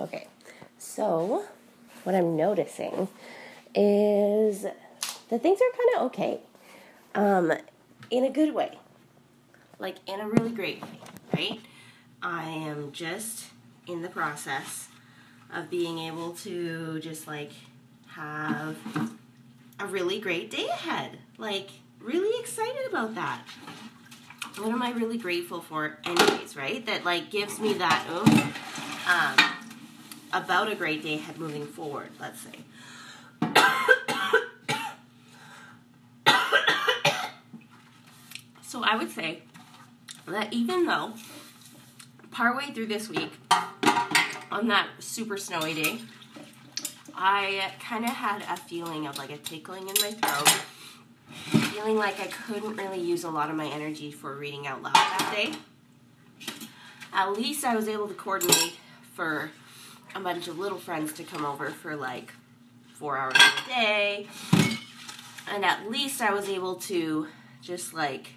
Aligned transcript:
Okay, 0.00 0.26
so 0.78 1.44
what 2.04 2.14
I'm 2.14 2.36
noticing 2.36 3.08
is 3.74 4.62
that 4.62 5.42
things 5.42 5.60
are 5.60 5.76
kind 5.76 5.96
of 5.96 6.02
okay, 6.06 6.40
um, 7.14 7.52
in 8.10 8.24
a 8.24 8.30
good 8.30 8.54
way, 8.54 8.78
like 9.78 9.96
in 10.06 10.20
a 10.20 10.28
really 10.28 10.50
great 10.50 10.82
way, 10.82 10.88
right? 11.34 11.60
I 12.22 12.44
am 12.44 12.92
just 12.92 13.46
in 13.86 14.02
the 14.02 14.08
process 14.08 14.88
of 15.52 15.68
being 15.68 15.98
able 15.98 16.32
to 16.32 16.98
just 17.00 17.26
like 17.26 17.50
have 18.08 18.76
a 19.78 19.86
really 19.86 20.20
great 20.20 20.50
day 20.50 20.66
ahead. 20.68 21.18
Like, 21.38 21.70
really 22.00 22.40
excited 22.40 22.86
about 22.88 23.14
that. 23.14 23.42
What 24.56 24.70
am 24.70 24.82
I 24.82 24.90
really 24.90 25.18
grateful 25.18 25.60
for, 25.60 25.98
anyways, 26.04 26.56
right? 26.56 26.84
That 26.86 27.04
like 27.04 27.30
gives 27.30 27.58
me 27.58 27.72
that 27.74 28.06
um, 29.06 29.61
about 30.32 30.70
a 30.70 30.74
great 30.74 31.02
day 31.02 31.20
moving 31.36 31.66
forward, 31.66 32.10
let's 32.20 32.40
say. 32.40 32.50
so 38.62 38.82
I 38.82 38.96
would 38.96 39.10
say 39.10 39.42
that 40.26 40.52
even 40.52 40.86
though 40.86 41.14
partway 42.30 42.72
through 42.72 42.86
this 42.86 43.08
week, 43.08 43.32
on 44.50 44.68
that 44.68 44.88
super 44.98 45.36
snowy 45.36 45.74
day, 45.74 45.98
I 47.14 47.72
kind 47.80 48.04
of 48.04 48.10
had 48.10 48.42
a 48.42 48.56
feeling 48.56 49.06
of 49.06 49.18
like 49.18 49.30
a 49.30 49.38
tickling 49.38 49.88
in 49.88 49.94
my 50.00 50.12
throat, 50.12 50.48
feeling 51.72 51.96
like 51.96 52.20
I 52.20 52.26
couldn't 52.26 52.76
really 52.76 53.00
use 53.00 53.24
a 53.24 53.30
lot 53.30 53.50
of 53.50 53.56
my 53.56 53.66
energy 53.66 54.10
for 54.12 54.36
reading 54.36 54.66
out 54.66 54.82
loud 54.82 54.94
that 54.94 55.32
day. 55.34 55.52
At 57.12 57.32
least 57.32 57.64
I 57.64 57.76
was 57.76 57.88
able 57.88 58.08
to 58.08 58.14
coordinate 58.14 58.74
for 59.14 59.50
a 60.14 60.20
bunch 60.20 60.48
of 60.48 60.58
little 60.58 60.78
friends 60.78 61.12
to 61.14 61.24
come 61.24 61.44
over 61.44 61.70
for 61.70 61.96
like 61.96 62.32
four 62.94 63.16
hours 63.16 63.34
a 63.36 63.68
day. 63.68 64.26
And 65.50 65.64
at 65.64 65.90
least 65.90 66.20
I 66.20 66.32
was 66.32 66.48
able 66.48 66.76
to 66.76 67.26
just 67.60 67.94
like 67.94 68.28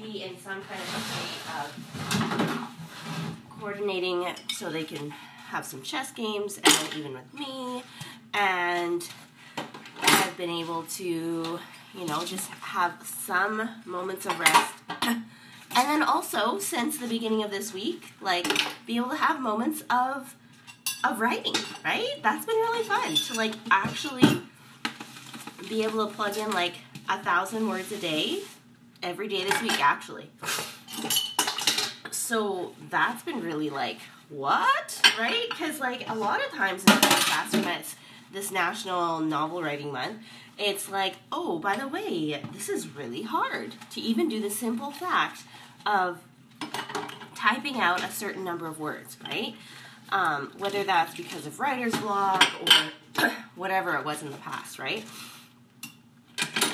be 0.00 0.22
in 0.22 0.38
some 0.38 0.62
kind 0.62 0.80
of 0.80 0.88
state 1.10 2.24
of 2.26 2.68
coordinating 3.58 4.26
so 4.52 4.70
they 4.70 4.84
can 4.84 5.10
have 5.10 5.66
some 5.66 5.82
chess 5.82 6.12
games 6.12 6.58
and 6.62 6.96
even 6.96 7.12
with 7.12 7.34
me. 7.34 7.82
And 8.32 9.06
I've 10.00 10.36
been 10.36 10.50
able 10.50 10.84
to, 10.84 11.04
you 11.04 12.06
know, 12.06 12.24
just 12.24 12.48
have 12.48 12.94
some 13.04 13.68
moments 13.84 14.26
of 14.26 14.38
rest. 14.38 14.74
and 15.76 15.88
then 15.88 16.02
also, 16.02 16.58
since 16.58 16.98
the 16.98 17.06
beginning 17.06 17.42
of 17.42 17.50
this 17.50 17.72
week, 17.72 18.12
like, 18.20 18.46
be 18.86 18.96
able 18.96 19.10
to 19.10 19.16
have 19.16 19.40
moments 19.40 19.82
of 19.90 20.34
of 21.02 21.20
writing, 21.20 21.54
right? 21.84 22.20
That's 22.22 22.44
been 22.44 22.56
really 22.56 22.84
fun 22.84 23.14
to 23.14 23.34
like 23.34 23.54
actually 23.70 24.42
be 25.68 25.82
able 25.82 26.06
to 26.06 26.12
plug 26.14 26.36
in 26.36 26.50
like 26.50 26.74
a 27.08 27.22
thousand 27.22 27.66
words 27.68 27.90
a 27.90 27.96
day 27.96 28.40
every 29.02 29.26
day 29.26 29.44
this 29.44 29.62
week 29.62 29.80
actually. 29.80 30.28
So 32.10 32.72
that's 32.90 33.22
been 33.22 33.40
really 33.40 33.70
like 33.70 33.98
what? 34.30 35.00
Right? 35.18 35.46
Because, 35.50 35.80
like, 35.80 36.08
a 36.08 36.14
lot 36.14 36.40
of 36.44 36.52
times 36.52 36.82
in 36.82 36.86
the 36.86 37.66
it's 37.78 37.96
this 38.32 38.50
National 38.52 39.18
Novel 39.18 39.62
Writing 39.62 39.92
Month, 39.92 40.18
it's 40.60 40.90
like, 40.90 41.14
oh, 41.32 41.58
by 41.58 41.76
the 41.76 41.88
way, 41.88 42.40
this 42.52 42.68
is 42.68 42.94
really 42.94 43.22
hard 43.22 43.74
to 43.92 44.00
even 44.00 44.28
do 44.28 44.40
the 44.40 44.50
simple 44.50 44.90
fact 44.90 45.42
of 45.86 46.20
typing 47.34 47.80
out 47.80 48.04
a 48.04 48.10
certain 48.10 48.44
number 48.44 48.66
of 48.66 48.78
words, 48.78 49.16
right? 49.24 49.54
Um, 50.12 50.52
whether 50.58 50.84
that's 50.84 51.16
because 51.16 51.46
of 51.46 51.58
writer's 51.58 51.96
block 51.96 52.44
or 53.16 53.28
whatever 53.56 53.94
it 53.96 54.04
was 54.04 54.22
in 54.22 54.30
the 54.30 54.36
past, 54.36 54.78
right? 54.78 55.04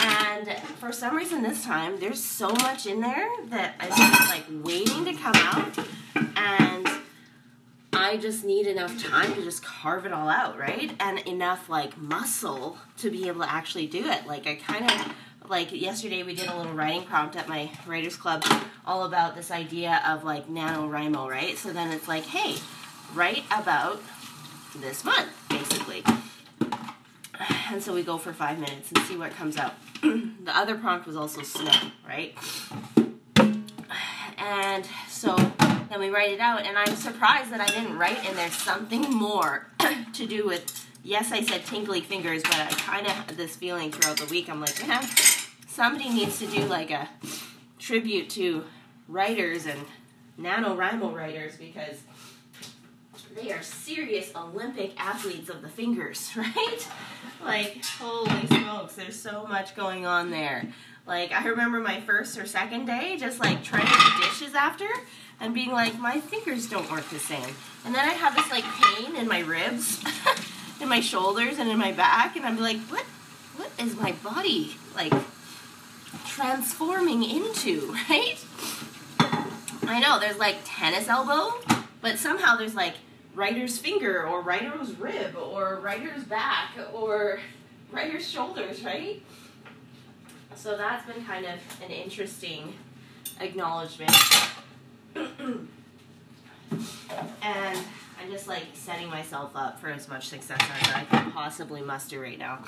And 0.00 0.50
for 0.78 0.92
some 0.92 1.16
reason 1.16 1.42
this 1.42 1.64
time, 1.64 2.00
there's 2.00 2.22
so 2.22 2.50
much 2.50 2.86
in 2.86 3.00
there 3.00 3.28
that 3.46 3.74
is 3.82 3.96
just 3.96 4.30
like 4.30 4.44
waiting 4.64 5.04
to 5.04 5.12
come 5.14 5.34
out. 5.36 5.78
And 6.36 6.88
I 7.98 8.18
just 8.18 8.44
need 8.44 8.66
enough 8.66 9.02
time 9.02 9.34
to 9.34 9.42
just 9.42 9.64
carve 9.64 10.04
it 10.04 10.12
all 10.12 10.28
out, 10.28 10.58
right? 10.58 10.94
And 11.00 11.18
enough 11.20 11.70
like 11.70 11.96
muscle 11.96 12.76
to 12.98 13.10
be 13.10 13.26
able 13.26 13.40
to 13.40 13.50
actually 13.50 13.86
do 13.86 14.04
it. 14.04 14.26
Like 14.26 14.46
I 14.46 14.56
kind 14.56 14.90
of 14.90 15.14
like 15.48 15.72
yesterday 15.72 16.22
we 16.22 16.34
did 16.34 16.46
a 16.46 16.56
little 16.56 16.74
writing 16.74 17.04
prompt 17.04 17.36
at 17.36 17.48
my 17.48 17.70
writers 17.86 18.14
club 18.14 18.44
all 18.84 19.06
about 19.06 19.34
this 19.34 19.50
idea 19.50 20.02
of 20.06 20.24
like 20.24 20.46
NaNoWriMo, 20.46 21.26
right? 21.26 21.56
So 21.56 21.72
then 21.72 21.90
it's 21.90 22.06
like, 22.06 22.24
hey, 22.24 22.56
write 23.14 23.44
about 23.50 24.02
this 24.76 25.02
month, 25.04 25.30
basically. 25.48 26.04
And 27.68 27.82
so 27.82 27.92
we 27.92 28.02
go 28.02 28.16
for 28.16 28.32
five 28.32 28.58
minutes 28.60 28.92
and 28.92 29.04
see 29.06 29.16
what 29.16 29.32
comes 29.32 29.56
out. 29.56 29.74
the 30.02 30.52
other 30.54 30.76
prompt 30.76 31.06
was 31.06 31.16
also 31.16 31.42
snow, 31.42 31.72
right? 32.06 32.36
And 34.38 34.86
so 35.08 35.34
Mm-hmm. 35.86 36.00
then 36.00 36.00
we 36.00 36.14
write 36.14 36.30
it 36.30 36.40
out, 36.40 36.64
and 36.64 36.76
I'm 36.76 36.96
surprised 36.96 37.50
that 37.50 37.60
I 37.60 37.66
didn't 37.66 37.96
write 37.96 38.28
in 38.28 38.34
there 38.36 38.50
something 38.50 39.02
more 39.02 39.68
to 40.14 40.26
do 40.26 40.46
with. 40.46 40.84
Yes, 41.04 41.30
I 41.30 41.42
said 41.42 41.64
tingly 41.64 42.00
fingers, 42.00 42.42
but 42.42 42.56
I 42.56 42.66
kind 42.70 43.06
of 43.06 43.12
had 43.12 43.36
this 43.36 43.54
feeling 43.54 43.92
throughout 43.92 44.16
the 44.16 44.26
week. 44.26 44.50
I'm 44.50 44.60
like, 44.60 44.86
man, 44.88 45.06
somebody 45.68 46.08
needs 46.08 46.40
to 46.40 46.46
do 46.48 46.64
like 46.64 46.90
a 46.90 47.08
tribute 47.78 48.28
to 48.30 48.64
writers 49.06 49.66
and 49.66 49.78
NaNoWriMo 50.40 51.14
writers 51.14 51.56
because 51.56 52.00
they 53.36 53.52
are 53.52 53.62
serious 53.62 54.32
Olympic 54.34 55.00
athletes 55.00 55.48
of 55.48 55.62
the 55.62 55.68
fingers, 55.68 56.32
right? 56.36 56.88
Like, 57.44 57.84
holy 57.84 58.46
smokes, 58.48 58.96
there's 58.96 59.20
so 59.20 59.46
much 59.46 59.76
going 59.76 60.06
on 60.06 60.30
there. 60.30 60.66
Like, 61.06 61.30
I 61.30 61.46
remember 61.46 61.78
my 61.78 62.00
first 62.00 62.36
or 62.36 62.46
second 62.46 62.86
day 62.86 63.16
just 63.16 63.38
like 63.38 63.62
trying 63.62 63.86
to 63.86 63.92
do 63.92 64.24
dishes 64.24 64.54
after 64.56 64.88
and 65.40 65.54
being 65.54 65.70
like, 65.70 65.98
my 65.98 66.20
fingers 66.20 66.68
don't 66.68 66.90
work 66.90 67.08
the 67.10 67.18
same. 67.18 67.54
And 67.84 67.94
then 67.94 68.08
I 68.08 68.12
have 68.12 68.34
this 68.34 68.50
like 68.50 68.64
pain 68.64 69.16
in 69.16 69.28
my 69.28 69.40
ribs, 69.40 70.02
in 70.80 70.88
my 70.88 71.00
shoulders, 71.00 71.58
and 71.58 71.68
in 71.68 71.78
my 71.78 71.92
back, 71.92 72.36
and 72.36 72.44
I'm 72.44 72.58
like, 72.58 72.78
what? 72.88 73.04
What 73.56 73.70
is 73.78 73.96
my 73.96 74.12
body 74.22 74.76
like 74.94 75.14
transforming 76.26 77.24
into, 77.24 77.96
right? 78.10 78.36
I 79.88 80.00
know 80.00 80.18
there's 80.20 80.38
like 80.38 80.56
tennis 80.64 81.08
elbow, 81.08 81.58
but 82.00 82.18
somehow 82.18 82.56
there's 82.56 82.74
like 82.74 82.94
writer's 83.34 83.78
finger 83.78 84.26
or 84.26 84.42
writer's 84.42 84.98
rib 84.98 85.36
or 85.36 85.80
writer's 85.80 86.24
back 86.24 86.72
or 86.92 87.40
writer's 87.92 88.28
shoulders, 88.28 88.84
right? 88.84 89.22
So 90.54 90.76
that's 90.76 91.06
been 91.06 91.24
kind 91.24 91.46
of 91.46 91.60
an 91.82 91.90
interesting 91.90 92.74
acknowledgement 93.40 94.10
and 97.42 97.78
I'm 98.20 98.30
just 98.30 98.48
like 98.48 98.64
setting 98.74 99.08
myself 99.08 99.52
up 99.54 99.78
for 99.80 99.88
as 99.88 100.08
much 100.08 100.28
success 100.28 100.60
as 100.60 100.92
I 100.92 101.04
can 101.04 101.32
possibly 101.32 101.80
muster 101.82 102.20
right 102.20 102.38
now. 102.38 102.64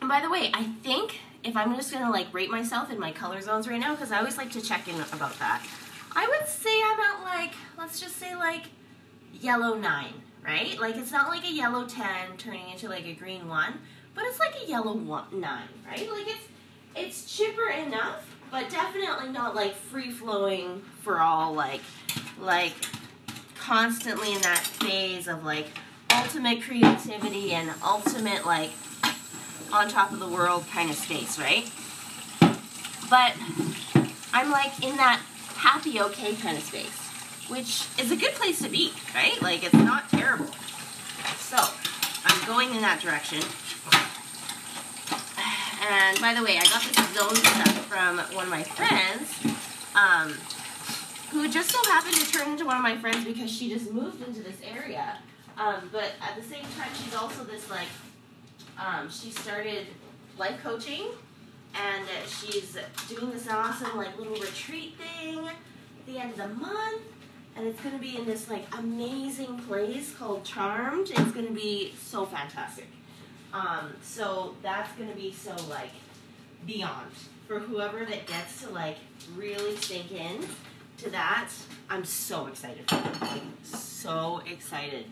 And 0.00 0.08
by 0.08 0.20
the 0.20 0.30
way, 0.30 0.50
I 0.52 0.64
think 0.82 1.20
if 1.44 1.56
I'm 1.56 1.74
just 1.76 1.92
gonna 1.92 2.10
like 2.10 2.32
rate 2.32 2.50
myself 2.50 2.90
in 2.90 2.98
my 2.98 3.12
color 3.12 3.40
zones 3.40 3.68
right 3.68 3.80
now, 3.80 3.94
because 3.94 4.12
I 4.12 4.18
always 4.18 4.36
like 4.36 4.50
to 4.52 4.60
check 4.60 4.88
in 4.88 4.94
about 5.12 5.38
that, 5.38 5.62
I 6.14 6.26
would 6.26 6.48
say 6.48 6.70
I'm 6.84 7.00
at 7.00 7.24
like, 7.24 7.54
let's 7.78 8.00
just 8.00 8.16
say 8.16 8.34
like 8.34 8.64
yellow 9.32 9.74
nine, 9.74 10.14
right? 10.44 10.78
Like 10.80 10.96
it's 10.96 11.12
not 11.12 11.28
like 11.28 11.44
a 11.44 11.52
yellow 11.52 11.86
10 11.86 12.36
turning 12.38 12.70
into 12.70 12.88
like 12.88 13.06
a 13.06 13.14
green 13.14 13.48
one, 13.48 13.74
but 14.14 14.24
it's 14.24 14.38
like 14.38 14.54
a 14.64 14.68
yellow 14.68 14.94
one, 14.94 15.40
nine, 15.40 15.68
right? 15.86 16.10
Like 16.10 16.26
it's, 16.26 16.48
it's 16.94 17.36
chipper 17.36 17.68
enough 17.68 18.35
but 18.50 18.70
definitely 18.70 19.28
not 19.30 19.54
like 19.54 19.74
free 19.74 20.10
flowing 20.10 20.82
for 21.02 21.20
all 21.20 21.52
like 21.52 21.80
like 22.40 22.74
constantly 23.58 24.32
in 24.32 24.40
that 24.42 24.58
phase 24.58 25.28
of 25.28 25.44
like 25.44 25.66
ultimate 26.14 26.62
creativity 26.62 27.52
and 27.52 27.70
ultimate 27.84 28.46
like 28.46 28.70
on 29.72 29.88
top 29.88 30.12
of 30.12 30.20
the 30.20 30.28
world 30.28 30.64
kind 30.72 30.90
of 30.90 30.96
space, 30.96 31.38
right? 31.38 31.70
But 33.10 33.34
I'm 34.32 34.50
like 34.50 34.82
in 34.82 34.96
that 34.96 35.20
happy 35.56 36.00
okay 36.00 36.34
kind 36.36 36.56
of 36.56 36.62
space, 36.62 36.98
which 37.48 37.86
is 37.98 38.10
a 38.10 38.16
good 38.16 38.32
place 38.34 38.60
to 38.62 38.68
be, 38.68 38.92
right? 39.14 39.40
Like 39.42 39.64
it's 39.64 39.74
not 39.74 40.08
terrible. 40.08 40.46
So 41.38 41.56
I'm 42.24 42.46
going 42.46 42.74
in 42.74 42.80
that 42.82 43.00
direction. 43.00 43.42
And 45.88 46.20
by 46.20 46.34
the 46.34 46.42
way, 46.42 46.58
I 46.58 46.64
got 46.64 46.82
this 46.82 46.96
zone 47.14 47.34
stuff 47.36 47.86
from 47.86 48.18
one 48.34 48.44
of 48.44 48.50
my 48.50 48.62
friends, 48.64 49.56
um, 49.94 50.34
who 51.30 51.48
just 51.48 51.70
so 51.70 51.78
happened 51.90 52.14
to 52.16 52.32
turn 52.32 52.52
into 52.52 52.64
one 52.66 52.76
of 52.76 52.82
my 52.82 52.96
friends 52.96 53.24
because 53.24 53.50
she 53.50 53.68
just 53.68 53.92
moved 53.92 54.20
into 54.26 54.42
this 54.42 54.56
area. 54.64 55.18
Um, 55.56 55.88
but 55.92 56.12
at 56.20 56.36
the 56.36 56.42
same 56.42 56.64
time, 56.76 56.88
she's 57.02 57.14
also 57.14 57.44
this 57.44 57.70
like, 57.70 57.88
um, 58.78 59.08
she 59.10 59.30
started 59.30 59.86
life 60.36 60.60
coaching, 60.62 61.06
and 61.74 62.04
she's 62.26 62.76
doing 63.08 63.30
this 63.30 63.48
awesome 63.48 63.96
like 63.96 64.16
little 64.18 64.34
retreat 64.34 64.94
thing 64.96 65.46
at 65.46 66.06
the 66.06 66.18
end 66.18 66.32
of 66.32 66.36
the 66.38 66.48
month. 66.48 67.02
and 67.56 67.66
it's 67.66 67.80
gonna 67.80 67.98
be 67.98 68.16
in 68.18 68.26
this 68.26 68.50
like 68.50 68.66
amazing 68.76 69.58
place 69.60 70.12
called 70.14 70.44
Charmed. 70.44 71.10
It's 71.10 71.32
gonna 71.32 71.50
be 71.50 71.94
so 72.02 72.26
fantastic. 72.26 72.86
Um, 73.56 73.94
so 74.02 74.54
that's 74.62 74.92
gonna 74.98 75.14
be 75.14 75.32
so 75.32 75.54
like 75.70 75.92
beyond 76.66 77.10
for 77.46 77.58
whoever 77.58 78.04
that 78.04 78.26
gets 78.26 78.60
to 78.62 78.70
like 78.70 78.98
really 79.34 79.74
sink 79.76 80.12
in 80.12 80.46
to 80.98 81.08
that. 81.10 81.48
I'm 81.88 82.04
so 82.04 82.48
excited 82.48 82.86
for 82.88 82.96
them. 82.96 83.12
Like, 83.20 83.42
so 83.62 84.42
excited. 84.50 85.06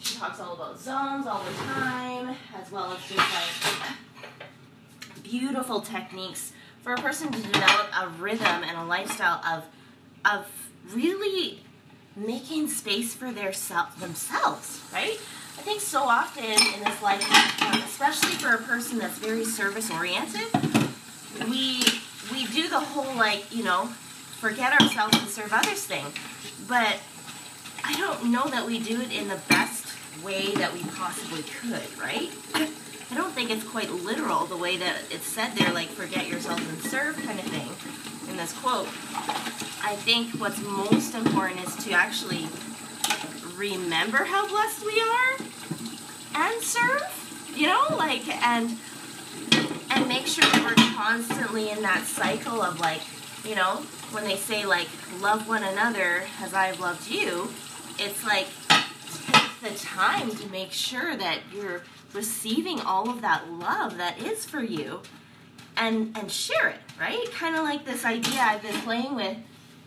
She 0.00 0.18
talks 0.18 0.40
all 0.40 0.52
about 0.52 0.78
zones 0.78 1.26
all 1.26 1.42
the 1.42 1.54
time, 1.64 2.36
as 2.54 2.70
well 2.70 2.92
as 2.92 2.98
just 3.06 3.16
like 3.16 3.96
beautiful 5.22 5.80
techniques 5.80 6.52
for 6.82 6.92
a 6.92 6.98
person 6.98 7.32
to 7.32 7.40
develop 7.40 7.88
a 7.98 8.08
rhythm 8.20 8.62
and 8.62 8.76
a 8.76 8.84
lifestyle 8.84 9.42
of 9.42 9.64
of 10.30 10.46
really 10.92 11.62
making 12.14 12.68
space 12.68 13.14
for 13.14 13.32
their 13.32 13.54
self 13.54 13.98
themselves, 13.98 14.82
right? 14.92 15.18
I 15.56 15.62
think 15.62 15.80
so 15.80 16.02
often 16.02 16.44
in 16.44 16.84
this 16.84 17.02
life, 17.02 17.22
um, 17.62 17.80
especially 17.82 18.32
for 18.32 18.54
a 18.54 18.58
person 18.58 18.98
that's 18.98 19.18
very 19.18 19.44
service 19.44 19.90
oriented, 19.90 20.48
we 21.48 21.82
we 22.32 22.46
do 22.46 22.68
the 22.68 22.80
whole 22.80 23.14
like 23.16 23.54
you 23.54 23.64
know 23.64 23.86
forget 24.40 24.78
ourselves 24.80 25.16
and 25.16 25.28
serve 25.28 25.52
others 25.52 25.84
thing, 25.84 26.04
but 26.68 26.98
I 27.84 27.94
don't 27.98 28.30
know 28.30 28.46
that 28.48 28.66
we 28.66 28.78
do 28.78 29.00
it 29.00 29.12
in 29.12 29.28
the 29.28 29.38
best 29.48 29.94
way 30.22 30.54
that 30.54 30.72
we 30.72 30.82
possibly 30.96 31.42
could, 31.42 31.98
right? 31.98 32.30
I 32.54 33.14
don't 33.14 33.32
think 33.32 33.50
it's 33.50 33.64
quite 33.64 33.90
literal 33.90 34.46
the 34.46 34.56
way 34.56 34.76
that 34.78 34.96
it's 35.10 35.26
said 35.26 35.52
there, 35.52 35.72
like 35.72 35.88
forget 35.88 36.26
yourself 36.26 36.60
and 36.68 36.82
serve 36.90 37.16
kind 37.22 37.38
of 37.38 37.46
thing 37.46 37.70
in 38.30 38.36
this 38.36 38.52
quote. 38.52 38.88
I 39.84 39.96
think 39.96 40.30
what's 40.40 40.60
most 40.60 41.14
important 41.14 41.60
is 41.66 41.76
to 41.84 41.92
actually 41.92 42.48
remember 43.56 44.24
how 44.24 44.46
blessed 44.48 44.84
we 44.84 45.00
are 45.00 45.46
and 46.34 46.62
serve, 46.62 47.52
you 47.56 47.66
know, 47.66 47.86
like 47.96 48.28
and 48.28 48.76
and 49.90 50.08
make 50.08 50.26
sure 50.26 50.44
that 50.44 50.64
we're 50.64 50.94
constantly 50.96 51.70
in 51.70 51.82
that 51.82 52.04
cycle 52.04 52.62
of 52.62 52.80
like, 52.80 53.00
you 53.44 53.54
know, 53.54 53.82
when 54.10 54.24
they 54.24 54.36
say 54.36 54.66
like 54.66 54.88
love 55.20 55.48
one 55.48 55.62
another 55.62 56.24
as 56.40 56.54
I've 56.54 56.80
loved 56.80 57.08
you, 57.08 57.50
it's 57.98 58.24
like 58.24 58.46
take 59.22 59.60
the 59.72 59.78
time 59.78 60.30
to 60.30 60.48
make 60.48 60.72
sure 60.72 61.16
that 61.16 61.40
you're 61.52 61.82
receiving 62.12 62.80
all 62.80 63.10
of 63.10 63.20
that 63.22 63.50
love 63.50 63.96
that 63.98 64.20
is 64.20 64.44
for 64.44 64.62
you 64.62 65.00
and 65.76 66.16
and 66.16 66.30
share 66.30 66.68
it, 66.68 66.78
right? 66.98 67.30
Kind 67.32 67.56
of 67.56 67.62
like 67.62 67.84
this 67.84 68.04
idea 68.04 68.40
I've 68.40 68.62
been 68.62 68.80
playing 68.82 69.14
with 69.14 69.36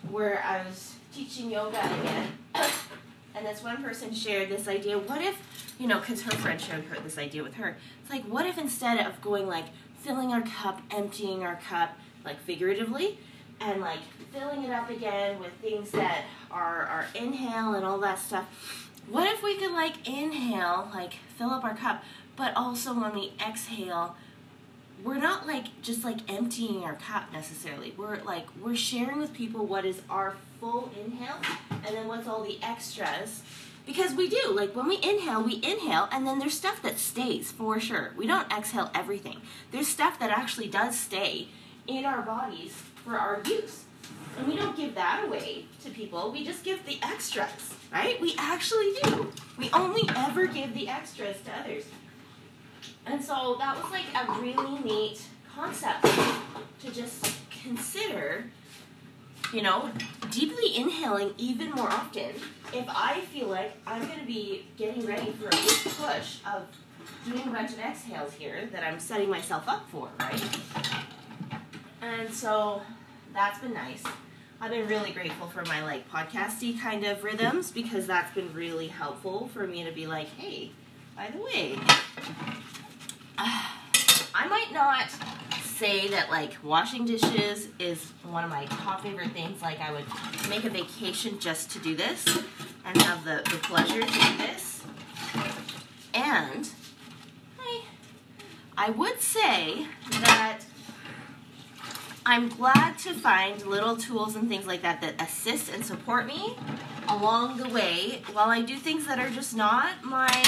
where 0.09 0.43
I 0.43 0.65
was 0.65 0.95
teaching 1.13 1.51
yoga 1.51 1.79
again. 1.79 2.27
And 3.37 3.45
this 3.45 3.61
one 3.61 3.83
person 3.83 4.11
shared 4.15 4.49
this 4.49 4.67
idea. 4.67 4.97
What 4.97 5.21
if, 5.21 5.39
you 5.79 5.85
know, 5.85 5.99
because 5.99 6.23
her 6.23 6.31
friend 6.31 6.59
shared 6.59 6.85
her 6.85 6.99
this 6.99 7.19
idea 7.19 7.43
with 7.43 7.53
her. 7.55 7.77
It's 8.01 8.09
like, 8.09 8.23
what 8.23 8.47
if 8.47 8.57
instead 8.57 9.05
of 9.05 9.21
going 9.21 9.45
like 9.45 9.65
filling 10.01 10.33
our 10.33 10.41
cup, 10.41 10.81
emptying 10.89 11.43
our 11.43 11.57
cup, 11.57 11.95
like 12.25 12.39
figuratively, 12.41 13.19
and 13.61 13.79
like 13.79 13.99
filling 14.33 14.63
it 14.63 14.71
up 14.71 14.89
again 14.89 15.39
with 15.39 15.51
things 15.61 15.91
that 15.91 16.23
are 16.49 16.83
our 16.85 17.05
inhale 17.13 17.75
and 17.75 17.85
all 17.85 17.99
that 17.99 18.17
stuff. 18.17 18.89
What 19.07 19.31
if 19.31 19.43
we 19.43 19.55
could 19.55 19.71
like 19.71 20.07
inhale, 20.07 20.89
like 20.91 21.13
fill 21.37 21.51
up 21.51 21.63
our 21.63 21.75
cup, 21.75 22.03
but 22.35 22.55
also 22.55 22.99
when 22.99 23.13
we 23.13 23.33
exhale, 23.39 24.15
we're 25.03 25.19
not 25.19 25.45
like 25.45 25.79
just 25.83 26.03
like 26.03 26.27
emptying 26.27 26.83
our 26.83 26.95
cup 26.95 27.31
necessarily. 27.31 27.93
We're 27.95 28.23
like 28.23 28.47
we're 28.59 28.75
sharing 28.75 29.19
with 29.19 29.33
people 29.33 29.67
what 29.67 29.85
is 29.85 30.01
our 30.09 30.37
full 30.59 30.91
inhale 31.03 31.37
and 31.71 31.95
then 31.95 32.07
what's 32.07 32.27
all 32.27 32.43
the 32.43 32.59
extras. 32.61 33.43
Because 33.85 34.13
we 34.13 34.27
do, 34.27 34.51
like 34.51 34.75
when 34.75 34.87
we 34.87 34.95
inhale, 34.95 35.41
we 35.41 35.55
inhale 35.55 36.09
and 36.11 36.27
then 36.27 36.39
there's 36.39 36.53
stuff 36.53 36.81
that 36.81 36.99
stays 36.99 37.51
for 37.51 37.79
sure. 37.79 38.13
We 38.17 38.27
don't 38.27 38.51
exhale 38.51 38.91
everything. 38.93 39.41
There's 39.71 39.87
stuff 39.87 40.19
that 40.19 40.29
actually 40.29 40.67
does 40.67 40.97
stay 40.99 41.47
in 41.87 42.05
our 42.05 42.21
bodies 42.21 42.73
for 43.03 43.17
our 43.17 43.41
use. 43.45 43.85
And 44.37 44.47
we 44.47 44.55
don't 44.55 44.75
give 44.77 44.93
that 44.95 45.23
away 45.25 45.65
to 45.83 45.89
people. 45.89 46.31
We 46.31 46.45
just 46.45 46.63
give 46.63 46.85
the 46.85 46.99
extras, 47.01 47.73
right? 47.91 48.19
We 48.21 48.35
actually 48.37 48.93
do. 49.03 49.31
We 49.57 49.69
only 49.73 50.03
ever 50.15 50.45
give 50.45 50.73
the 50.73 50.89
extras 50.89 51.37
to 51.45 51.51
others. 51.59 51.85
And 53.05 53.23
so 53.23 53.55
that 53.57 53.81
was 53.81 53.91
like 53.91 54.05
a 54.13 54.39
really 54.39 54.79
neat 54.83 55.21
concept 55.55 56.03
to 56.81 56.91
just 56.91 57.33
consider, 57.63 58.45
you 59.53 59.61
know, 59.61 59.89
deeply 60.31 60.75
inhaling 60.75 61.33
even 61.37 61.71
more 61.71 61.89
often. 61.89 62.31
If 62.73 62.85
I 62.87 63.21
feel 63.31 63.47
like 63.47 63.73
I'm 63.85 64.05
going 64.05 64.19
to 64.19 64.25
be 64.25 64.65
getting 64.77 65.05
ready 65.05 65.31
for 65.31 65.47
a 65.47 65.51
big 65.51 65.93
push 65.95 66.39
of 66.45 66.67
doing 67.25 67.47
a 67.47 67.51
bunch 67.51 67.71
of 67.71 67.79
exhales 67.79 68.33
here 68.33 68.67
that 68.71 68.83
I'm 68.83 68.99
setting 68.99 69.29
myself 69.29 69.67
up 69.67 69.89
for, 69.89 70.09
right? 70.19 70.59
And 72.01 72.33
so 72.33 72.81
that's 73.33 73.59
been 73.59 73.73
nice. 73.73 74.03
I've 74.59 74.71
been 74.71 74.87
really 74.87 75.11
grateful 75.11 75.47
for 75.47 75.63
my 75.65 75.83
like 75.83 76.09
podcasty 76.11 76.79
kind 76.79 77.05
of 77.05 77.23
rhythms 77.23 77.71
because 77.71 78.07
that's 78.07 78.33
been 78.33 78.51
really 78.53 78.87
helpful 78.87 79.49
for 79.53 79.67
me 79.67 79.83
to 79.83 79.91
be 79.91 80.07
like, 80.07 80.27
hey, 80.29 80.71
by 81.15 81.29
the 81.29 81.41
way, 81.41 81.77
I 83.37 84.47
might 84.49 84.71
not 84.73 85.09
say 85.77 86.07
that 86.07 86.31
like 86.31 86.57
washing 86.63 87.05
dishes 87.05 87.67
is 87.77 88.11
one 88.23 88.43
of 88.43 88.49
my 88.49 88.65
top 88.65 89.01
favorite 89.01 89.31
things. 89.31 89.61
Like 89.61 89.79
I 89.79 89.91
would 89.91 90.05
make 90.49 90.63
a 90.63 90.69
vacation 90.69 91.39
just 91.39 91.69
to 91.71 91.79
do 91.79 91.95
this 91.95 92.25
and 92.83 93.01
have 93.03 93.23
the, 93.23 93.41
the 93.49 93.57
pleasure 93.57 94.01
to 94.01 94.07
do 94.07 94.37
this. 94.37 94.83
And 96.15 96.67
I, 97.59 97.81
I 98.75 98.89
would 98.89 99.21
say 99.21 99.85
that 100.09 100.61
I'm 102.25 102.49
glad 102.49 102.97
to 102.99 103.13
find 103.13 103.63
little 103.65 103.95
tools 103.95 104.35
and 104.35 104.49
things 104.49 104.65
like 104.65 104.81
that 104.81 104.99
that 105.01 105.21
assist 105.21 105.71
and 105.71 105.85
support 105.85 106.25
me 106.25 106.57
along 107.07 107.57
the 107.57 107.69
way 107.69 108.23
while 108.33 108.49
I 108.49 108.61
do 108.61 108.77
things 108.77 109.05
that 109.05 109.19
are 109.19 109.29
just 109.29 109.55
not 109.55 110.03
my 110.03 110.43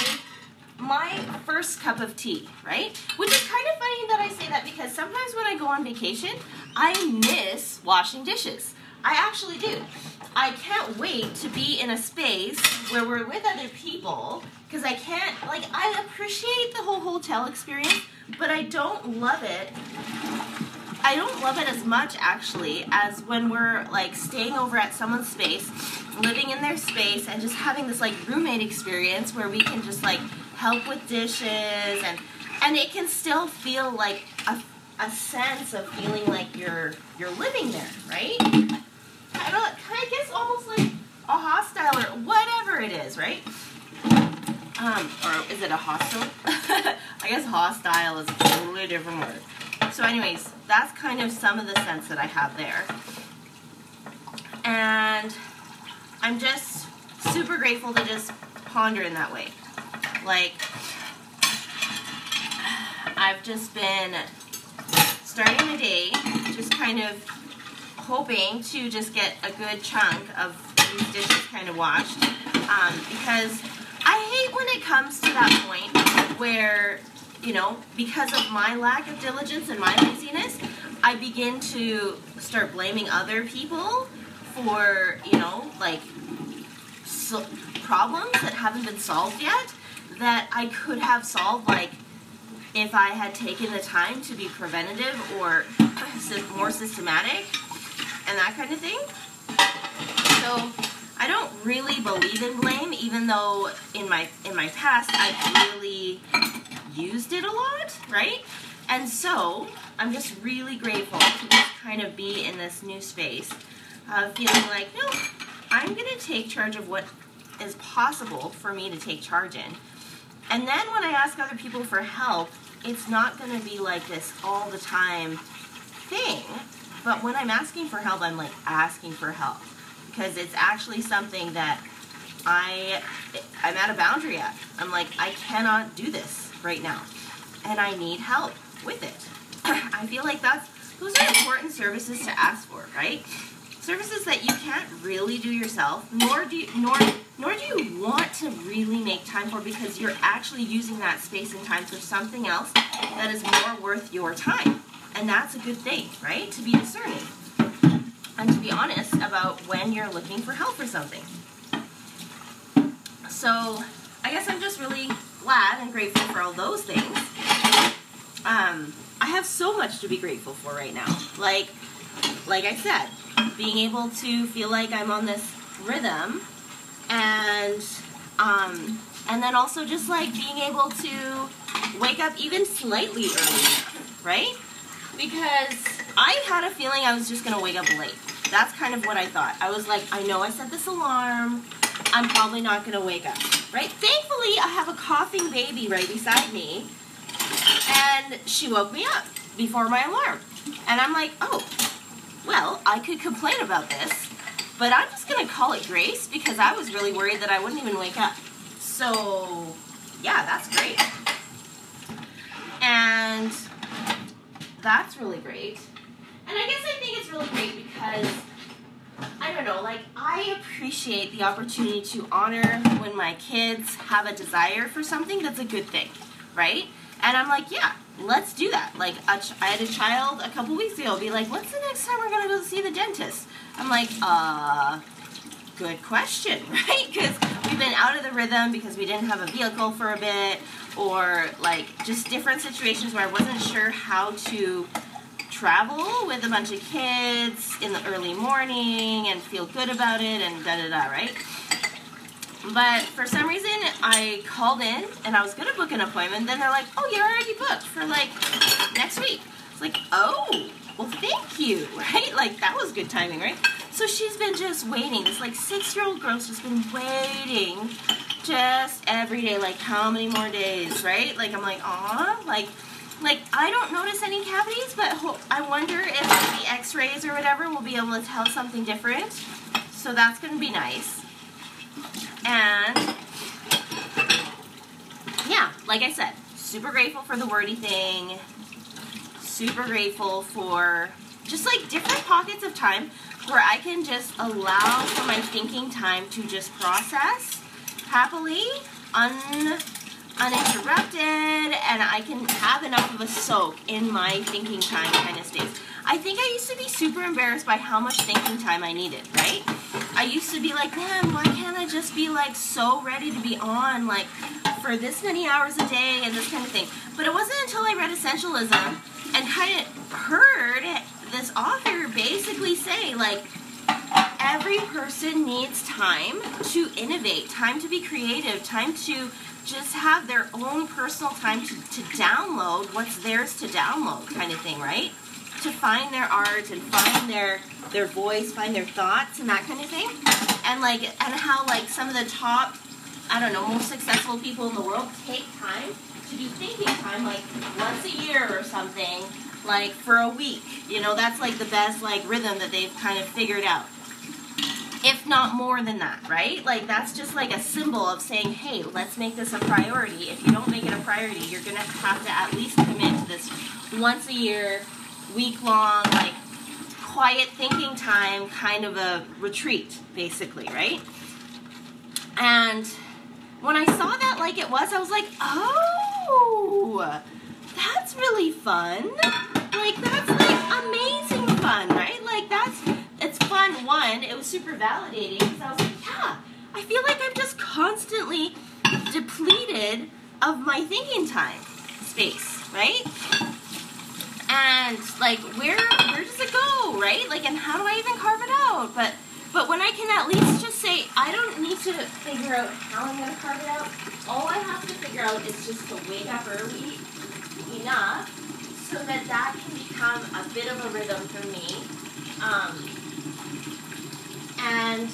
my 0.80 1.10
first 1.46 1.82
cup 1.82 2.00
of 2.00 2.16
tea, 2.16 2.48
right? 2.66 2.98
Which 3.18 3.30
is 3.30 3.48
kind 3.48 3.68
of 3.68 3.80
funny 3.80 4.08
that 4.08 4.20
I 4.20 4.30
say 4.30 4.50
that 4.50 4.64
because 4.66 4.94
sometimes 4.94 5.36
when 5.36 5.46
I 5.46 5.58
go 5.58 5.68
on 5.68 5.84
vacation, 5.84 6.36
I 6.76 7.12
miss 7.12 7.82
washing 7.84 8.24
dishes. 8.24 8.74
I 9.04 9.14
actually 9.14 9.58
do. 9.58 9.82
I 10.36 10.52
can't 10.52 10.98
wait 10.98 11.36
to 11.36 11.50
be 11.50 11.80
in 11.80 11.90
a 11.90 11.98
space 11.98 12.60
where 12.92 13.08
we're 13.08 13.26
with 13.26 13.44
other 13.46 13.70
people 13.70 14.44
because 14.68 14.84
I 14.84 14.94
can't, 14.94 15.36
like, 15.48 15.64
I 15.74 16.04
appreciate 16.06 16.74
the 16.74 16.84
whole 16.84 17.00
hotel 17.00 17.48
experience, 17.48 18.02
but 18.38 18.50
I 18.50 18.64
don't 18.64 19.20
love 19.20 19.44
it. 19.44 19.70
I 21.02 21.16
don't 21.16 21.42
love 21.42 21.58
it 21.58 21.68
as 21.68 21.86
much 21.86 22.16
actually 22.20 22.86
as 22.92 23.22
when 23.24 23.50
we're 23.50 23.86
like 23.86 24.16
staying 24.16 24.54
over 24.54 24.78
at 24.78 24.94
someone's 24.94 25.30
space, 25.30 25.72
living 26.22 26.50
in 26.50 26.62
their 26.62 26.78
space, 26.78 27.28
and 27.28 27.42
just 27.42 27.56
having 27.56 27.88
this 27.88 28.02
like 28.02 28.14
roommate 28.28 28.62
experience 28.62 29.34
where 29.34 29.48
we 29.48 29.62
can 29.62 29.82
just 29.82 30.04
like 30.04 30.20
help 30.60 30.86
with 30.90 31.08
dishes 31.08 31.48
and 31.48 32.20
and 32.62 32.76
it 32.76 32.92
can 32.92 33.08
still 33.08 33.48
feel 33.48 33.90
like 33.92 34.24
a, 34.46 34.62
a 35.00 35.10
sense 35.10 35.74
of 35.74 35.88
feeling 35.88 36.26
like 36.26 36.54
you're 36.54 36.92
you're 37.18 37.32
living 37.32 37.72
there, 37.72 37.90
right? 38.10 38.36
I 38.42 39.52
don't 39.52 39.74
I 39.90 40.06
guess 40.12 40.30
almost 40.34 40.68
like 40.68 40.92
a 41.30 41.38
hostile 41.38 41.98
or 41.98 42.20
whatever 42.26 42.82
it 42.82 42.92
is, 42.92 43.18
right? 43.18 43.42
Um, 44.82 45.10
or 45.24 45.54
is 45.54 45.62
it 45.62 45.72
a 45.72 45.78
hostel? 45.78 46.24
I 46.46 47.30
guess 47.30 47.46
hostile 47.46 48.18
is 48.20 48.28
a 48.28 48.34
totally 48.34 48.88
different 48.88 49.20
word. 49.20 49.94
So, 49.94 50.04
anyways, 50.04 50.52
that's 50.68 50.98
kind 50.98 51.22
of 51.22 51.32
some 51.32 51.60
of 51.60 51.68
the 51.68 51.76
sense 51.82 52.08
that 52.08 52.18
I 52.18 52.26
have 52.26 52.56
there. 52.56 52.86
And 54.64 55.36
I'm 56.22 56.40
just 56.40 56.88
super 57.34 57.58
grateful 57.58 57.94
to 57.94 58.06
just 58.06 58.32
ponder 58.66 59.02
in 59.02 59.14
that 59.16 59.34
way. 59.34 59.48
Like, 60.26 60.54
I've 63.18 63.42
just 63.44 63.74
been 63.74 64.16
starting 65.24 65.72
the 65.72 65.78
day, 65.78 66.10
just 66.54 66.72
kind 66.72 67.02
of 67.02 67.28
hoping 67.98 68.62
to 68.64 68.90
just 68.90 69.14
get 69.14 69.36
a 69.44 69.52
good 69.52 69.84
chunk 69.84 70.26
of 70.40 70.56
these 70.92 71.14
dishes 71.14 71.46
kind 71.48 71.70
of 71.70 71.78
washed. 71.78 72.24
Um, 72.24 72.94
because 73.10 73.62
I 74.06 74.18
hate 74.32 74.56
when 74.56 74.68
it 74.70 74.82
comes 74.82 75.20
to 75.22 75.28
that 75.28 75.52
point 75.68 76.40
where, 76.40 77.00
you 77.44 77.54
know, 77.54 77.78
because 77.96 78.34
of 78.34 78.52
my 78.52 78.76
lack 78.76 79.08
of 79.10 79.20
diligence 79.22 79.70
and 79.70 79.80
my 79.80 79.96
laziness, 80.02 80.58
I 81.04 81.16
begin 81.16 81.60
to 81.60 82.18
start 82.40 82.74
blaming 82.74 83.10
other 83.10 83.46
people 83.46 84.08
for, 84.54 85.20
you 85.26 85.38
know, 85.38 85.70
like 85.80 86.02
so 87.06 87.46
problems 87.84 88.32
that 88.34 88.54
haven't 88.54 88.86
been 88.86 89.00
solved 89.00 89.42
yet 89.42 89.74
that 90.20 90.50
I 90.52 90.68
could 90.68 91.00
have 91.00 91.26
solved, 91.26 91.68
like 91.68 91.92
if 92.74 92.94
I 92.94 93.10
had 93.10 93.34
taken 93.34 93.72
the 93.72 93.80
time 93.80 94.22
to 94.22 94.36
be 94.36 94.48
preventative 94.48 95.20
or 95.40 95.66
more 96.56 96.72
systematic 96.72 97.46
and 98.28 98.38
that 98.38 98.54
kind 98.56 98.72
of 98.72 98.80
thing. 98.80 99.00
So 100.44 100.72
I 101.18 101.28
don't 101.28 101.52
really 101.66 102.00
believe 102.02 102.44
in 102.44 102.60
blame, 102.62 102.94
even 102.94 103.28
though 103.28 103.70
in 103.94 104.08
my 104.08 104.28
in 104.46 104.56
my 104.56 104.68
past 104.70 105.10
I've 105.14 105.74
really 105.74 106.22
used 106.96 107.34
it 107.34 107.44
a 107.44 107.52
lot, 107.52 107.98
right? 108.10 108.42
And 108.88 109.08
so 109.08 109.68
I'm 109.98 110.14
just 110.14 110.36
really 110.44 110.76
grateful 110.76 111.20
to 111.20 111.48
just 111.50 111.72
kind 111.82 112.02
of 112.02 112.16
be 112.16 112.46
in 112.46 112.58
this 112.58 112.84
new 112.84 113.02
space 113.02 113.52
of 114.14 114.36
feeling 114.36 114.68
like, 114.70 114.88
no, 114.96 115.10
I'm 115.72 115.90
gonna 115.90 116.18
take 116.20 116.50
charge 116.50 116.76
of 116.76 116.90
what 116.90 117.06
is 117.62 117.76
possible 117.76 118.50
for 118.50 118.74
me 118.74 118.90
to 118.90 118.98
take 118.98 119.22
charge 119.22 119.56
in. 119.56 119.76
And 120.50 120.68
then 120.68 120.92
when 120.92 121.04
I 121.04 121.12
ask 121.12 121.38
other 121.40 121.56
people 121.56 121.84
for 121.84 122.02
help, 122.02 122.50
it's 122.84 123.08
not 123.08 123.38
gonna 123.38 123.60
be 123.60 123.78
like 123.78 124.08
this 124.08 124.34
all 124.44 124.70
the 124.70 124.78
time 124.78 125.38
thing. 126.08 126.44
But 127.04 127.24
when 127.24 127.36
I'm 127.36 127.50
asking 127.50 127.88
for 127.88 127.98
help, 127.98 128.22
I'm 128.22 128.38
like 128.38 128.52
asking 128.66 129.12
for 129.12 129.32
help 129.32 129.58
because 130.08 130.38
it's 130.38 130.54
actually 130.56 131.02
something 131.02 131.54
that 131.54 131.80
I 132.46 133.02
I'm 133.64 133.76
at 133.78 133.90
a 133.90 133.94
boundary 133.94 134.38
at. 134.38 134.56
I'm 134.80 134.92
like 134.92 135.08
I 135.20 135.30
cannot 135.32 135.96
do 135.96 136.12
this 136.12 136.52
right 136.64 136.82
now, 136.82 137.02
and 137.66 137.80
I 137.80 137.96
need 137.96 138.20
help 138.20 138.54
with 138.86 139.04
it. 139.04 139.28
I 139.66 140.08
feel 140.08 140.24
like 140.24 140.42
that's 140.42 140.68
those 141.00 141.16
are 141.18 141.28
important 141.28 141.72
services 141.72 142.26
to 142.26 142.32
ask 142.32 142.68
for, 142.68 142.86
right? 142.96 143.24
Services 143.82 144.26
that 144.26 144.44
you 144.44 144.54
can't 144.56 144.88
really 145.02 145.38
do 145.38 145.52
yourself, 145.52 146.12
nor 146.12 146.46
do 146.46 146.58
you, 146.58 146.68
nor 146.78 146.96
nor 147.38 147.54
do 147.54 147.66
you 147.66 148.02
want 148.02 148.34
to 148.34 148.50
really 148.50 149.00
make 149.00 149.26
time 149.26 149.50
for 149.50 149.62
because 149.62 150.00
you're 150.00 150.16
actually 150.22 150.64
using 150.64 151.00
that 151.00 151.22
space 151.22 151.54
and 151.54 151.64
time 151.64 151.86
for 151.86 151.96
something 151.96 152.48
else 152.48 152.72
that 152.74 153.32
is 153.34 153.42
more 153.44 153.82
worth 153.82 154.14
your 154.14 154.36
time. 154.36 154.84
And 155.16 155.28
that's 155.28 155.56
a 155.56 155.60
good 155.60 155.78
thing, 155.78 156.10
right? 156.22 156.52
To 156.52 156.62
be 156.62 156.74
discerning 156.74 157.24
and 158.38 158.54
to 158.54 158.60
be 158.60 158.72
honest 158.72 159.14
about 159.16 159.60
when 159.68 159.94
you're 159.94 160.10
looking 160.10 160.40
for 160.40 160.52
help 160.52 160.76
for 160.76 160.86
something. 160.86 161.24
So 163.30 163.82
I 164.24 164.32
guess 164.32 164.50
I'm 164.50 164.60
just 164.60 164.80
really 164.80 165.10
glad 165.42 165.80
and 165.82 165.92
grateful 165.92 166.22
for 166.34 166.42
all 166.42 166.54
those 166.54 166.84
things. 166.84 167.18
Um, 168.46 168.94
I 169.22 169.28
have 169.28 169.46
so 169.46 169.76
much 169.76 170.00
to 170.02 170.08
be 170.08 170.18
grateful 170.18 170.54
for 170.54 170.74
right 170.74 170.94
now. 170.94 171.18
Like, 171.38 171.68
like 172.48 172.66
I 172.66 172.76
said, 172.76 173.08
being 173.60 173.78
able 173.80 174.08
to 174.08 174.48
feel 174.48 174.72
like 174.72 174.94
I'm 174.94 175.12
on 175.12 175.26
this 175.26 175.54
rhythm, 175.84 176.42
and 177.10 177.86
um, 178.40 179.00
and 179.30 179.44
then 179.44 179.54
also 179.54 179.84
just 179.84 180.08
like 180.08 180.32
being 180.32 180.60
able 180.60 180.90
to 180.90 181.50
wake 182.00 182.20
up 182.20 182.40
even 182.40 182.66
slightly 182.66 183.26
early, 183.26 183.68
right? 184.24 184.56
Because 185.18 185.76
I 186.18 186.42
had 186.48 186.64
a 186.64 186.70
feeling 186.70 187.02
I 187.04 187.14
was 187.14 187.28
just 187.28 187.44
gonna 187.44 187.62
wake 187.62 187.76
up 187.76 187.90
late. 188.00 188.16
That's 188.50 188.72
kind 188.74 188.96
of 188.96 189.06
what 189.06 189.18
I 189.18 189.26
thought. 189.26 189.58
I 189.60 189.70
was 189.70 189.90
like, 189.90 190.04
I 190.14 190.24
know 190.24 190.42
I 190.42 190.52
set 190.52 190.72
this 190.72 190.88
alarm. 190.88 191.66
I'm 192.14 192.30
probably 192.30 192.62
not 192.62 192.86
to 192.86 193.02
wake 193.02 193.28
up, 193.28 193.38
right? 193.74 193.92
Thankfully, 193.92 194.58
I 194.58 194.70
have 194.74 194.88
a 194.88 194.94
coughing 194.94 195.52
baby 195.52 195.90
right 195.90 196.08
beside 196.08 196.54
me, 196.54 196.88
and 197.90 198.40
she 198.46 198.72
woke 198.72 198.94
me 198.94 199.04
up 199.04 199.26
before 199.58 199.90
my 199.90 200.04
alarm. 200.04 200.40
And 200.88 201.02
I'm 201.02 201.12
like, 201.12 201.32
oh, 201.42 201.62
well, 202.46 202.82
I 202.86 203.00
could 203.00 203.20
complain 203.20 203.60
about 203.62 203.90
this, 203.90 204.30
but 204.78 204.94
I'm 204.94 205.10
just 205.10 205.28
going 205.28 205.46
to 205.46 205.52
call 205.52 205.74
it 205.74 205.86
grace 205.88 206.28
because 206.28 206.60
I 206.60 206.74
was 206.74 206.94
really 206.94 207.14
worried 207.14 207.42
that 207.42 207.52
I 207.52 207.60
wouldn't 207.60 207.82
even 207.82 207.98
wake 208.00 208.20
up. 208.20 208.34
So, 208.80 209.76
yeah, 210.22 210.46
that's 210.46 210.70
great. 210.76 211.00
And 212.82 213.52
that's 214.82 215.18
really 215.18 215.40
great. 215.40 215.80
And 216.48 216.58
I 216.58 216.68
guess 216.68 216.82
I 216.84 217.00
think 217.00 217.18
it's 217.18 217.32
really 217.32 217.48
great 217.48 217.86
because 217.86 218.28
I 219.42 219.54
don't 219.54 219.66
know, 219.66 219.82
like 219.82 220.00
I 220.16 220.58
appreciate 220.60 221.32
the 221.32 221.44
opportunity 221.44 222.02
to 222.02 222.28
honor 222.32 222.80
when 223.00 223.16
my 223.16 223.36
kids 223.36 223.96
have 223.96 224.26
a 224.26 224.34
desire 224.34 224.88
for 224.88 225.04
something 225.04 225.44
that's 225.44 225.60
a 225.60 225.66
good 225.66 225.86
thing, 225.86 226.10
right? 226.56 226.86
And 227.22 227.36
I'm 227.36 227.50
like, 227.50 227.70
yeah, 227.70 227.94
let's 228.22 228.54
do 228.54 228.70
that. 228.72 228.94
Like 228.98 229.16
ch- 229.16 229.54
I 229.62 229.68
had 229.68 229.82
a 229.82 229.88
child 229.92 230.42
a 230.44 230.50
couple 230.50 230.76
weeks 230.76 230.98
ago 231.00 231.20
be 231.20 231.30
like, 231.30 231.50
what's 231.50 231.72
the 231.72 231.80
next 231.80 232.06
time 232.06 232.18
we're 232.20 232.30
gonna 232.30 232.48
go 232.48 232.62
see 232.62 232.82
the 232.82 232.92
dentist? 232.92 233.48
I'm 233.78 233.90
like, 233.90 234.10
uh, 234.22 235.00
good 235.78 236.02
question, 236.04 236.60
right? 236.72 237.06
Because 237.12 237.36
we've 237.66 237.80
been 237.80 237.94
out 237.96 238.16
of 238.18 238.24
the 238.24 238.32
rhythm 238.32 238.72
because 238.72 238.98
we 238.98 239.06
didn't 239.06 239.28
have 239.30 239.42
a 239.42 239.52
vehicle 239.52 239.92
for 239.92 240.14
a 240.14 240.18
bit, 240.18 240.60
or 240.98 241.46
like 241.62 241.86
just 242.06 242.30
different 242.30 242.62
situations 242.62 243.14
where 243.14 243.28
I 243.28 243.32
wasn't 243.32 243.62
sure 243.62 243.90
how 243.90 244.32
to 244.32 244.88
travel 245.50 246.28
with 246.28 246.46
a 246.46 246.50
bunch 246.50 246.72
of 246.72 246.80
kids 246.80 247.76
in 247.82 247.92
the 247.92 248.06
early 248.08 248.34
morning 248.34 249.28
and 249.28 249.42
feel 249.42 249.66
good 249.66 249.90
about 249.90 250.22
it 250.22 250.42
and 250.42 250.64
da 250.64 250.78
da 250.78 250.90
da, 250.90 251.10
right? 251.12 251.34
But 252.74 253.04
for 253.04 253.26
some 253.26 253.48
reason, 253.48 253.72
I 254.04 254.44
called 254.46 254.82
in 254.82 255.06
and 255.24 255.36
I 255.36 255.42
was 255.42 255.54
gonna 255.54 255.74
book 255.74 255.92
an 255.92 256.02
appointment. 256.02 256.46
Then 256.46 256.60
they're 256.60 256.70
like, 256.70 256.86
"Oh, 256.98 257.10
you're 257.12 257.26
already 257.26 257.54
booked 257.54 257.84
for 257.84 258.06
like 258.06 258.30
next 258.96 259.20
week." 259.20 259.42
It's 259.72 259.82
like, 259.82 259.98
"Oh, 260.12 260.70
well, 260.98 261.08
thank 261.08 261.60
you." 261.60 261.88
Right? 261.98 262.34
Like 262.36 262.60
that 262.60 262.76
was 262.76 262.92
good 262.92 263.10
timing, 263.10 263.40
right? 263.40 263.58
So 263.92 264.08
she's 264.08 264.36
been 264.38 264.56
just 264.56 264.88
waiting. 264.88 265.24
This 265.24 265.40
like 265.40 265.56
six-year-old 265.56 266.22
girl's 266.22 266.48
just 266.48 266.64
been 266.64 266.84
waiting, 266.94 267.90
just 268.44 269.04
every 269.08 269.42
day. 269.42 269.58
Like 269.58 269.78
how 269.78 270.12
many 270.12 270.28
more 270.28 270.50
days, 270.50 271.04
right? 271.04 271.36
Like 271.38 271.54
I'm 271.54 271.62
like, 271.62 271.80
"Aw," 271.84 272.44
like 272.46 272.68
like 273.22 273.40
I 273.54 273.72
don't 273.72 273.92
notice 273.92 274.22
any 274.22 274.44
cavities, 274.44 274.94
but 274.96 275.16
I 275.50 275.62
wonder 275.62 276.00
if 276.00 276.22
the 276.22 276.72
x-rays 276.72 277.24
or 277.26 277.34
whatever 277.34 277.70
will 277.70 277.82
be 277.82 277.96
able 277.96 278.20
to 278.20 278.26
tell 278.26 278.46
something 278.46 278.84
different. 278.84 279.32
So 279.92 280.14
that's 280.14 280.40
to 280.40 280.60
be 280.60 280.72
nice. 280.72 281.22
And 282.46 283.16
yeah, 285.48 285.72
like 285.88 286.02
I 286.02 286.12
said, 286.12 286.34
super 286.56 286.92
grateful 286.92 287.22
for 287.22 287.38
the 287.38 287.46
wordy 287.48 287.76
thing. 287.76 288.40
Super 289.40 289.84
grateful 289.84 290.42
for 290.42 291.10
just 291.44 291.66
like 291.66 291.90
different 291.90 292.24
pockets 292.26 292.64
of 292.64 292.76
time 292.76 293.12
where 293.48 293.62
I 293.64 293.78
can 293.78 294.04
just 294.04 294.34
allow 294.38 295.04
for 295.06 295.26
my 295.26 295.36
thinking 295.36 295.90
time 295.90 296.30
to 296.30 296.44
just 296.48 296.72
process 296.80 297.62
happily, 298.08 298.64
un 299.14 299.80
uninterrupted 300.40 301.20
and 301.20 302.02
I 302.02 302.24
can 302.26 302.48
have 302.48 302.84
enough 302.84 303.14
of 303.14 303.20
a 303.20 303.28
soak 303.28 303.78
in 303.90 304.10
my 304.10 304.42
thinking 304.44 304.80
time 304.80 305.12
kind 305.12 305.38
of 305.38 305.46
state. 305.46 305.82
I 306.06 306.18
think 306.18 306.40
I 306.40 306.50
used 306.54 306.70
to 306.72 306.78
be 306.78 306.88
super 306.88 307.22
embarrassed 307.22 307.66
by 307.66 307.76
how 307.76 308.00
much 308.00 308.22
thinking 308.22 308.58
time 308.58 308.84
I 308.84 308.94
needed, 308.94 309.28
right? 309.36 309.62
I 310.20 310.24
used 310.24 310.54
to 310.54 310.60
be 310.60 310.74
like, 310.74 310.98
man, 310.98 311.34
why 311.34 311.46
can't 311.46 311.78
I 311.78 311.88
just 311.88 312.14
be 312.14 312.28
like 312.28 312.54
so 312.54 313.02
ready 313.04 313.32
to 313.32 313.40
be 313.40 313.56
on 313.56 314.06
like 314.06 314.26
for 314.82 314.98
this 314.98 315.24
many 315.24 315.48
hours 315.48 315.78
a 315.78 315.88
day 315.88 316.20
and 316.26 316.36
this 316.36 316.52
kind 316.52 316.66
of 316.66 316.70
thing. 316.70 316.88
But 317.16 317.26
it 317.26 317.34
wasn't 317.34 317.58
until 317.64 317.84
I 317.84 317.94
read 317.94 318.12
Essentialism 318.12 318.98
and 319.34 319.48
kind 319.48 319.80
of 319.80 320.12
heard 320.12 320.84
this 321.32 321.54
author 321.56 322.10
basically 322.10 322.76
say 322.76 323.16
like 323.16 323.46
every 324.42 324.80
person 324.80 325.46
needs 325.46 325.88
time 325.88 326.42
to 326.64 326.90
innovate, 326.98 327.50
time 327.50 327.80
to 327.80 327.88
be 327.88 328.02
creative, 328.02 328.62
time 328.62 328.94
to 328.96 329.32
just 329.64 329.94
have 329.94 330.28
their 330.28 330.50
own 330.54 330.88
personal 330.88 331.32
time 331.32 331.62
to, 331.62 331.76
to 331.76 332.02
download 332.18 332.94
what's 332.94 333.24
theirs 333.24 333.58
to 333.62 333.68
download 333.68 334.28
kind 334.36 334.52
of 334.52 334.60
thing, 334.60 334.82
right? 334.82 335.12
To 335.64 335.72
find 335.72 336.14
their 336.14 336.24
art 336.24 336.72
and 336.72 336.82
find 336.84 337.30
their 337.30 337.60
their 337.92 338.06
voice, 338.06 338.54
find 338.54 338.74
their 338.74 338.86
thoughts 338.86 339.40
and 339.40 339.50
that 339.50 339.64
kind 339.64 339.82
of 339.82 339.88
thing. 339.88 340.08
And 340.66 340.80
like 340.80 341.04
and 341.04 341.34
how 341.34 341.66
like 341.66 341.90
some 341.90 342.08
of 342.08 342.16
the 342.16 342.24
top 342.30 342.76
I 343.30 343.42
don't 343.42 343.52
know, 343.52 343.68
most 343.68 343.90
successful 343.90 344.40
people 344.40 344.70
in 344.70 344.76
the 344.76 344.82
world 344.82 345.10
take 345.28 345.44
time 345.60 345.90
to 346.30 346.36
do 346.38 346.48
thinking 346.48 346.88
time 346.88 347.26
like 347.26 347.42
once 347.78 348.06
a 348.06 348.10
year 348.10 348.58
or 348.58 348.64
something, 348.64 349.24
like 349.66 349.92
for 349.92 350.16
a 350.16 350.30
week. 350.30 350.64
You 350.90 351.02
know, 351.02 351.16
that's 351.16 351.42
like 351.42 351.58
the 351.58 351.66
best 351.66 352.02
like 352.02 352.28
rhythm 352.30 352.58
that 352.60 352.72
they've 352.72 352.96
kind 352.98 353.20
of 353.20 353.26
figured 353.26 353.66
out 353.66 353.86
if 355.04 355.26
not 355.26 355.56
more 355.56 355.82
than 355.82 356.00
that, 356.00 356.20
right? 356.30 356.66
Like 356.66 356.88
that's 356.88 357.16
just 357.16 357.36
like 357.36 357.56
a 357.56 357.60
symbol 357.60 358.06
of 358.06 358.22
saying, 358.22 358.54
hey, 358.54 358.84
let's 358.84 359.18
make 359.18 359.36
this 359.36 359.54
a 359.54 359.60
priority. 359.60 360.30
If 360.30 360.46
you 360.46 360.52
don't 360.52 360.68
make 360.68 360.86
it 360.86 360.94
a 360.94 360.98
priority, 360.98 361.40
you're 361.46 361.62
gonna 361.62 361.80
have 361.80 362.24
to 362.26 362.32
at 362.32 362.54
least 362.54 362.76
commit 362.76 363.20
to 363.22 363.28
this 363.28 363.50
once 363.98 364.28
a 364.28 364.34
year, 364.34 364.82
week 365.36 365.62
long, 365.64 366.04
like 366.12 366.34
quiet 367.02 367.50
thinking 367.50 367.96
time, 367.96 368.50
kind 368.50 368.86
of 368.86 368.98
a 368.98 369.26
retreat, 369.40 369.98
basically, 370.16 370.66
right? 370.66 371.02
And 372.38 372.88
when 373.62 373.76
I 373.76 373.86
saw 373.86 374.16
that 374.16 374.38
like 374.40 374.58
it 374.58 374.70
was, 374.70 374.94
I 374.94 375.00
was 375.00 375.10
like, 375.12 375.26
oh, 375.42 377.22
that's 377.76 378.16
really 378.16 378.52
fun. 378.52 379.10
Like 379.74 379.96
that's 379.98 380.30
like 380.30 380.84
amazing 380.84 381.48
fun, 381.58 381.90
right? 381.90 382.20
Like 382.24 382.50
that's 382.50 382.82
it's 383.22 383.38
fun. 383.48 383.74
One, 383.86 384.24
it 384.24 384.36
was 384.38 384.46
super 384.46 384.74
validating 384.74 385.40
because 385.40 385.62
I 385.62 385.72
was 385.72 385.80
like, 385.80 386.06
yeah, 386.06 386.36
I 386.74 386.82
feel 386.84 387.02
like 387.04 387.18
I'm 387.22 387.34
just 387.34 387.58
constantly 387.58 388.54
depleted 389.12 390.10
of 390.42 390.60
my 390.60 390.82
thinking 390.82 391.28
time 391.28 391.60
space, 392.02 392.64
right? 392.74 393.04
And 394.50 394.98
like, 395.20 395.40
where 395.58 395.78
where 395.78 396.24
does 396.24 396.40
it 396.40 396.52
go, 396.52 397.00
right? 397.00 397.28
Like, 397.30 397.46
and 397.46 397.58
how 397.58 397.78
do 397.78 397.84
I 397.84 397.98
even 398.00 398.18
carve 398.18 398.42
it 398.42 398.50
out? 398.50 398.96
But 398.96 399.14
but 399.54 399.70
when 399.70 399.82
I 399.82 399.92
can 399.92 400.10
at 400.10 400.28
least 400.28 400.64
just 400.64 400.80
say 400.80 401.06
I 401.16 401.32
don't 401.32 401.62
need 401.62 401.78
to 401.80 401.94
figure 401.94 402.56
out 402.56 402.70
how 402.70 403.06
I'm 403.06 403.18
going 403.18 403.30
to 403.30 403.38
carve 403.38 403.62
it 403.62 403.70
out. 403.70 403.88
All 404.28 404.48
I 404.48 404.58
have 404.58 404.88
to 404.88 404.94
figure 404.96 405.22
out 405.22 405.42
is 405.46 405.66
just 405.66 405.88
to 405.90 405.96
wake 406.10 406.32
up 406.34 406.48
early 406.48 406.98
enough 407.80 408.30
so 408.90 408.98
that 409.06 409.28
that 409.28 409.56
can 409.60 409.78
become 409.78 410.22
a 410.36 410.50
bit 410.54 410.72
of 410.72 410.84
a 410.86 410.90
rhythm 410.90 411.22
for 411.28 411.46
me. 411.48 411.78
Um, 412.42 412.90
and 414.60 415.10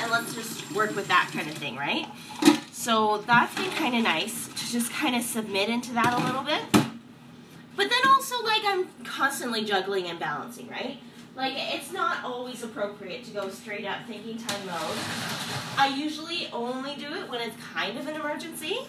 and 0.00 0.10
let's 0.10 0.34
just 0.34 0.70
work 0.72 0.94
with 0.94 1.08
that 1.08 1.30
kind 1.32 1.48
of 1.48 1.54
thing, 1.54 1.76
right? 1.76 2.06
So 2.72 3.18
that's 3.26 3.54
been 3.56 3.70
kind 3.72 3.96
of 3.96 4.04
nice 4.04 4.48
to 4.48 4.70
just 4.70 4.92
kind 4.92 5.16
of 5.16 5.22
submit 5.22 5.68
into 5.68 5.92
that 5.94 6.14
a 6.14 6.24
little 6.24 6.42
bit. 6.42 6.87
But 7.78 7.90
then 7.90 8.10
also, 8.12 8.42
like, 8.42 8.62
I'm 8.64 8.88
constantly 9.04 9.64
juggling 9.64 10.08
and 10.08 10.18
balancing, 10.18 10.66
right? 10.66 10.98
Like, 11.36 11.52
it's 11.56 11.92
not 11.92 12.24
always 12.24 12.64
appropriate 12.64 13.24
to 13.26 13.30
go 13.30 13.48
straight 13.50 13.86
up 13.86 13.98
thinking 14.08 14.36
time 14.36 14.66
mode. 14.66 14.98
I 15.76 15.94
usually 15.96 16.48
only 16.52 16.96
do 16.96 17.14
it 17.14 17.30
when 17.30 17.40
it's 17.40 17.54
kind 17.72 17.96
of 17.96 18.08
an 18.08 18.16
emergency. 18.16 18.80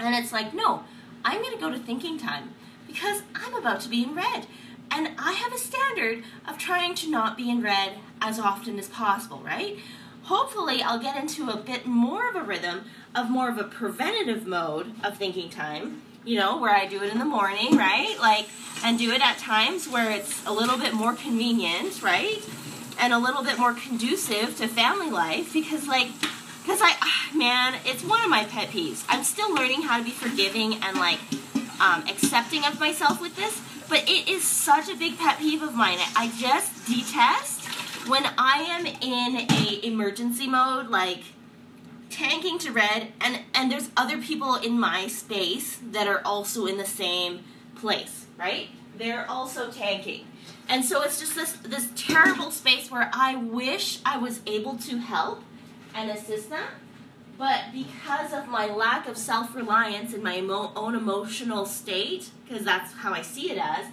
And 0.00 0.16
it's 0.16 0.32
like, 0.32 0.52
no, 0.52 0.82
I'm 1.24 1.40
going 1.40 1.54
to 1.54 1.60
go 1.60 1.70
to 1.70 1.78
thinking 1.78 2.18
time 2.18 2.54
because 2.88 3.22
I'm 3.36 3.54
about 3.54 3.82
to 3.82 3.88
be 3.88 4.02
in 4.02 4.16
red. 4.16 4.48
And 4.90 5.10
I 5.16 5.34
have 5.34 5.52
a 5.52 5.58
standard 5.58 6.24
of 6.48 6.58
trying 6.58 6.96
to 6.96 7.08
not 7.08 7.36
be 7.36 7.48
in 7.48 7.62
red 7.62 7.92
as 8.20 8.40
often 8.40 8.80
as 8.80 8.88
possible, 8.88 9.38
right? 9.38 9.78
Hopefully, 10.24 10.82
I'll 10.82 10.98
get 10.98 11.16
into 11.16 11.50
a 11.50 11.56
bit 11.56 11.86
more 11.86 12.28
of 12.28 12.34
a 12.34 12.42
rhythm 12.42 12.86
of 13.14 13.30
more 13.30 13.48
of 13.48 13.58
a 13.58 13.64
preventative 13.64 14.44
mode 14.44 14.92
of 15.04 15.16
thinking 15.16 15.50
time, 15.50 16.02
you 16.26 16.38
know, 16.38 16.58
where 16.58 16.74
I 16.74 16.86
do 16.86 17.02
it 17.02 17.12
in 17.12 17.18
the 17.18 17.24
morning, 17.24 17.76
right? 17.76 18.16
Like, 18.18 18.48
and 18.84 18.98
do 18.98 19.12
it 19.12 19.22
at 19.22 19.38
times 19.38 19.88
where 19.88 20.10
it's 20.10 20.44
a 20.44 20.52
little 20.52 20.76
bit 20.76 20.92
more 20.92 21.14
convenient, 21.14 22.02
right? 22.02 22.42
And 22.98 23.12
a 23.12 23.18
little 23.18 23.44
bit 23.44 23.58
more 23.58 23.72
conducive 23.72 24.56
to 24.58 24.68
family 24.68 25.10
life 25.10 25.52
because, 25.52 25.86
like, 25.86 26.08
because 26.62 26.80
I, 26.82 26.96
ah, 27.00 27.30
man, 27.34 27.74
it's 27.84 28.02
one 28.04 28.22
of 28.24 28.28
my 28.28 28.44
pet 28.44 28.68
peeves. 28.68 29.04
I'm 29.08 29.22
still 29.22 29.54
learning 29.54 29.82
how 29.82 29.98
to 29.98 30.04
be 30.04 30.10
forgiving 30.10 30.74
and, 30.82 30.98
like, 30.98 31.20
um, 31.80 32.02
accepting 32.08 32.64
of 32.64 32.80
myself 32.80 33.20
with 33.20 33.36
this, 33.36 33.60
but 33.88 34.02
it 34.08 34.28
is 34.28 34.42
such 34.42 34.88
a 34.88 34.96
big 34.96 35.18
pet 35.18 35.38
peeve 35.38 35.62
of 35.62 35.74
mine. 35.74 35.98
I 36.16 36.32
just 36.36 36.86
detest 36.86 37.64
when 38.08 38.24
I 38.36 38.66
am 38.68 38.86
in 38.86 39.46
a 39.50 39.86
emergency 39.86 40.48
mode, 40.48 40.88
like 40.88 41.20
tanking 42.16 42.58
to 42.60 42.72
red, 42.72 43.12
and 43.20 43.40
and 43.54 43.70
there's 43.70 43.90
other 43.96 44.18
people 44.18 44.56
in 44.56 44.80
my 44.80 45.06
space 45.06 45.78
that 45.92 46.06
are 46.08 46.22
also 46.24 46.66
in 46.66 46.76
the 46.78 46.86
same 46.86 47.44
place, 47.74 48.26
right? 48.38 48.68
They're 48.96 49.30
also 49.30 49.70
tanking. 49.70 50.26
And 50.68 50.84
so 50.84 51.02
it's 51.02 51.20
just 51.20 51.34
this 51.34 51.52
this 51.74 51.90
terrible 51.94 52.50
space 52.50 52.90
where 52.90 53.10
I 53.12 53.36
wish 53.36 54.00
I 54.04 54.16
was 54.18 54.40
able 54.46 54.76
to 54.88 54.98
help 54.98 55.42
and 55.94 56.10
assist 56.10 56.50
them, 56.50 56.68
but 57.38 57.60
because 57.72 58.32
of 58.32 58.48
my 58.48 58.66
lack 58.66 59.06
of 59.08 59.16
self-reliance 59.16 60.14
in 60.14 60.22
my 60.22 60.38
emo- 60.38 60.72
own 60.74 60.94
emotional 60.94 61.66
state, 61.66 62.30
because 62.44 62.64
that's 62.64 62.92
how 62.94 63.12
I 63.12 63.22
see 63.22 63.50
it 63.50 63.58
as, 63.58 63.86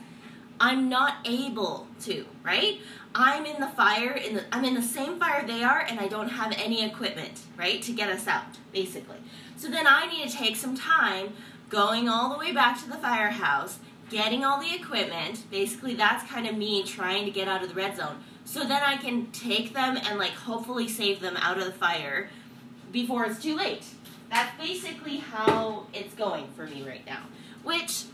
I'm 0.59 0.89
not 0.89 1.17
able 1.25 1.87
to, 2.01 2.25
right? 2.43 2.79
I'm 3.15 3.45
in 3.45 3.59
the 3.59 3.67
fire, 3.67 4.11
in 4.11 4.35
the, 4.35 4.43
I'm 4.51 4.65
in 4.65 4.73
the 4.73 4.81
same 4.81 5.19
fire 5.19 5.45
they 5.45 5.63
are, 5.63 5.79
and 5.79 5.99
I 5.99 6.07
don't 6.07 6.29
have 6.29 6.51
any 6.57 6.83
equipment, 6.83 7.41
right, 7.57 7.81
to 7.83 7.91
get 7.91 8.09
us 8.09 8.27
out, 8.27 8.57
basically. 8.71 9.17
So 9.55 9.69
then 9.69 9.85
I 9.87 10.07
need 10.07 10.27
to 10.29 10.35
take 10.35 10.55
some 10.55 10.75
time 10.75 11.33
going 11.69 12.09
all 12.09 12.31
the 12.31 12.39
way 12.39 12.51
back 12.51 12.79
to 12.81 12.89
the 12.89 12.97
firehouse, 12.97 13.77
getting 14.09 14.43
all 14.43 14.59
the 14.59 14.73
equipment. 14.73 15.49
Basically, 15.51 15.93
that's 15.93 16.29
kind 16.29 16.47
of 16.47 16.57
me 16.57 16.83
trying 16.83 17.25
to 17.25 17.31
get 17.31 17.47
out 17.47 17.61
of 17.61 17.69
the 17.69 17.75
red 17.75 17.95
zone. 17.97 18.23
So 18.45 18.61
then 18.61 18.81
I 18.83 18.97
can 18.97 19.27
take 19.27 19.73
them 19.73 19.97
and, 19.97 20.17
like, 20.17 20.31
hopefully 20.33 20.87
save 20.87 21.19
them 21.19 21.37
out 21.37 21.59
of 21.59 21.65
the 21.65 21.71
fire 21.71 22.29
before 22.91 23.25
it's 23.25 23.41
too 23.41 23.55
late. 23.55 23.85
That's 24.29 24.57
basically 24.59 25.17
how 25.17 25.85
it's 25.93 26.15
going 26.15 26.47
for 26.55 26.65
me 26.65 26.83
right 26.87 27.05
now. 27.05 27.23
Which 27.63 28.05